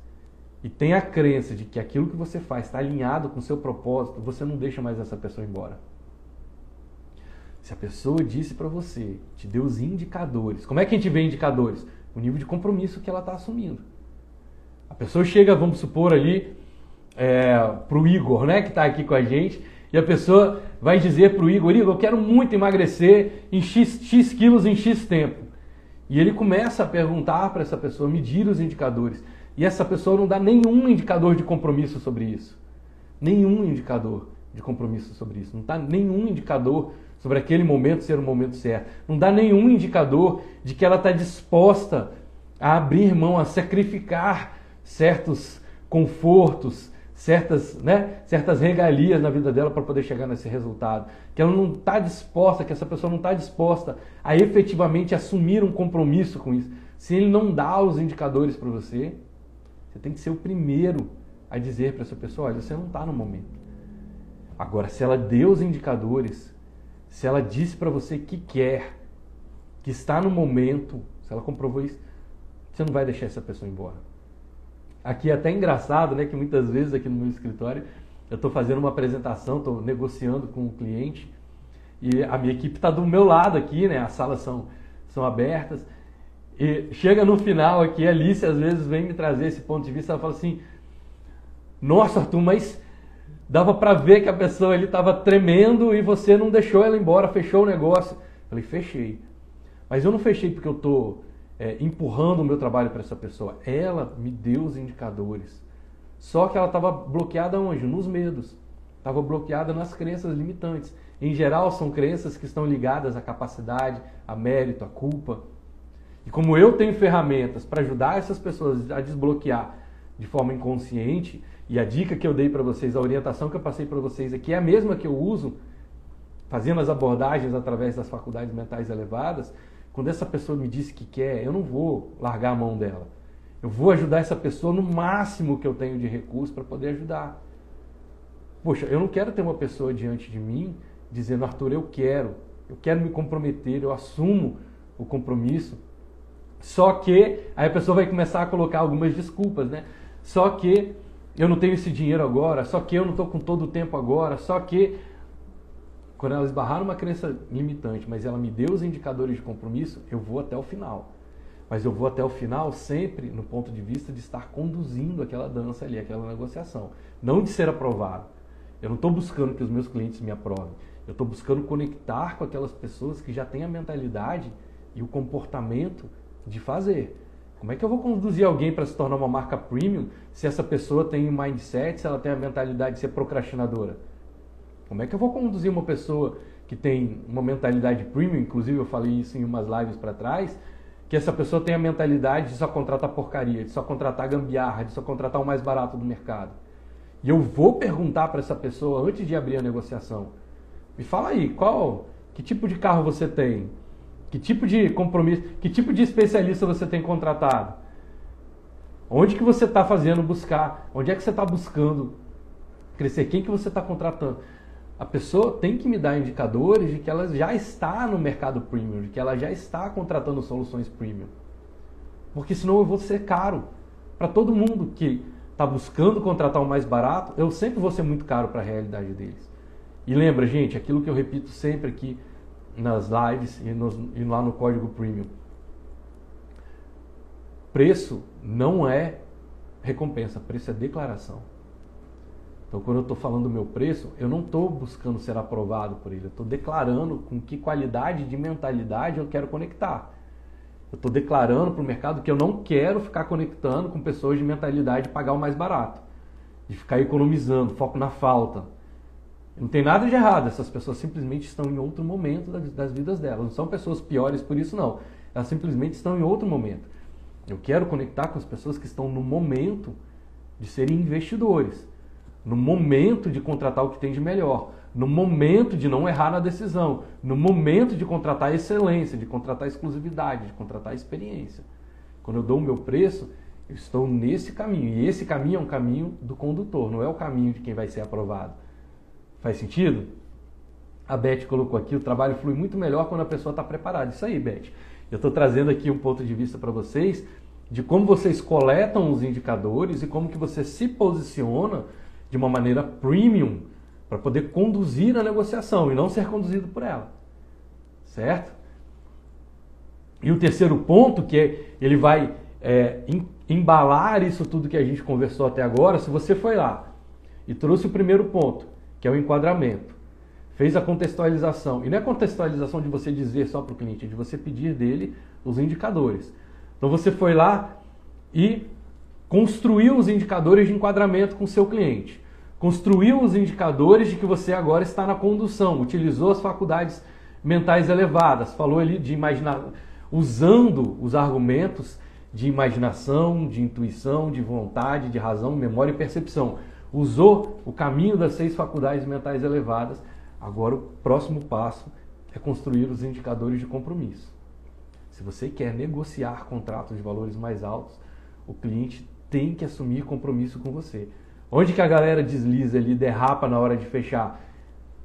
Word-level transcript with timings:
e 0.63 0.69
tem 0.69 0.95
a 0.95 1.01
crença 1.01 1.55
de 1.55 1.65
que 1.65 1.79
aquilo 1.79 2.07
que 2.07 2.17
você 2.17 2.39
faz 2.41 2.67
está 2.67 2.79
alinhado 2.79 3.29
com 3.29 3.39
o 3.39 3.43
seu 3.43 3.57
propósito, 3.57 4.21
você 4.21 4.45
não 4.45 4.57
deixa 4.57 4.81
mais 4.81 4.99
essa 4.99 5.17
pessoa 5.17 5.47
embora. 5.47 5.79
Se 7.61 7.73
a 7.73 7.77
pessoa 7.77 8.23
disse 8.23 8.55
para 8.55 8.69
você, 8.69 9.17
te 9.37 9.47
deu 9.47 9.65
os 9.65 9.81
indicadores. 9.81 10.65
Como 10.67 10.81
é 10.81 10.85
que 10.85 10.95
a 10.95 10.99
gente 10.99 11.09
vê 11.09 11.23
indicadores? 11.23 11.87
O 12.15 12.21
nível 12.21 12.39
de 12.39 12.47
compromisso 12.47 13.01
que 13.01 13.11
ela 13.11 13.21
está 13.21 13.33
assumindo. 13.33 13.81
A 14.89 14.95
pessoa 14.95 15.25
chega, 15.25 15.55
vamos 15.55 15.79
supor 15.79 16.13
ali, 16.13 16.55
é, 17.17 17.57
para 17.89 17.99
o 17.99 18.07
Igor, 18.07 18.45
né, 18.45 18.63
que 18.63 18.69
está 18.69 18.85
aqui 18.85 19.03
com 19.03 19.15
a 19.15 19.23
gente, 19.23 19.65
e 19.95 19.97
a 19.97 20.03
pessoa 20.03 20.61
vai 20.83 20.99
dizer 20.99 21.37
para 21.37 21.45
o 21.45 21.49
Igor, 21.49 21.71
Igor, 21.71 21.95
eu 21.95 21.99
quero 21.99 22.17
muito 22.17 22.53
emagrecer 22.53 23.45
em 23.53 23.63
X, 23.63 24.01
X 24.03 24.33
quilos 24.33 24.67
em 24.67 24.75
X 24.75 25.07
tempo. 25.07 25.45
E 26.11 26.19
ele 26.19 26.33
começa 26.33 26.83
a 26.83 26.87
perguntar 26.87 27.51
para 27.51 27.63
essa 27.63 27.77
pessoa, 27.77 28.11
medir 28.11 28.49
os 28.49 28.59
indicadores. 28.59 29.23
E 29.57 29.65
essa 29.65 29.85
pessoa 29.85 30.17
não 30.17 30.27
dá 30.27 30.37
nenhum 30.41 30.89
indicador 30.89 31.37
de 31.37 31.45
compromisso 31.45 32.01
sobre 32.01 32.25
isso. 32.25 32.59
Nenhum 33.21 33.63
indicador 33.63 34.27
de 34.53 34.61
compromisso 34.61 35.15
sobre 35.15 35.39
isso. 35.39 35.57
Não 35.57 35.63
dá 35.63 35.79
nenhum 35.79 36.27
indicador 36.27 36.95
sobre 37.21 37.39
aquele 37.39 37.63
momento 37.63 38.03
ser 38.03 38.19
o 38.19 38.23
momento 38.23 38.57
certo. 38.57 38.91
Não 39.07 39.17
dá 39.17 39.31
nenhum 39.31 39.71
indicador 39.71 40.43
de 40.65 40.75
que 40.75 40.85
ela 40.85 40.97
está 40.97 41.13
disposta 41.13 42.11
a 42.59 42.79
abrir 42.79 43.15
mão, 43.15 43.39
a 43.39 43.45
sacrificar 43.45 44.59
certos 44.83 45.61
confortos, 45.89 46.93
certas, 47.15 47.81
né, 47.83 48.23
certas 48.27 48.61
regalias 48.61 49.23
na 49.23 49.31
vida 49.31 49.53
dela 49.53 49.71
para 49.71 49.83
poder 49.83 50.03
chegar 50.03 50.27
nesse 50.27 50.49
resultado. 50.49 51.09
Que 51.35 51.41
ela 51.41 51.55
não 51.55 51.73
está 51.73 51.99
disposta, 51.99 52.65
que 52.65 52.73
essa 52.73 52.85
pessoa 52.85 53.09
não 53.09 53.19
está 53.19 53.33
disposta 53.33 53.97
a 54.23 54.37
efetivamente 54.37 55.15
assumir 55.15 55.63
um 55.63 55.73
compromisso 55.73 56.39
com 56.39 56.53
isso. 56.53 56.71
Se 56.99 57.15
ele 57.15 57.29
não 57.29 57.53
dá 57.53 57.81
os 57.81 57.99
indicadores 57.99 58.57
para 58.57 58.69
você, 58.69 59.15
você 59.89 59.99
tem 59.99 60.13
que 60.13 60.21
ser 60.21 60.31
o 60.31 60.37
primeiro 60.37 61.11
a 61.49 61.59
dizer 61.59 61.93
para 61.93 62.03
essa 62.03 62.17
pessoa: 62.17 62.49
olha, 62.49 62.61
você 62.61 62.75
não 62.75 62.87
está 62.87 63.07
no 63.07 63.13
momento. 63.13 63.63
Agora, 64.59 64.89
se 64.89 65.03
ela 65.03 65.17
deu 65.17 65.51
os 65.51 65.63
indicadores, 65.63 66.55
se 67.09 67.27
ela 67.27 67.41
disse 67.41 67.77
para 67.77 67.91
você 67.91 68.19
que 68.19 68.37
quer, 68.37 68.93
que 69.83 69.91
está 69.91 70.21
no 70.21 70.31
momento, 70.31 71.01
se 71.23 71.33
ela 71.33 71.43
comprovou 71.43 71.85
isso, 71.85 71.99
você 72.73 72.85
não 72.85 72.93
vai 72.93 73.05
deixar 73.05 73.27
essa 73.27 73.41
pessoa 73.41 73.69
embora. 73.71 73.97
Aqui 75.05 75.31
é 75.31 75.35
até 75.35 75.51
engraçado, 75.51 76.17
né, 76.17 76.25
que 76.25 76.35
muitas 76.35 76.71
vezes 76.71 76.95
aqui 76.95 77.11
no 77.11 77.17
meu 77.17 77.29
escritório 77.29 77.85
eu 78.31 78.37
estou 78.37 78.51
fazendo 78.51 78.79
uma 78.79 78.89
apresentação, 78.89 79.59
estou 79.59 79.83
negociando 79.83 80.47
com 80.49 80.65
o 80.67 80.73
cliente 80.73 81.31
e 82.01 82.25
a 82.25 82.39
minha 82.39 82.55
equipe 82.55 82.77
está 82.77 82.91
do 82.91 83.07
meu 83.07 83.23
lado 83.25 83.59
aqui, 83.59 83.87
né? 83.87 83.99
As 83.99 84.13
salas 84.13 84.41
são, 84.41 84.67
são 85.09 85.25
abertas. 85.25 85.87
E 86.59 86.89
chega 86.93 87.25
no 87.25 87.37
final 87.37 87.83
aqui, 87.83 88.07
a 88.07 88.11
Alice 88.11 88.45
às 88.45 88.59
vezes 88.59 88.87
vem 88.87 89.05
me 89.05 89.15
trazer 89.15 89.47
esse 89.47 89.61
ponto 89.61 89.85
de 89.85 89.93
vista, 89.93 90.13
ela 90.13 90.21
fala 90.21 90.33
assim, 90.33 90.61
nossa 91.81 92.21
Arthur, 92.21 92.41
mas 92.41 92.81
dava 93.49 93.75
para 93.75 93.93
ver 93.93 94.23
que 94.23 94.29
a 94.29 94.33
pessoa 94.33 94.73
ali 94.73 94.85
estava 94.85 95.13
tremendo 95.13 95.95
e 95.95 96.01
você 96.01 96.37
não 96.37 96.49
deixou 96.51 96.83
ela 96.83 96.97
embora, 96.97 97.29
fechou 97.29 97.65
o 97.65 97.67
negócio. 97.67 98.17
Eu 98.17 98.49
falei, 98.51 98.65
fechei. 98.65 99.21
Mas 99.89 100.05
eu 100.05 100.11
não 100.11 100.19
fechei 100.19 100.51
porque 100.51 100.69
eu 100.69 100.73
estou 100.73 101.25
é, 101.59 101.77
empurrando 101.81 102.41
o 102.41 102.45
meu 102.45 102.59
trabalho 102.59 102.91
para 102.91 103.01
essa 103.01 103.17
pessoa. 103.17 103.59
Ela 103.65 104.15
me 104.19 104.31
deu 104.31 104.65
os 104.65 104.77
indicadores. 104.77 105.63
Só 106.19 106.49
que 106.49 106.57
ela 106.57 106.67
estava 106.67 106.91
bloqueada 106.91 107.61
onde? 107.61 107.87
Nos 107.87 108.07
medos. 108.07 108.57
Estava 108.99 109.21
bloqueada 109.21 109.73
nas 109.73 109.93
crenças 109.95 110.37
limitantes. 110.37 110.95
Em 111.21 111.35
geral, 111.35 111.71
são 111.71 111.91
crenças 111.91 112.37
que 112.37 112.47
estão 112.47 112.67
ligadas 112.67 113.17
à 113.17 113.21
capacidade, 113.21 114.01
a 114.27 114.35
mérito, 114.35 114.85
à 114.85 114.89
culpa. 114.89 115.41
E 116.27 116.31
como 116.31 116.57
eu 116.57 116.77
tenho 116.77 116.95
ferramentas 116.95 117.65
para 117.65 117.83
ajudar 117.83 118.19
essas 118.19 118.39
pessoas 118.39 118.91
a 118.91 119.01
desbloquear 119.01 119.77
de 120.19 120.27
forma 120.27 120.55
inconsciente, 120.55 121.43
e 121.69 121.79
a 121.79 121.85
dica 121.85 122.15
que 122.15 122.27
eu 122.27 122.35
dei 122.35 122.49
para 122.49 122.63
vocês, 122.63 122.95
a 122.95 123.01
orientação 123.01 123.49
que 123.49 123.57
eu 123.57 123.61
passei 123.61 123.87
para 123.87 123.99
vocês 123.99 124.33
aqui 124.33 124.53
é 124.53 124.57
a 124.57 124.61
mesma 124.61 124.97
que 124.97 125.07
eu 125.07 125.17
uso 125.17 125.55
fazendo 126.49 126.81
as 126.81 126.89
abordagens 126.89 127.55
através 127.55 127.97
das 127.97 128.09
faculdades 128.09 128.55
mentais 128.55 128.91
elevadas, 128.91 129.53
quando 129.95 130.09
essa 130.09 130.27
pessoa 130.27 130.59
me 130.59 130.67
disse 130.67 130.93
que 130.93 131.05
quer, 131.05 131.45
eu 131.45 131.53
não 131.53 131.63
vou 131.63 132.17
largar 132.21 132.51
a 132.51 132.57
mão 132.57 132.77
dela. 132.77 133.07
Eu 133.63 133.69
vou 133.69 133.93
ajudar 133.93 134.19
essa 134.19 134.35
pessoa 134.35 134.75
no 134.75 134.83
máximo 134.83 135.59
que 135.59 135.67
eu 135.67 135.73
tenho 135.73 135.99
de 135.99 136.09
recurso 136.09 136.53
para 136.53 136.65
poder 136.65 136.89
ajudar. 136.89 137.41
Poxa, 138.63 138.87
eu 138.87 138.99
não 138.99 139.07
quero 139.07 139.31
ter 139.31 139.41
uma 139.41 139.55
pessoa 139.55 139.95
diante 139.95 140.31
de 140.33 140.39
mim 140.39 140.77
dizendo, 141.13 141.45
Arthur, 141.45 141.73
eu 141.73 141.85
quero, 141.85 142.35
eu 142.69 142.77
quero 142.83 143.01
me 143.01 143.09
comprometer, 143.09 143.85
eu 143.85 143.93
assumo 143.93 144.57
o 144.99 145.05
compromisso. 145.05 145.79
Só 146.59 146.95
que 146.95 147.45
aí 147.55 147.69
a 147.69 147.71
pessoa 147.71 147.95
vai 147.95 148.07
começar 148.07 148.43
a 148.43 148.47
colocar 148.47 148.81
algumas 148.81 149.15
desculpas, 149.15 149.71
né? 149.71 149.85
Só 150.25 150.51
que 150.51 150.93
eu 151.39 151.49
não 151.49 151.57
tenho 151.57 151.75
esse 151.75 151.91
dinheiro 151.91 152.25
agora, 152.25 152.65
só 152.65 152.81
que 152.81 152.97
eu 152.97 153.05
não 153.05 153.13
estou 153.13 153.29
com 153.29 153.39
todo 153.39 153.67
o 153.67 153.69
tempo 153.69 153.97
agora, 153.97 154.39
só 154.39 154.59
que 154.59 154.99
quando 156.17 156.33
ela 156.33 156.45
esbarrar 156.45 156.81
numa 156.81 156.95
crença 156.95 157.37
limitante, 157.51 158.09
mas 158.09 158.25
ela 158.25 158.39
me 158.39 158.51
deu 158.51 158.73
os 158.73 158.83
indicadores 158.83 159.37
de 159.37 159.43
compromisso, 159.43 160.03
eu 160.11 160.19
vou 160.19 160.39
até 160.41 160.57
o 160.57 160.63
final. 160.63 161.13
Mas 161.69 161.85
eu 161.85 161.93
vou 161.93 162.07
até 162.07 162.23
o 162.23 162.29
final 162.29 162.73
sempre 162.73 163.29
no 163.31 163.43
ponto 163.43 163.73
de 163.73 163.81
vista 163.81 164.13
de 164.13 164.21
estar 164.21 164.51
conduzindo 164.51 165.23
aquela 165.23 165.49
dança 165.49 165.85
ali, 165.85 165.99
aquela 165.99 166.27
negociação. 166.29 166.91
Não 167.23 167.43
de 167.43 167.51
ser 167.51 167.69
aprovado. 167.69 168.27
Eu 168.81 168.89
não 168.89 168.97
estou 168.97 169.11
buscando 169.11 169.55
que 169.55 169.63
os 169.63 169.71
meus 169.71 169.89
clientes 169.89 170.21
me 170.21 170.31
aprovem. 170.31 170.73
Eu 171.07 171.13
estou 171.13 171.27
buscando 171.27 171.63
conectar 171.63 172.37
com 172.37 172.45
aquelas 172.45 172.73
pessoas 172.73 173.21
que 173.21 173.33
já 173.33 173.45
têm 173.45 173.65
a 173.65 173.69
mentalidade 173.69 174.53
e 174.95 175.03
o 175.03 175.07
comportamento 175.07 176.05
de 176.47 176.61
fazer. 176.61 177.21
Como 177.59 177.73
é 177.73 177.77
que 177.77 177.85
eu 177.85 177.89
vou 177.89 177.99
conduzir 177.99 178.47
alguém 178.47 178.73
para 178.73 178.85
se 178.85 178.95
tornar 178.95 179.17
uma 179.17 179.29
marca 179.29 179.57
premium 179.57 180.09
se 180.33 180.47
essa 180.47 180.63
pessoa 180.63 181.05
tem 181.05 181.29
um 181.29 181.33
mindset, 181.33 182.01
se 182.01 182.07
ela 182.07 182.19
tem 182.19 182.31
a 182.31 182.37
mentalidade 182.37 182.97
de 182.97 183.01
ser 183.01 183.09
procrastinadora? 183.09 183.97
Como 184.95 185.03
é 185.03 185.09
que 185.09 185.15
eu 185.17 185.19
vou 185.19 185.33
conduzir 185.33 185.69
uma 185.69 185.83
pessoa 185.83 186.39
que 186.69 186.77
tem 186.77 187.21
uma 187.29 187.43
mentalidade 187.43 188.05
premium, 188.05 188.39
inclusive 188.39 188.79
eu 188.79 188.85
falei 188.85 189.11
isso 189.11 189.37
em 189.37 189.45
umas 189.45 189.67
lives 189.67 189.97
para 189.97 190.15
trás, 190.15 190.57
que 191.09 191.17
essa 191.17 191.33
pessoa 191.33 191.61
tem 191.61 191.75
a 191.75 191.79
mentalidade 191.81 192.51
de 192.51 192.55
só 192.55 192.69
contratar 192.69 193.11
porcaria, 193.11 193.65
de 193.65 193.71
só 193.71 193.83
contratar 193.83 194.29
gambiarra, 194.29 194.85
de 194.85 194.93
só 194.93 195.03
contratar 195.03 195.43
o 195.43 195.45
mais 195.45 195.61
barato 195.61 195.97
do 195.97 196.05
mercado. 196.05 196.53
E 197.25 197.29
eu 197.29 197.41
vou 197.41 197.73
perguntar 197.73 198.29
para 198.29 198.39
essa 198.39 198.55
pessoa 198.55 199.09
antes 199.09 199.27
de 199.27 199.35
abrir 199.35 199.57
a 199.57 199.63
negociação. 199.63 200.29
Me 200.97 201.03
fala 201.03 201.31
aí, 201.31 201.49
qual, 201.49 202.07
que 202.33 202.41
tipo 202.41 202.69
de 202.69 202.77
carro 202.77 203.03
você 203.03 203.27
tem? 203.27 203.71
Que 204.31 204.39
tipo 204.39 204.65
de 204.65 204.91
compromisso, 204.91 205.43
que 205.61 205.69
tipo 205.69 205.93
de 205.93 206.03
especialista 206.03 206.67
você 206.67 206.87
tem 206.87 207.03
contratado? 207.03 207.75
Onde 209.11 209.35
que 209.35 209.43
você 209.43 209.65
está 209.65 209.85
fazendo 209.85 210.23
buscar? 210.23 210.89
Onde 210.95 211.11
é 211.11 211.17
que 211.17 211.23
você 211.25 211.31
está 211.31 211.45
buscando 211.45 212.15
crescer? 212.97 213.25
Quem 213.25 213.43
que 213.43 213.51
você 213.51 213.67
está 213.67 213.83
contratando? 213.83 214.54
A 214.99 215.05
pessoa 215.05 215.59
tem 215.59 215.77
que 215.77 215.89
me 215.89 215.99
dar 215.99 216.19
indicadores 216.19 216.91
de 216.91 216.99
que 216.99 217.11
ela 217.11 217.27
já 217.29 217.53
está 217.53 218.07
no 218.07 218.19
mercado 218.19 218.61
premium, 218.61 219.03
de 219.03 219.09
que 219.09 219.19
ela 219.19 219.37
já 219.37 219.51
está 219.51 219.91
contratando 219.91 220.41
soluções 220.43 220.89
premium. 220.89 221.27
Porque 222.33 222.55
senão 222.55 222.79
eu 222.79 222.85
vou 222.85 222.99
ser 222.99 223.25
caro. 223.25 223.65
Para 224.17 224.29
todo 224.29 224.55
mundo 224.55 224.93
que 224.95 225.25
está 225.53 225.67
buscando 225.67 226.21
contratar 226.21 226.63
o 226.63 226.67
mais 226.67 226.85
barato, 226.85 227.33
eu 227.37 227.51
sempre 227.51 227.81
vou 227.81 227.91
ser 227.91 228.03
muito 228.03 228.25
caro 228.25 228.49
para 228.49 228.61
a 228.61 228.65
realidade 228.65 229.13
deles. 229.13 229.51
E 230.07 230.15
lembra, 230.15 230.47
gente, 230.47 230.77
aquilo 230.77 231.03
que 231.03 231.11
eu 231.11 231.15
repito 231.15 231.49
sempre 231.49 231.89
aqui 231.89 232.19
nas 232.77 233.09
lives 233.09 233.61
e, 233.65 233.71
nos, 233.71 233.99
e 234.15 234.25
lá 234.25 234.43
no 234.43 234.53
código 234.53 234.89
premium. 234.89 235.27
Preço 237.73 238.23
não 238.43 238.89
é 238.89 239.19
recompensa, 239.83 240.39
preço 240.39 240.71
é 240.71 240.75
declaração. 240.75 241.43
Então, 242.75 242.83
quando 242.83 242.97
eu 242.97 243.03
estou 243.03 243.17
falando 243.17 243.45
do 243.45 243.51
meu 243.51 243.65
preço, 243.65 244.11
eu 244.19 244.29
não 244.29 244.41
estou 244.41 244.69
buscando 244.69 245.21
ser 245.21 245.37
aprovado 245.37 245.95
por 246.03 246.13
ele, 246.13 246.25
eu 246.25 246.29
estou 246.29 246.45
declarando 246.45 247.19
com 247.19 247.41
que 247.41 247.57
qualidade 247.57 248.25
de 248.25 248.37
mentalidade 248.37 249.21
eu 249.21 249.29
quero 249.29 249.47
conectar. 249.47 250.13
Eu 250.91 250.97
estou 250.97 251.09
declarando 251.09 251.71
para 251.71 251.81
o 251.81 251.85
mercado 251.85 252.21
que 252.21 252.29
eu 252.29 252.35
não 252.35 252.65
quero 252.65 252.99
ficar 252.99 253.27
conectando 253.27 253.91
com 253.91 254.01
pessoas 254.01 254.39
de 254.39 254.45
mentalidade 254.45 255.07
de 255.07 255.11
pagar 255.11 255.35
o 255.35 255.39
mais 255.39 255.55
barato, 255.55 256.03
de 256.69 256.75
ficar 256.75 256.99
economizando, 257.01 257.77
foco 257.77 257.97
na 257.97 258.11
falta. 258.11 258.65
Não 259.57 259.69
tem 259.69 259.85
nada 259.85 260.09
de 260.09 260.15
errado, 260.17 260.49
essas 260.49 260.69
pessoas 260.69 260.97
simplesmente 260.97 261.47
estão 261.47 261.67
em 261.67 261.79
outro 261.79 262.03
momento 262.03 262.51
das, 262.51 262.69
das 262.71 262.93
vidas 262.93 263.21
delas. 263.21 263.39
Não 263.39 263.51
são 263.51 263.69
pessoas 263.69 264.01
piores 264.01 264.43
por 264.43 264.59
isso, 264.59 264.75
não. 264.75 264.99
Elas 265.33 265.47
simplesmente 265.47 265.93
estão 265.93 266.19
em 266.19 266.25
outro 266.25 266.45
momento. 266.45 266.89
Eu 267.47 267.57
quero 267.63 267.87
conectar 267.87 268.27
com 268.27 268.39
as 268.41 268.45
pessoas 268.45 268.77
que 268.77 268.87
estão 268.87 269.09
no 269.09 269.23
momento 269.23 269.95
de 270.59 270.67
serem 270.67 270.97
investidores 270.97 271.94
no 272.45 272.57
momento 272.57 273.31
de 273.31 273.41
contratar 273.41 273.85
o 273.85 273.91
que 273.91 273.99
tem 273.99 274.13
de 274.13 274.21
melhor, 274.21 274.73
no 274.95 275.09
momento 275.09 275.77
de 275.77 275.89
não 275.89 276.09
errar 276.09 276.31
na 276.31 276.39
decisão, 276.39 277.05
no 277.23 277.35
momento 277.35 277.97
de 277.97 278.05
contratar 278.05 278.55
excelência, 278.55 279.19
de 279.19 279.27
contratar 279.27 279.67
exclusividade, 279.67 280.47
de 280.47 280.53
contratar 280.53 280.95
experiência. 280.95 281.65
Quando 282.23 282.37
eu 282.37 282.43
dou 282.43 282.59
o 282.59 282.61
meu 282.61 282.77
preço, 282.77 283.31
eu 283.69 283.75
estou 283.75 284.07
nesse 284.07 284.53
caminho. 284.53 284.89
E 284.89 285.07
esse 285.07 285.25
caminho 285.25 285.57
é 285.57 285.61
um 285.61 285.67
caminho 285.67 286.15
do 286.21 286.37
condutor, 286.37 286.91
não 286.91 287.03
é 287.03 287.09
o 287.09 287.15
caminho 287.15 287.53
de 287.53 287.61
quem 287.61 287.75
vai 287.75 287.89
ser 287.89 288.03
aprovado. 288.03 288.53
Faz 289.41 289.57
sentido? 289.57 290.07
A 291.09 291.17
Beth 291.17 291.47
colocou 291.47 291.79
aqui, 291.79 291.97
o 291.97 292.01
trabalho 292.01 292.35
flui 292.37 292.55
muito 292.55 292.79
melhor 292.79 293.09
quando 293.09 293.23
a 293.23 293.27
pessoa 293.27 293.51
está 293.51 293.65
preparada. 293.65 294.11
Isso 294.11 294.25
aí, 294.25 294.39
Beth. 294.39 294.71
Eu 295.11 295.17
estou 295.17 295.31
trazendo 295.31 295.71
aqui 295.71 295.91
um 295.91 295.99
ponto 295.99 296.25
de 296.25 296.35
vista 296.35 296.57
para 296.57 296.71
vocês 296.71 297.25
de 297.71 297.83
como 297.83 298.07
vocês 298.07 298.41
coletam 298.41 299.13
os 299.13 299.23
indicadores 299.23 300.03
e 300.03 300.07
como 300.07 300.29
que 300.29 300.39
você 300.39 300.65
se 300.65 300.87
posiciona 300.87 301.85
de 302.35 302.37
uma 302.37 302.49
maneira 302.49 302.83
premium 302.83 303.61
para 304.09 304.19
poder 304.19 304.51
conduzir 304.51 305.17
a 305.17 305.23
negociação 305.23 305.93
e 305.93 305.95
não 305.95 306.09
ser 306.09 306.27
conduzido 306.27 306.67
por 306.67 306.83
ela. 306.83 307.13
Certo? 308.07 308.53
E 310.21 310.33
o 310.33 310.39
terceiro 310.39 310.79
ponto, 310.79 311.23
que 311.23 311.39
é, 311.39 311.65
ele 311.81 311.97
vai 311.97 312.35
é, 312.61 313.03
embalar 313.49 314.25
isso 314.25 314.45
tudo 314.45 314.69
que 314.69 314.77
a 314.77 314.85
gente 314.85 315.01
conversou 315.01 315.47
até 315.47 315.63
agora, 315.63 316.01
se 316.01 316.11
você 316.11 316.35
foi 316.35 316.57
lá 316.57 316.93
e 317.47 317.55
trouxe 317.55 317.87
o 317.87 317.91
primeiro 317.91 318.25
ponto, 318.25 318.67
que 319.01 319.07
é 319.07 319.11
o 319.13 319.17
enquadramento, 319.17 319.95
fez 320.57 320.75
a 320.75 320.81
contextualização, 320.81 321.85
e 321.85 321.89
não 321.89 321.99
é 321.99 322.01
contextualização 322.01 322.81
de 322.81 322.89
você 322.89 323.13
dizer 323.13 323.47
só 323.47 323.63
para 323.63 323.75
o 323.75 323.77
cliente, 323.77 324.07
é 324.07 324.09
de 324.09 324.15
você 324.17 324.37
pedir 324.37 324.75
dele 324.75 325.15
os 325.45 325.57
indicadores. 325.57 326.33
Então 326.79 326.91
você 326.91 327.13
foi 327.13 327.33
lá 327.33 327.77
e 328.35 328.67
construiu 329.29 329.97
os 329.97 330.09
indicadores 330.09 330.67
de 330.67 330.75
enquadramento 330.75 331.37
com 331.37 331.45
o 331.45 331.49
seu 331.49 331.65
cliente 331.67 332.24
construiu 332.65 333.23
os 333.23 333.37
indicadores 333.37 334.09
de 334.09 334.17
que 334.17 334.25
você 334.25 334.55
agora 334.55 334.83
está 334.83 335.07
na 335.07 335.15
condução, 335.15 335.83
utilizou 335.83 336.31
as 336.31 336.41
faculdades 336.41 337.05
mentais 337.45 337.91
elevadas, 337.91 338.55
falou 338.55 338.79
ali 338.79 338.99
de 338.99 339.13
imaginar, 339.13 339.67
usando 340.11 340.97
os 340.99 341.15
argumentos 341.15 341.99
de 342.33 342.49
imaginação, 342.49 343.47
de 343.47 343.61
intuição, 343.61 344.31
de 344.31 344.41
vontade, 344.41 345.11
de 345.11 345.19
razão, 345.19 345.55
memória 345.55 345.93
e 345.93 345.95
percepção. 345.95 346.57
Usou 346.91 347.61
o 347.67 347.73
caminho 347.73 348.17
das 348.17 348.33
seis 348.33 348.57
faculdades 348.57 349.07
mentais 349.07 349.45
elevadas. 349.45 350.03
Agora 350.41 350.75
o 350.75 350.79
próximo 351.03 351.45
passo 351.45 351.93
é 352.35 352.39
construir 352.39 352.87
os 352.87 353.05
indicadores 353.05 353.61
de 353.61 353.67
compromisso. 353.67 354.33
Se 355.11 355.23
você 355.23 355.51
quer 355.51 355.75
negociar 355.75 356.47
contratos 356.47 356.97
de 356.97 357.03
valores 357.03 357.37
mais 357.37 357.63
altos, 357.63 358.01
o 358.47 358.55
cliente 358.55 359.07
tem 359.29 359.55
que 359.55 359.67
assumir 359.67 360.03
compromisso 360.07 360.59
com 360.59 360.73
você. 360.73 361.11
Onde 361.57 361.73
que 361.73 361.81
a 361.81 361.87
galera 361.87 362.21
desliza 362.21 362.79
ali, 362.79 362.97
derrapa 362.97 363.47
na 363.47 363.61
hora 363.61 363.77
de 363.77 363.87
fechar? 363.87 364.41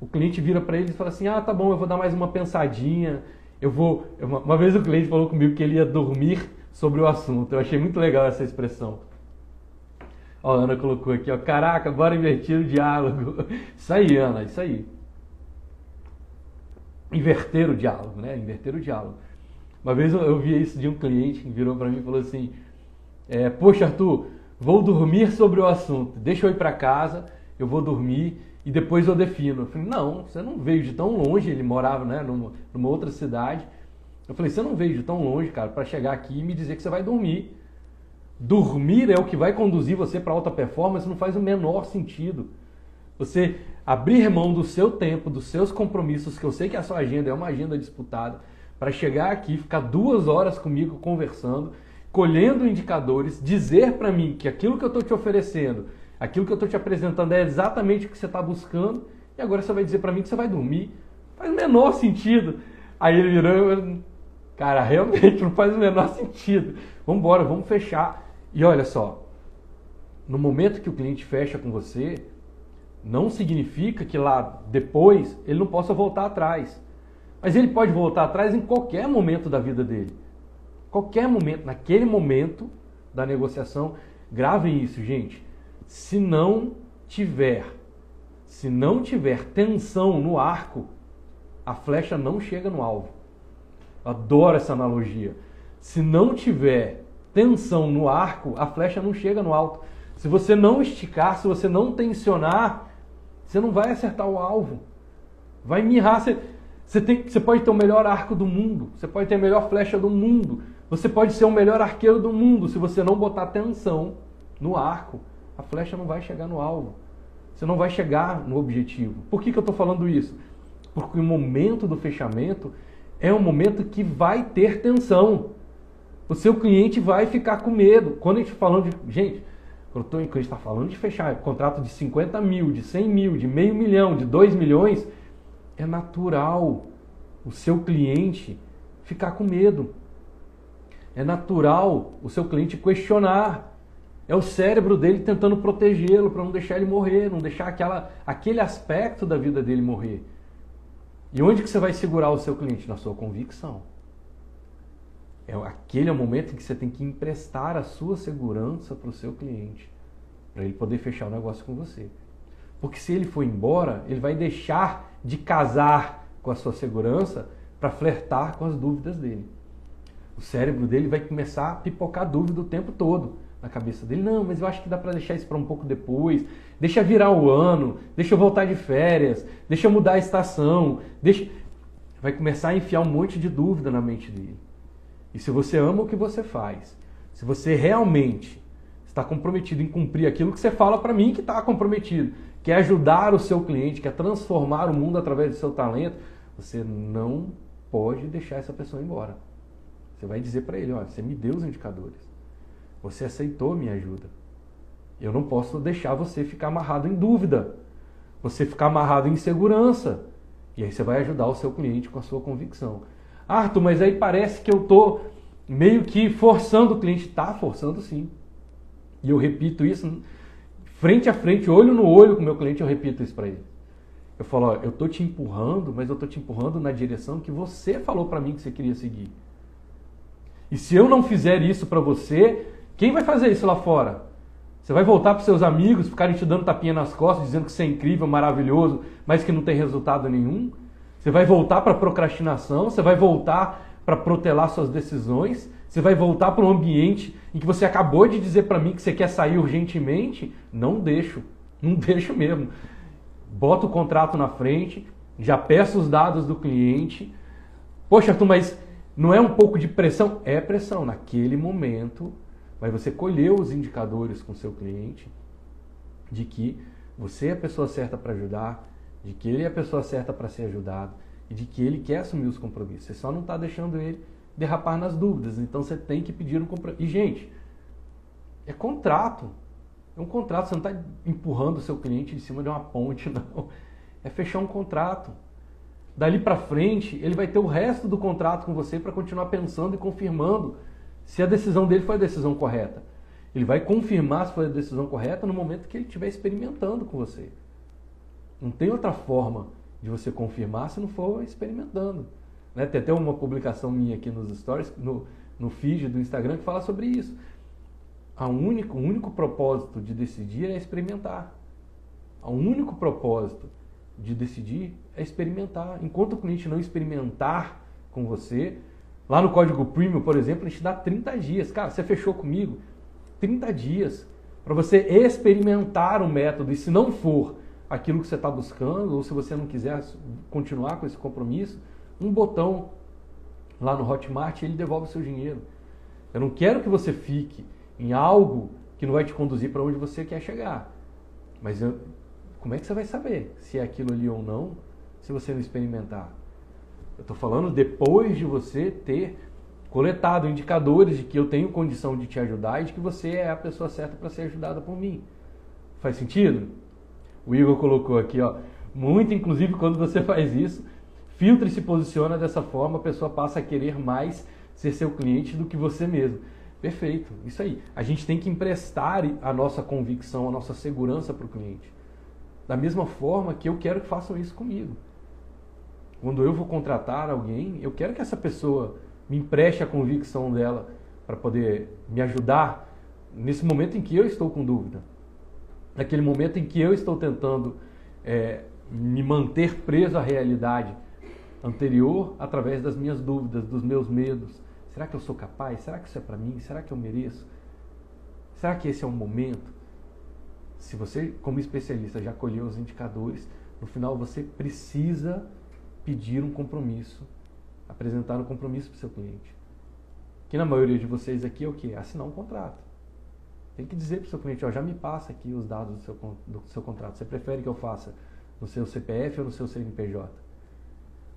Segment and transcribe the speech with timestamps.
[0.01, 2.11] O cliente vira para ele e fala assim: "Ah, tá bom, eu vou dar mais
[2.11, 3.21] uma pensadinha.
[3.61, 4.07] Eu vou".
[4.19, 7.53] Uma vez o cliente falou comigo que ele ia dormir sobre o assunto.
[7.53, 8.97] Eu achei muito legal essa expressão.
[10.41, 11.37] Ó, a Ana colocou aqui, ó.
[11.37, 13.45] Caraca, bora invertir o diálogo.
[13.77, 14.87] Isso aí, Ana, isso aí.
[17.13, 18.35] Inverter o diálogo, né?
[18.35, 19.17] Inverter o diálogo.
[19.83, 22.19] Uma vez eu, eu vi isso de um cliente que virou para mim e falou
[22.19, 22.51] assim:
[23.27, 26.19] é, Poxa, Arthur, vou dormir sobre o assunto.
[26.19, 27.25] Deixa eu ir para casa,
[27.57, 29.63] eu vou dormir e depois eu defino.
[29.63, 31.49] Eu falei: Não, você não veio de tão longe.
[31.49, 33.65] Ele morava né, numa, numa outra cidade.
[34.27, 36.75] Eu falei: Você não veio de tão longe, cara, para chegar aqui e me dizer
[36.75, 37.55] que você vai dormir.
[38.39, 42.47] Dormir é o que vai conduzir você para alta performance, não faz o menor sentido.
[43.17, 46.99] Você abrir mão do seu tempo, dos seus compromissos, que eu sei que a sua
[46.99, 48.39] agenda é uma agenda disputada,
[48.79, 51.73] para chegar aqui, ficar duas horas comigo conversando,
[52.11, 55.87] colhendo indicadores, dizer para mim que aquilo que eu estou te oferecendo,
[56.19, 59.07] aquilo que eu estou te apresentando é exatamente o que você está buscando,
[59.37, 60.91] e agora você vai dizer para mim que você vai dormir.
[61.37, 62.59] Faz o menor sentido.
[62.99, 63.99] Aí ele virou,
[64.57, 66.77] cara, realmente não faz o menor sentido.
[67.07, 68.29] Vamos embora, vamos fechar.
[68.53, 69.25] E olha só,
[70.27, 72.15] no momento que o cliente fecha com você,
[73.01, 76.83] não significa que lá depois ele não possa voltar atrás.
[77.41, 80.13] Mas ele pode voltar atrás em qualquer momento da vida dele.
[80.91, 82.69] Qualquer momento, naquele momento
[83.13, 83.95] da negociação,
[84.31, 85.45] gravem isso, gente.
[85.87, 86.73] Se não
[87.07, 87.65] tiver,
[88.45, 90.85] se não tiver tensão no arco,
[91.65, 93.09] a flecha não chega no alvo.
[94.03, 95.35] Adoro essa analogia.
[95.79, 99.81] Se não tiver tensão no arco, a flecha não chega no alto.
[100.15, 102.89] Se você não esticar, se você não tensionar,
[103.45, 104.79] você não vai acertar o alvo.
[105.63, 106.21] Vai mirrar.
[106.21, 106.37] Você,
[106.85, 109.69] você, tem, você pode ter o melhor arco do mundo, você pode ter a melhor
[109.69, 112.67] flecha do mundo, você pode ser o melhor arqueiro do mundo.
[112.67, 114.15] Se você não botar tensão
[114.59, 115.19] no arco,
[115.57, 116.95] a flecha não vai chegar no alvo.
[117.55, 119.15] Você não vai chegar no objetivo.
[119.29, 120.35] Por que, que eu estou falando isso?
[120.93, 122.73] Porque o momento do fechamento
[123.19, 125.51] é um momento que vai ter tensão
[126.29, 128.11] o seu cliente vai ficar com medo.
[128.19, 129.11] Quando a gente está falando de.
[129.11, 129.43] Gente,
[129.91, 133.47] quando a gente está falando de fechar contrato de 50 mil, de 100 mil, de
[133.47, 135.07] meio milhão, de 2 milhões,
[135.75, 136.85] é natural
[137.43, 138.59] o seu cliente
[139.01, 139.95] ficar com medo.
[141.19, 143.77] É natural o seu cliente questionar.
[144.25, 148.61] É o cérebro dele tentando protegê-lo para não deixar ele morrer, não deixar aquela, aquele
[148.61, 150.23] aspecto da vida dele morrer.
[151.33, 152.87] E onde que você vai segurar o seu cliente?
[152.87, 153.81] Na sua convicção.
[155.45, 159.09] É, aquele é o momento em que você tem que emprestar a sua segurança para
[159.09, 159.91] o seu cliente,
[160.53, 162.07] para ele poder fechar o negócio com você.
[162.79, 167.89] Porque se ele for embora, ele vai deixar de casar com a sua segurança para
[167.89, 169.58] flertar com as dúvidas dele.
[170.39, 174.21] O cérebro dele vai começar a pipocar dúvida o tempo todo na cabeça dele.
[174.21, 176.45] Não, mas eu acho que dá para deixar isso para um pouco depois.
[176.79, 181.45] Deixa virar o ano, deixa eu voltar de férias, deixa eu mudar a estação, deixa
[182.21, 184.57] vai começar a enfiar um monte de dúvida na mente dele.
[185.33, 186.97] E se você ama o que você faz,
[187.33, 188.63] se você realmente
[189.05, 192.31] está comprometido em cumprir aquilo que você fala para mim que está comprometido,
[192.63, 196.15] quer ajudar o seu cliente, quer transformar o mundo através do seu talento,
[196.55, 197.47] você não
[197.91, 199.48] pode deixar essa pessoa embora.
[200.19, 202.29] Você vai dizer para ele, olha, você me deu os indicadores.
[203.01, 204.27] Você aceitou minha ajuda.
[205.21, 207.75] Eu não posso deixar você ficar amarrado em dúvida.
[208.43, 210.25] Você ficar amarrado em insegurança.
[210.75, 213.03] E aí você vai ajudar o seu cliente com a sua convicção.
[213.47, 215.25] Arthur, mas aí parece que eu estou
[215.67, 217.27] meio que forçando o cliente.
[217.27, 218.29] Está forçando sim.
[219.23, 220.21] E eu repito isso
[220.99, 223.63] frente a frente, olho no olho com o meu cliente, eu repito isso para ele.
[224.37, 227.51] Eu falo, ó, eu estou te empurrando, mas eu estou te empurrando na direção que
[227.51, 229.29] você falou para mim que você queria seguir.
[230.71, 234.23] E se eu não fizer isso para você, quem vai fazer isso lá fora?
[234.81, 237.83] Você vai voltar para seus amigos, ficarem te dando tapinha nas costas, dizendo que você
[237.83, 240.71] é incrível, maravilhoso, mas que não tem resultado nenhum?
[241.19, 246.51] Você vai voltar para procrastinação, você vai voltar para protelar suas decisões, você vai voltar
[246.51, 249.57] para um ambiente em que você acabou de dizer para mim que você quer sair
[249.57, 250.53] urgentemente.
[250.71, 251.43] Não deixo,
[251.81, 252.69] não deixo mesmo.
[253.51, 255.05] Bota o contrato na frente,
[255.37, 257.33] já peço os dados do cliente.
[258.07, 258.79] Poxa, Arthur, mas
[259.15, 260.41] não é um pouco de pressão?
[260.45, 261.05] É pressão.
[261.05, 262.33] Naquele momento,
[262.79, 265.29] mas você colheu os indicadores com seu cliente
[266.31, 266.81] de que
[267.17, 268.87] você é a pessoa certa para ajudar,
[269.23, 271.13] de que ele é a pessoa certa para ser ajudado
[271.49, 273.07] e de que ele quer assumir os compromissos.
[273.07, 274.23] Você só não está deixando ele
[274.55, 275.57] derrapar nas dúvidas.
[275.57, 277.01] Então você tem que pedir um compromisso.
[277.01, 277.51] E, gente,
[278.65, 279.49] é contrato.
[280.15, 280.67] É um contrato.
[280.67, 283.69] Você não está empurrando o seu cliente em cima de uma ponte, não.
[284.23, 285.31] É fechar um contrato.
[286.19, 289.95] Dali para frente, ele vai ter o resto do contrato com você para continuar pensando
[289.95, 290.75] e confirmando
[291.23, 293.01] se a decisão dele foi a decisão correta.
[293.55, 297.17] Ele vai confirmar se foi a decisão correta no momento que ele estiver experimentando com
[297.17, 297.47] você.
[298.61, 299.67] Não tem outra forma
[300.03, 302.25] de você confirmar se não for experimentando.
[302.75, 302.85] Né?
[302.85, 305.25] Tem até uma publicação minha aqui nos stories, no,
[305.57, 307.33] no feed do Instagram, que fala sobre isso.
[308.35, 311.55] a único, o único propósito de decidir é experimentar.
[312.43, 313.69] O único propósito
[314.21, 315.99] de decidir é experimentar.
[316.03, 318.77] Enquanto o cliente não experimentar com você,
[319.27, 321.71] lá no código premium, por exemplo, a gente dá 30 dias.
[321.71, 322.77] Cara, você fechou comigo
[323.39, 324.27] 30 dias
[324.63, 326.71] para você experimentar o método.
[326.71, 327.55] E se não for
[327.89, 330.03] aquilo que você está buscando, ou se você não quiser
[330.49, 331.79] continuar com esse compromisso,
[332.19, 332.89] um botão
[333.79, 335.61] lá no Hotmart ele devolve o seu dinheiro.
[336.33, 337.65] Eu não quero que você fique
[337.97, 340.93] em algo que não vai te conduzir para onde você quer chegar.
[341.61, 341.97] Mas eu,
[342.59, 344.77] como é que você vai saber se é aquilo ali ou não,
[345.21, 346.33] se você não experimentar?
[347.17, 349.37] Eu estou falando depois de você ter
[349.89, 353.49] coletado indicadores de que eu tenho condição de te ajudar e de que você é
[353.49, 355.23] a pessoa certa para ser ajudada por mim.
[355.99, 356.67] Faz sentido?
[357.45, 358.57] O Igor colocou aqui, ó.
[358.93, 360.85] Muito, inclusive, quando você faz isso,
[361.37, 365.57] filtra e se posiciona dessa forma, a pessoa passa a querer mais ser seu cliente
[365.57, 366.39] do que você mesmo.
[366.81, 367.81] Perfeito, isso aí.
[367.95, 371.98] A gente tem que emprestar a nossa convicção, a nossa segurança para o cliente.
[372.69, 374.95] Da mesma forma que eu quero que façam isso comigo.
[376.21, 378.95] Quando eu vou contratar alguém, eu quero que essa pessoa
[379.27, 380.87] me empreste a convicção dela
[381.25, 382.87] para poder me ajudar
[383.33, 385.01] nesse momento em que eu estou com dúvida.
[385.95, 387.77] Naquele momento em que eu estou tentando
[388.23, 388.61] é,
[388.91, 390.95] me manter preso à realidade
[391.63, 394.61] anterior através das minhas dúvidas, dos meus medos,
[394.99, 395.79] Será que eu sou capaz?
[395.79, 396.59] Será que isso é para mim?
[396.59, 397.47] Será que eu mereço?
[398.55, 399.73] Será que esse é o momento?
[400.79, 403.47] Se você, como especialista, já colheu os indicadores,
[403.79, 405.45] no final você precisa
[406.03, 407.23] pedir um compromisso,
[407.87, 409.55] apresentar um compromisso para o seu cliente.
[410.47, 411.93] Que na maioria de vocês aqui é o que?
[411.93, 412.81] Assinar um contrato.
[413.75, 416.01] Tem que dizer para o seu cliente, ó, já me passa aqui os dados do
[416.01, 416.15] seu,
[416.47, 417.17] do seu contrato.
[417.17, 418.13] Você prefere que eu faça
[418.59, 420.29] no seu CPF ou no seu CNPJ?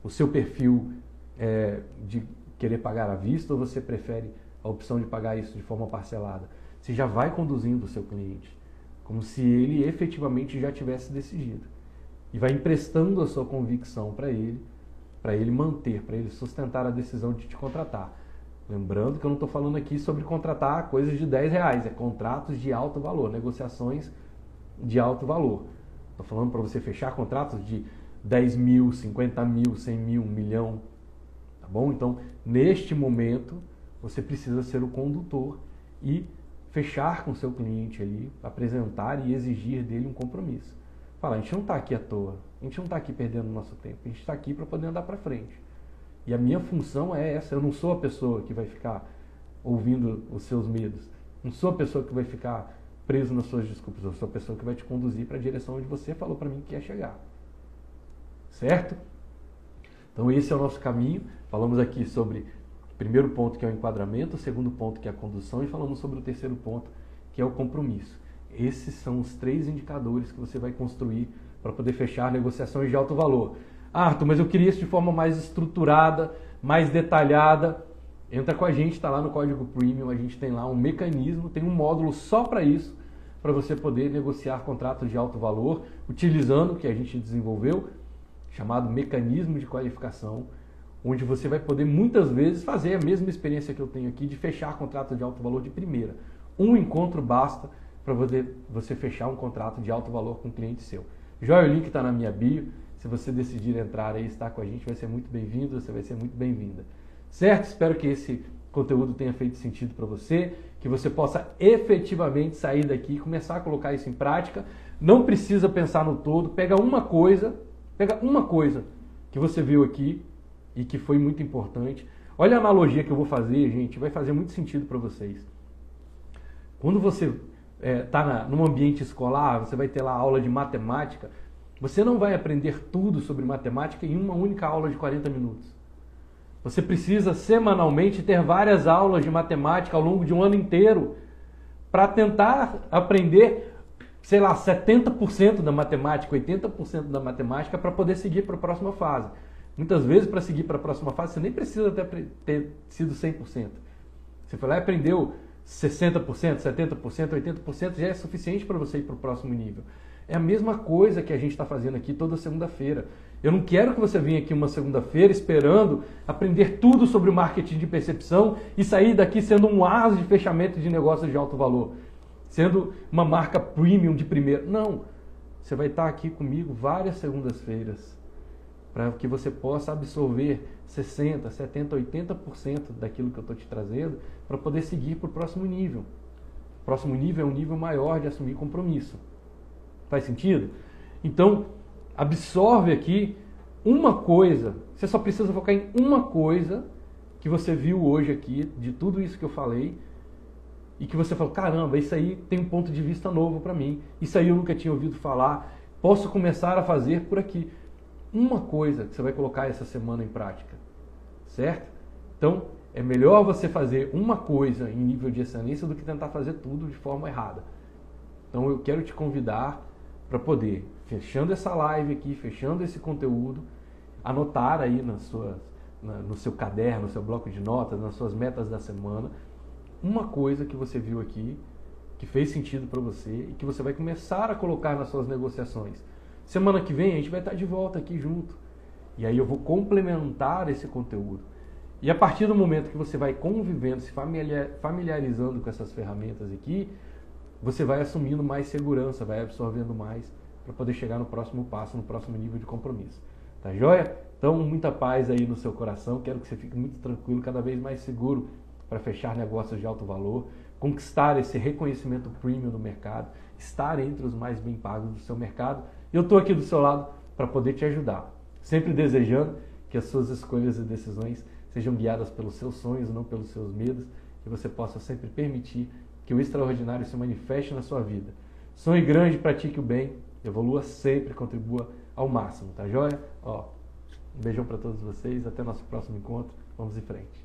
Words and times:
O 0.02 0.10
seu 0.10 0.28
perfil 0.28 0.92
é, 1.38 1.82
de 2.06 2.26
querer 2.58 2.78
pagar 2.78 3.10
à 3.10 3.14
vista 3.14 3.52
ou 3.52 3.58
você 3.58 3.80
prefere 3.80 4.32
a 4.64 4.68
opção 4.68 4.98
de 4.98 5.06
pagar 5.06 5.36
isso 5.36 5.56
de 5.56 5.62
forma 5.62 5.86
parcelada? 5.86 6.48
Você 6.80 6.92
já 6.92 7.06
vai 7.06 7.32
conduzindo 7.34 7.84
o 7.84 7.88
seu 7.88 8.02
cliente, 8.02 8.56
como 9.04 9.22
se 9.22 9.42
ele 9.42 9.84
efetivamente 9.84 10.58
já 10.60 10.70
tivesse 10.72 11.12
decidido. 11.12 11.66
E 12.32 12.38
vai 12.38 12.52
emprestando 12.52 13.20
a 13.20 13.26
sua 13.26 13.44
convicção 13.44 14.12
para 14.12 14.30
ele, 14.30 14.60
para 15.22 15.36
ele 15.36 15.50
manter, 15.50 16.02
para 16.02 16.16
ele 16.16 16.30
sustentar 16.30 16.86
a 16.86 16.90
decisão 16.90 17.32
de 17.32 17.46
te 17.46 17.56
contratar. 17.56 18.18
Lembrando 18.68 19.18
que 19.18 19.24
eu 19.24 19.28
não 19.28 19.36
estou 19.36 19.48
falando 19.48 19.76
aqui 19.76 19.98
sobre 19.98 20.24
contratar 20.24 20.88
coisas 20.88 21.18
de 21.18 21.26
10 21.26 21.52
reais, 21.52 21.86
é 21.86 21.90
contratos 21.90 22.60
de 22.60 22.72
alto 22.72 23.00
valor, 23.00 23.30
negociações 23.30 24.10
de 24.82 24.98
alto 24.98 25.26
valor. 25.26 25.64
Estou 26.10 26.24
falando 26.24 26.50
para 26.50 26.60
você 26.60 26.80
fechar 26.80 27.14
contratos 27.14 27.64
de 27.66 27.84
10 28.24 28.56
mil, 28.56 28.92
50 28.92 29.44
mil, 29.44 29.76
100 29.76 29.98
mil, 29.98 30.22
1 30.22 30.26
milhão, 30.26 30.80
bom? 31.72 31.90
Então, 31.90 32.18
neste 32.44 32.94
momento, 32.94 33.62
você 34.02 34.20
precisa 34.20 34.62
ser 34.62 34.82
o 34.82 34.88
condutor 34.88 35.58
e 36.02 36.26
fechar 36.72 37.24
com 37.24 37.34
seu 37.34 37.52
cliente 37.52 38.02
ali, 38.02 38.32
apresentar 38.42 39.26
e 39.26 39.34
exigir 39.34 39.84
dele 39.84 40.06
um 40.06 40.12
compromisso. 40.12 40.74
Fala, 41.20 41.36
a 41.36 41.38
gente 41.38 41.52
não 41.52 41.60
está 41.60 41.76
aqui 41.76 41.94
à 41.94 41.98
toa, 41.98 42.36
a 42.60 42.64
gente 42.64 42.78
não 42.78 42.84
está 42.84 42.96
aqui 42.96 43.12
perdendo 43.12 43.48
nosso 43.48 43.76
tempo, 43.76 43.98
a 44.04 44.08
gente 44.08 44.18
está 44.18 44.32
aqui 44.32 44.52
para 44.52 44.66
poder 44.66 44.86
andar 44.86 45.02
para 45.02 45.16
frente. 45.16 45.60
E 46.26 46.34
a 46.34 46.38
minha 46.38 46.58
função 46.58 47.14
é 47.14 47.34
essa, 47.34 47.54
eu 47.54 47.60
não 47.60 47.72
sou 47.72 47.92
a 47.92 48.00
pessoa 48.00 48.42
que 48.42 48.52
vai 48.52 48.64
ficar 48.64 49.08
ouvindo 49.62 50.24
os 50.32 50.42
seus 50.42 50.66
medos, 50.66 51.08
não 51.44 51.52
sou 51.52 51.70
a 51.70 51.74
pessoa 51.74 52.02
que 52.02 52.12
vai 52.12 52.24
ficar 52.24 52.76
preso 53.06 53.34
nas 53.34 53.46
suas 53.46 53.68
desculpas, 53.68 54.02
eu 54.02 54.12
sou 54.14 54.28
a 54.28 54.32
pessoa 54.32 54.58
que 54.58 54.64
vai 54.64 54.74
te 54.74 54.84
conduzir 54.84 55.26
para 55.26 55.36
a 55.36 55.40
direção 55.40 55.76
onde 55.76 55.86
você 55.86 56.14
falou 56.14 56.36
para 56.36 56.48
mim 56.48 56.60
que 56.62 56.68
quer 56.68 56.80
chegar. 56.80 57.18
Certo? 58.50 58.96
Então 60.12 60.30
esse 60.30 60.52
é 60.52 60.56
o 60.56 60.58
nosso 60.58 60.78
caminho. 60.78 61.22
Falamos 61.50 61.78
aqui 61.78 62.04
sobre 62.06 62.46
primeiro 63.04 63.30
ponto 63.30 63.58
que 63.58 63.64
é 63.64 63.68
o 63.68 63.72
enquadramento, 63.72 64.36
o 64.36 64.38
segundo 64.38 64.70
ponto 64.70 65.00
que 65.00 65.08
é 65.08 65.10
a 65.10 65.14
condução 65.14 65.62
e 65.62 65.66
falamos 65.66 65.98
sobre 65.98 66.18
o 66.18 66.22
terceiro 66.22 66.54
ponto 66.56 66.90
que 67.32 67.40
é 67.40 67.44
o 67.44 67.50
compromisso. 67.50 68.20
Esses 68.54 68.94
são 68.94 69.20
os 69.20 69.34
três 69.34 69.68
indicadores 69.68 70.30
que 70.30 70.38
você 70.38 70.58
vai 70.58 70.72
construir 70.72 71.28
para 71.62 71.72
poder 71.72 71.92
fechar 71.92 72.30
negociações 72.30 72.90
de 72.90 72.96
alto 72.96 73.14
valor. 73.14 73.56
Ah, 73.92 74.06
Arthur, 74.06 74.26
mas 74.26 74.38
eu 74.38 74.46
queria 74.46 74.68
isso 74.68 74.78
de 74.78 74.86
forma 74.86 75.12
mais 75.12 75.38
estruturada, 75.38 76.34
mais 76.62 76.90
detalhada. 76.90 77.84
Entra 78.30 78.54
com 78.54 78.64
a 78.64 78.72
gente, 78.72 78.92
está 78.92 79.10
lá 79.10 79.20
no 79.20 79.30
código 79.30 79.64
premium, 79.66 80.08
a 80.08 80.14
gente 80.14 80.38
tem 80.38 80.50
lá 80.50 80.66
um 80.66 80.74
mecanismo, 80.74 81.50
tem 81.50 81.62
um 81.62 81.70
módulo 81.70 82.12
só 82.12 82.44
para 82.44 82.62
isso, 82.62 82.96
para 83.42 83.52
você 83.52 83.76
poder 83.76 84.10
negociar 84.10 84.60
contratos 84.60 85.10
de 85.10 85.16
alto 85.16 85.38
valor, 85.38 85.82
utilizando 86.08 86.72
o 86.72 86.76
que 86.76 86.86
a 86.86 86.94
gente 86.94 87.18
desenvolveu, 87.18 87.90
chamado 88.50 88.88
mecanismo 88.88 89.58
de 89.58 89.66
qualificação, 89.66 90.46
onde 91.04 91.24
você 91.24 91.48
vai 91.48 91.58
poder 91.58 91.84
muitas 91.84 92.30
vezes 92.30 92.64
fazer 92.64 92.94
a 92.94 93.04
mesma 93.04 93.28
experiência 93.28 93.74
que 93.74 93.80
eu 93.80 93.86
tenho 93.86 94.08
aqui 94.08 94.26
de 94.26 94.36
fechar 94.36 94.76
contrato 94.78 95.16
de 95.16 95.22
alto 95.22 95.42
valor 95.42 95.62
de 95.62 95.70
primeira. 95.70 96.14
Um 96.58 96.76
encontro 96.76 97.20
basta 97.20 97.68
para 98.04 98.14
você 98.68 98.94
fechar 98.94 99.28
um 99.28 99.36
contrato 99.36 99.80
de 99.80 99.90
alto 99.90 100.10
valor 100.10 100.38
com 100.38 100.48
um 100.48 100.50
cliente 100.52 100.82
seu. 100.82 101.04
Joia, 101.40 101.68
o 101.68 101.74
link 101.74 101.86
está 101.86 102.02
na 102.02 102.12
minha 102.12 102.30
bio. 102.30 102.68
Se 102.98 103.08
você 103.08 103.32
decidir 103.32 103.76
entrar 103.76 104.14
aí 104.14 104.24
e 104.24 104.26
estar 104.26 104.50
com 104.50 104.60
a 104.60 104.64
gente, 104.64 104.84
vai 104.84 104.94
ser 104.94 105.08
muito 105.08 105.30
bem-vindo, 105.30 105.80
você 105.80 105.90
vai 105.90 106.02
ser 106.02 106.14
muito 106.14 106.36
bem-vinda. 106.36 106.84
Certo? 107.30 107.64
Espero 107.64 107.94
que 107.96 108.06
esse 108.06 108.44
conteúdo 108.70 109.12
tenha 109.12 109.32
feito 109.32 109.56
sentido 109.56 109.94
para 109.94 110.06
você, 110.06 110.54
que 110.80 110.88
você 110.88 111.10
possa 111.10 111.48
efetivamente 111.58 112.56
sair 112.56 112.86
daqui 112.86 113.14
e 113.14 113.18
começar 113.18 113.56
a 113.56 113.60
colocar 113.60 113.92
isso 113.92 114.08
em 114.08 114.12
prática. 114.12 114.64
Não 115.00 115.24
precisa 115.24 115.68
pensar 115.68 116.04
no 116.04 116.16
todo, 116.16 116.50
pega 116.50 116.80
uma 116.80 117.02
coisa 117.02 117.54
Pega 117.96 118.18
uma 118.22 118.44
coisa 118.44 118.84
que 119.30 119.38
você 119.38 119.62
viu 119.62 119.84
aqui 119.84 120.22
e 120.74 120.84
que 120.84 120.98
foi 120.98 121.18
muito 121.18 121.42
importante. 121.42 122.06
Olha 122.36 122.56
a 122.56 122.60
analogia 122.60 123.04
que 123.04 123.10
eu 123.10 123.16
vou 123.16 123.26
fazer, 123.26 123.70
gente, 123.70 123.98
vai 123.98 124.10
fazer 124.10 124.32
muito 124.32 124.52
sentido 124.52 124.86
para 124.86 124.98
vocês. 124.98 125.46
Quando 126.78 126.98
você 126.98 127.26
está 127.26 127.40
é, 127.80 128.02
tá 128.02 128.46
num 128.48 128.64
ambiente 128.64 129.02
escolar, 129.02 129.60
você 129.60 129.76
vai 129.76 129.88
ter 129.88 130.02
lá 130.02 130.12
aula 130.12 130.40
de 130.40 130.48
matemática, 130.48 131.30
você 131.80 132.04
não 132.04 132.18
vai 132.18 132.34
aprender 132.34 132.78
tudo 132.90 133.20
sobre 133.20 133.44
matemática 133.44 134.06
em 134.06 134.16
uma 134.16 134.34
única 134.34 134.66
aula 134.66 134.88
de 134.88 134.96
40 134.96 135.28
minutos. 135.28 135.74
Você 136.64 136.80
precisa 136.80 137.34
semanalmente 137.34 138.22
ter 138.22 138.40
várias 138.42 138.86
aulas 138.86 139.24
de 139.24 139.30
matemática 139.30 139.96
ao 139.96 140.02
longo 140.02 140.24
de 140.24 140.32
um 140.32 140.42
ano 140.42 140.54
inteiro 140.54 141.16
para 141.90 142.06
tentar 142.06 142.86
aprender 142.90 143.72
sei 144.22 144.38
lá, 144.38 144.54
70% 144.54 145.62
da 145.62 145.72
matemática, 145.72 146.34
80% 146.34 147.10
da 147.10 147.20
matemática 147.20 147.76
para 147.76 147.90
poder 147.90 148.16
seguir 148.16 148.42
para 148.42 148.54
a 148.54 148.58
próxima 148.58 148.92
fase. 148.92 149.28
Muitas 149.76 150.04
vezes, 150.04 150.28
para 150.28 150.40
seguir 150.40 150.64
para 150.64 150.76
a 150.76 150.80
próxima 150.80 151.12
fase, 151.12 151.34
você 151.34 151.40
nem 151.40 151.52
precisa 151.52 151.90
ter, 151.90 152.28
ter 152.44 152.70
sido 152.88 153.14
100%. 153.14 153.68
Você 154.46 154.56
foi 154.56 154.68
lá 154.68 154.76
e 154.76 154.78
aprendeu 154.78 155.34
60%, 155.66 156.24
70%, 156.58 156.96
80%, 157.00 157.96
já 157.96 158.06
é 158.06 158.14
suficiente 158.14 158.64
para 158.64 158.76
você 158.76 158.98
ir 158.98 159.02
para 159.02 159.14
o 159.14 159.18
próximo 159.18 159.54
nível. 159.54 159.82
É 160.28 160.36
a 160.36 160.40
mesma 160.40 160.78
coisa 160.78 161.22
que 161.22 161.32
a 161.32 161.38
gente 161.38 161.52
está 161.52 161.64
fazendo 161.64 161.96
aqui 161.96 162.12
toda 162.12 162.36
segunda-feira. 162.36 163.06
Eu 163.42 163.50
não 163.50 163.62
quero 163.62 163.94
que 163.94 164.00
você 164.00 164.18
venha 164.18 164.38
aqui 164.38 164.54
uma 164.54 164.68
segunda-feira 164.68 165.32
esperando 165.32 166.04
aprender 166.28 166.78
tudo 166.78 167.06
sobre 167.06 167.28
o 167.28 167.32
marketing 167.32 167.78
de 167.78 167.86
percepção 167.86 168.56
e 168.76 168.84
sair 168.84 169.14
daqui 169.14 169.42
sendo 169.42 169.66
um 169.66 169.84
asa 169.84 170.16
de 170.16 170.24
fechamento 170.24 170.78
de 170.78 170.88
negócios 170.88 171.30
de 171.30 171.36
alto 171.36 171.56
valor 171.56 171.92
sendo 172.52 172.92
uma 173.10 173.24
marca 173.24 173.58
premium 173.58 174.14
de 174.14 174.26
primeiro. 174.26 174.70
Não. 174.70 175.06
Você 175.62 175.74
vai 175.74 175.86
estar 175.86 176.06
aqui 176.06 176.28
comigo 176.28 176.74
várias 176.74 177.16
segundas-feiras 177.16 178.20
para 178.92 179.10
que 179.12 179.26
você 179.26 179.50
possa 179.50 179.92
absorver 179.92 180.68
60, 180.86 181.50
70, 181.50 181.96
80% 181.96 182.80
daquilo 182.98 183.30
que 183.30 183.38
eu 183.38 183.42
estou 183.42 183.56
te 183.56 183.66
trazendo 183.66 184.18
para 184.46 184.58
poder 184.58 184.82
seguir 184.82 185.16
para 185.16 185.28
o 185.28 185.32
próximo 185.32 185.64
nível. 185.64 186.04
próximo 186.84 187.14
nível 187.14 187.46
é 187.46 187.50
um 187.50 187.54
nível 187.54 187.76
maior 187.76 188.20
de 188.20 188.26
assumir 188.26 188.54
compromisso. 188.54 189.16
Faz 190.08 190.24
sentido? 190.24 190.70
Então, 191.24 191.66
absorve 192.16 192.92
aqui 192.92 193.36
uma 193.84 194.22
coisa. 194.22 194.76
Você 194.94 195.06
só 195.06 195.18
precisa 195.18 195.52
focar 195.52 195.74
em 195.74 195.90
uma 195.98 196.24
coisa 196.24 196.84
que 197.40 197.48
você 197.48 197.74
viu 197.74 198.04
hoje 198.04 198.30
aqui, 198.30 198.70
de 198.78 198.92
tudo 198.92 199.20
isso 199.20 199.38
que 199.38 199.44
eu 199.44 199.48
falei, 199.48 199.98
e 201.00 201.06
que 201.06 201.16
você 201.16 201.34
falou: 201.34 201.52
caramba, 201.52 201.98
isso 201.98 202.14
aí 202.14 202.36
tem 202.48 202.60
um 202.60 202.68
ponto 202.68 202.92
de 202.92 203.02
vista 203.02 203.30
novo 203.30 203.60
para 203.60 203.74
mim. 203.74 204.00
Isso 204.20 204.38
aí 204.38 204.48
eu 204.48 204.54
nunca 204.54 204.74
tinha 204.74 204.92
ouvido 204.92 205.16
falar. 205.16 205.76
Posso 206.00 206.28
começar 206.28 206.78
a 206.78 206.82
fazer 206.82 207.22
por 207.22 207.38
aqui. 207.38 207.70
Uma 208.32 208.60
coisa 208.60 209.04
que 209.04 209.14
você 209.14 209.22
vai 209.22 209.32
colocar 209.32 209.66
essa 209.66 209.84
semana 209.84 210.24
em 210.24 210.28
prática, 210.28 210.74
certo? 211.46 211.90
Então, 212.38 212.62
é 212.94 213.02
melhor 213.02 213.44
você 213.44 213.68
fazer 213.68 214.10
uma 214.12 214.36
coisa 214.36 214.90
em 214.90 214.96
nível 214.96 215.30
de 215.30 215.40
excelência 215.40 215.86
do 215.86 215.94
que 215.94 216.02
tentar 216.02 216.28
fazer 216.28 216.54
tudo 216.54 216.86
de 216.86 216.96
forma 216.96 217.28
errada. 217.28 217.62
Então, 218.48 218.68
eu 218.68 218.78
quero 218.78 219.02
te 219.02 219.12
convidar 219.12 219.86
para 220.28 220.38
poder, 220.38 220.88
fechando 221.06 221.52
essa 221.52 221.74
live 221.74 222.12
aqui, 222.12 222.34
fechando 222.34 222.82
esse 222.82 222.98
conteúdo, 222.98 223.62
anotar 224.24 224.80
aí 224.80 225.02
nas 225.02 225.22
suas, 225.22 225.56
na, 226.02 226.14
no 226.14 226.34
seu 226.34 226.52
caderno, 226.52 227.02
no 227.02 227.08
seu 227.08 227.22
bloco 227.22 227.50
de 227.50 227.60
notas, 227.60 228.00
nas 228.00 228.14
suas 228.14 228.32
metas 228.32 228.68
da 228.70 228.78
semana, 228.78 229.30
uma 230.02 230.28
coisa 230.28 230.64
que 230.64 230.76
você 230.76 230.98
viu 230.98 231.20
aqui 231.20 231.58
que 232.18 232.26
fez 232.26 232.50
sentido 232.50 232.86
para 232.86 233.00
você 233.00 233.48
e 233.50 233.54
que 233.54 233.64
você 233.64 233.82
vai 233.82 233.92
começar 233.92 234.50
a 234.50 234.54
colocar 234.54 234.96
nas 234.96 235.08
suas 235.08 235.26
negociações. 235.26 236.02
Semana 236.44 236.80
que 236.80 236.92
vem 236.92 237.12
a 237.12 237.16
gente 237.16 237.30
vai 237.30 237.40
estar 237.40 237.54
de 237.54 237.64
volta 237.64 237.98
aqui 237.98 238.18
junto. 238.18 238.56
E 239.16 239.26
aí 239.26 239.36
eu 239.36 239.46
vou 239.46 239.58
complementar 239.58 240.68
esse 240.68 240.86
conteúdo. 240.86 241.44
E 242.00 242.10
a 242.10 242.14
partir 242.14 242.46
do 242.46 242.54
momento 242.54 242.90
que 242.90 242.96
você 242.96 243.16
vai 243.16 243.32
convivendo, 243.32 244.00
se 244.00 244.10
familiarizando 244.10 245.60
com 245.60 245.70
essas 245.70 245.92
ferramentas 245.92 246.50
aqui, 246.52 246.88
você 247.62 247.84
vai 247.84 248.00
assumindo 248.00 248.42
mais 248.42 248.66
segurança, 248.66 249.24
vai 249.24 249.40
absorvendo 249.40 249.94
mais 249.94 250.32
para 250.64 250.72
poder 250.72 250.94
chegar 250.94 251.18
no 251.18 251.24
próximo 251.24 251.64
passo, 251.64 251.96
no 251.96 252.02
próximo 252.02 252.36
nível 252.36 252.58
de 252.58 252.66
compromisso. 252.66 253.22
Tá 253.62 253.72
joia? 253.72 254.16
Então, 254.36 254.58
muita 254.58 254.90
paz 254.90 255.30
aí 255.30 255.46
no 255.46 255.54
seu 255.54 255.72
coração. 255.72 256.20
Quero 256.20 256.40
que 256.40 256.48
você 256.48 256.56
fique 256.56 256.76
muito 256.76 256.98
tranquilo, 256.98 257.40
cada 257.40 257.62
vez 257.62 257.80
mais 257.80 258.00
seguro 258.00 258.48
para 258.88 258.98
fechar 258.98 259.36
negócios 259.36 259.78
de 259.78 259.86
alto 259.86 260.04
valor, 260.04 260.48
conquistar 260.80 261.38
esse 261.38 261.56
reconhecimento 261.56 262.28
premium 262.40 262.70
no 262.70 262.78
mercado, 262.78 263.28
estar 263.56 264.00
entre 264.00 264.26
os 264.26 264.34
mais 264.34 264.58
bem 264.58 264.74
pagos 264.74 265.12
do 265.12 265.20
seu 265.20 265.36
mercado. 265.36 265.84
Eu 266.12 266.22
estou 266.22 266.36
aqui 266.36 266.52
do 266.52 266.62
seu 266.62 266.78
lado 266.78 267.08
para 267.36 267.46
poder 267.46 267.72
te 267.72 267.84
ajudar, 267.86 268.30
sempre 268.60 268.92
desejando 268.92 269.56
que 269.88 269.96
as 269.96 270.04
suas 270.04 270.28
escolhas 270.28 270.76
e 270.78 270.82
decisões 270.82 271.44
sejam 271.70 271.94
guiadas 271.94 272.28
pelos 272.28 272.54
seus 272.56 272.74
sonhos, 272.74 273.08
não 273.08 273.24
pelos 273.24 273.48
seus 273.48 273.74
medos, 273.74 274.04
que 274.42 274.48
você 274.48 274.68
possa 274.68 275.00
sempre 275.00 275.28
permitir 275.28 275.88
que 276.26 276.34
o 276.34 276.40
extraordinário 276.40 277.06
se 277.06 277.16
manifeste 277.16 277.72
na 277.72 277.80
sua 277.80 278.02
vida. 278.02 278.32
Sonhe 278.74 279.02
grande, 279.02 279.38
pratique 279.38 279.80
o 279.80 279.82
bem, 279.82 280.12
evolua 280.44 280.82
sempre, 280.82 281.32
contribua 281.32 281.88
ao 282.14 282.28
máximo, 282.28 282.72
tá 282.76 282.86
joia? 282.86 283.18
Ó, 283.42 283.68
um 284.38 284.42
beijão 284.42 284.64
para 284.64 284.76
todos 284.76 285.00
vocês, 285.02 285.46
até 285.46 285.62
nosso 285.62 285.82
próximo 285.84 286.18
encontro, 286.18 286.52
vamos 286.76 286.96
em 286.96 287.02
frente. 287.02 287.41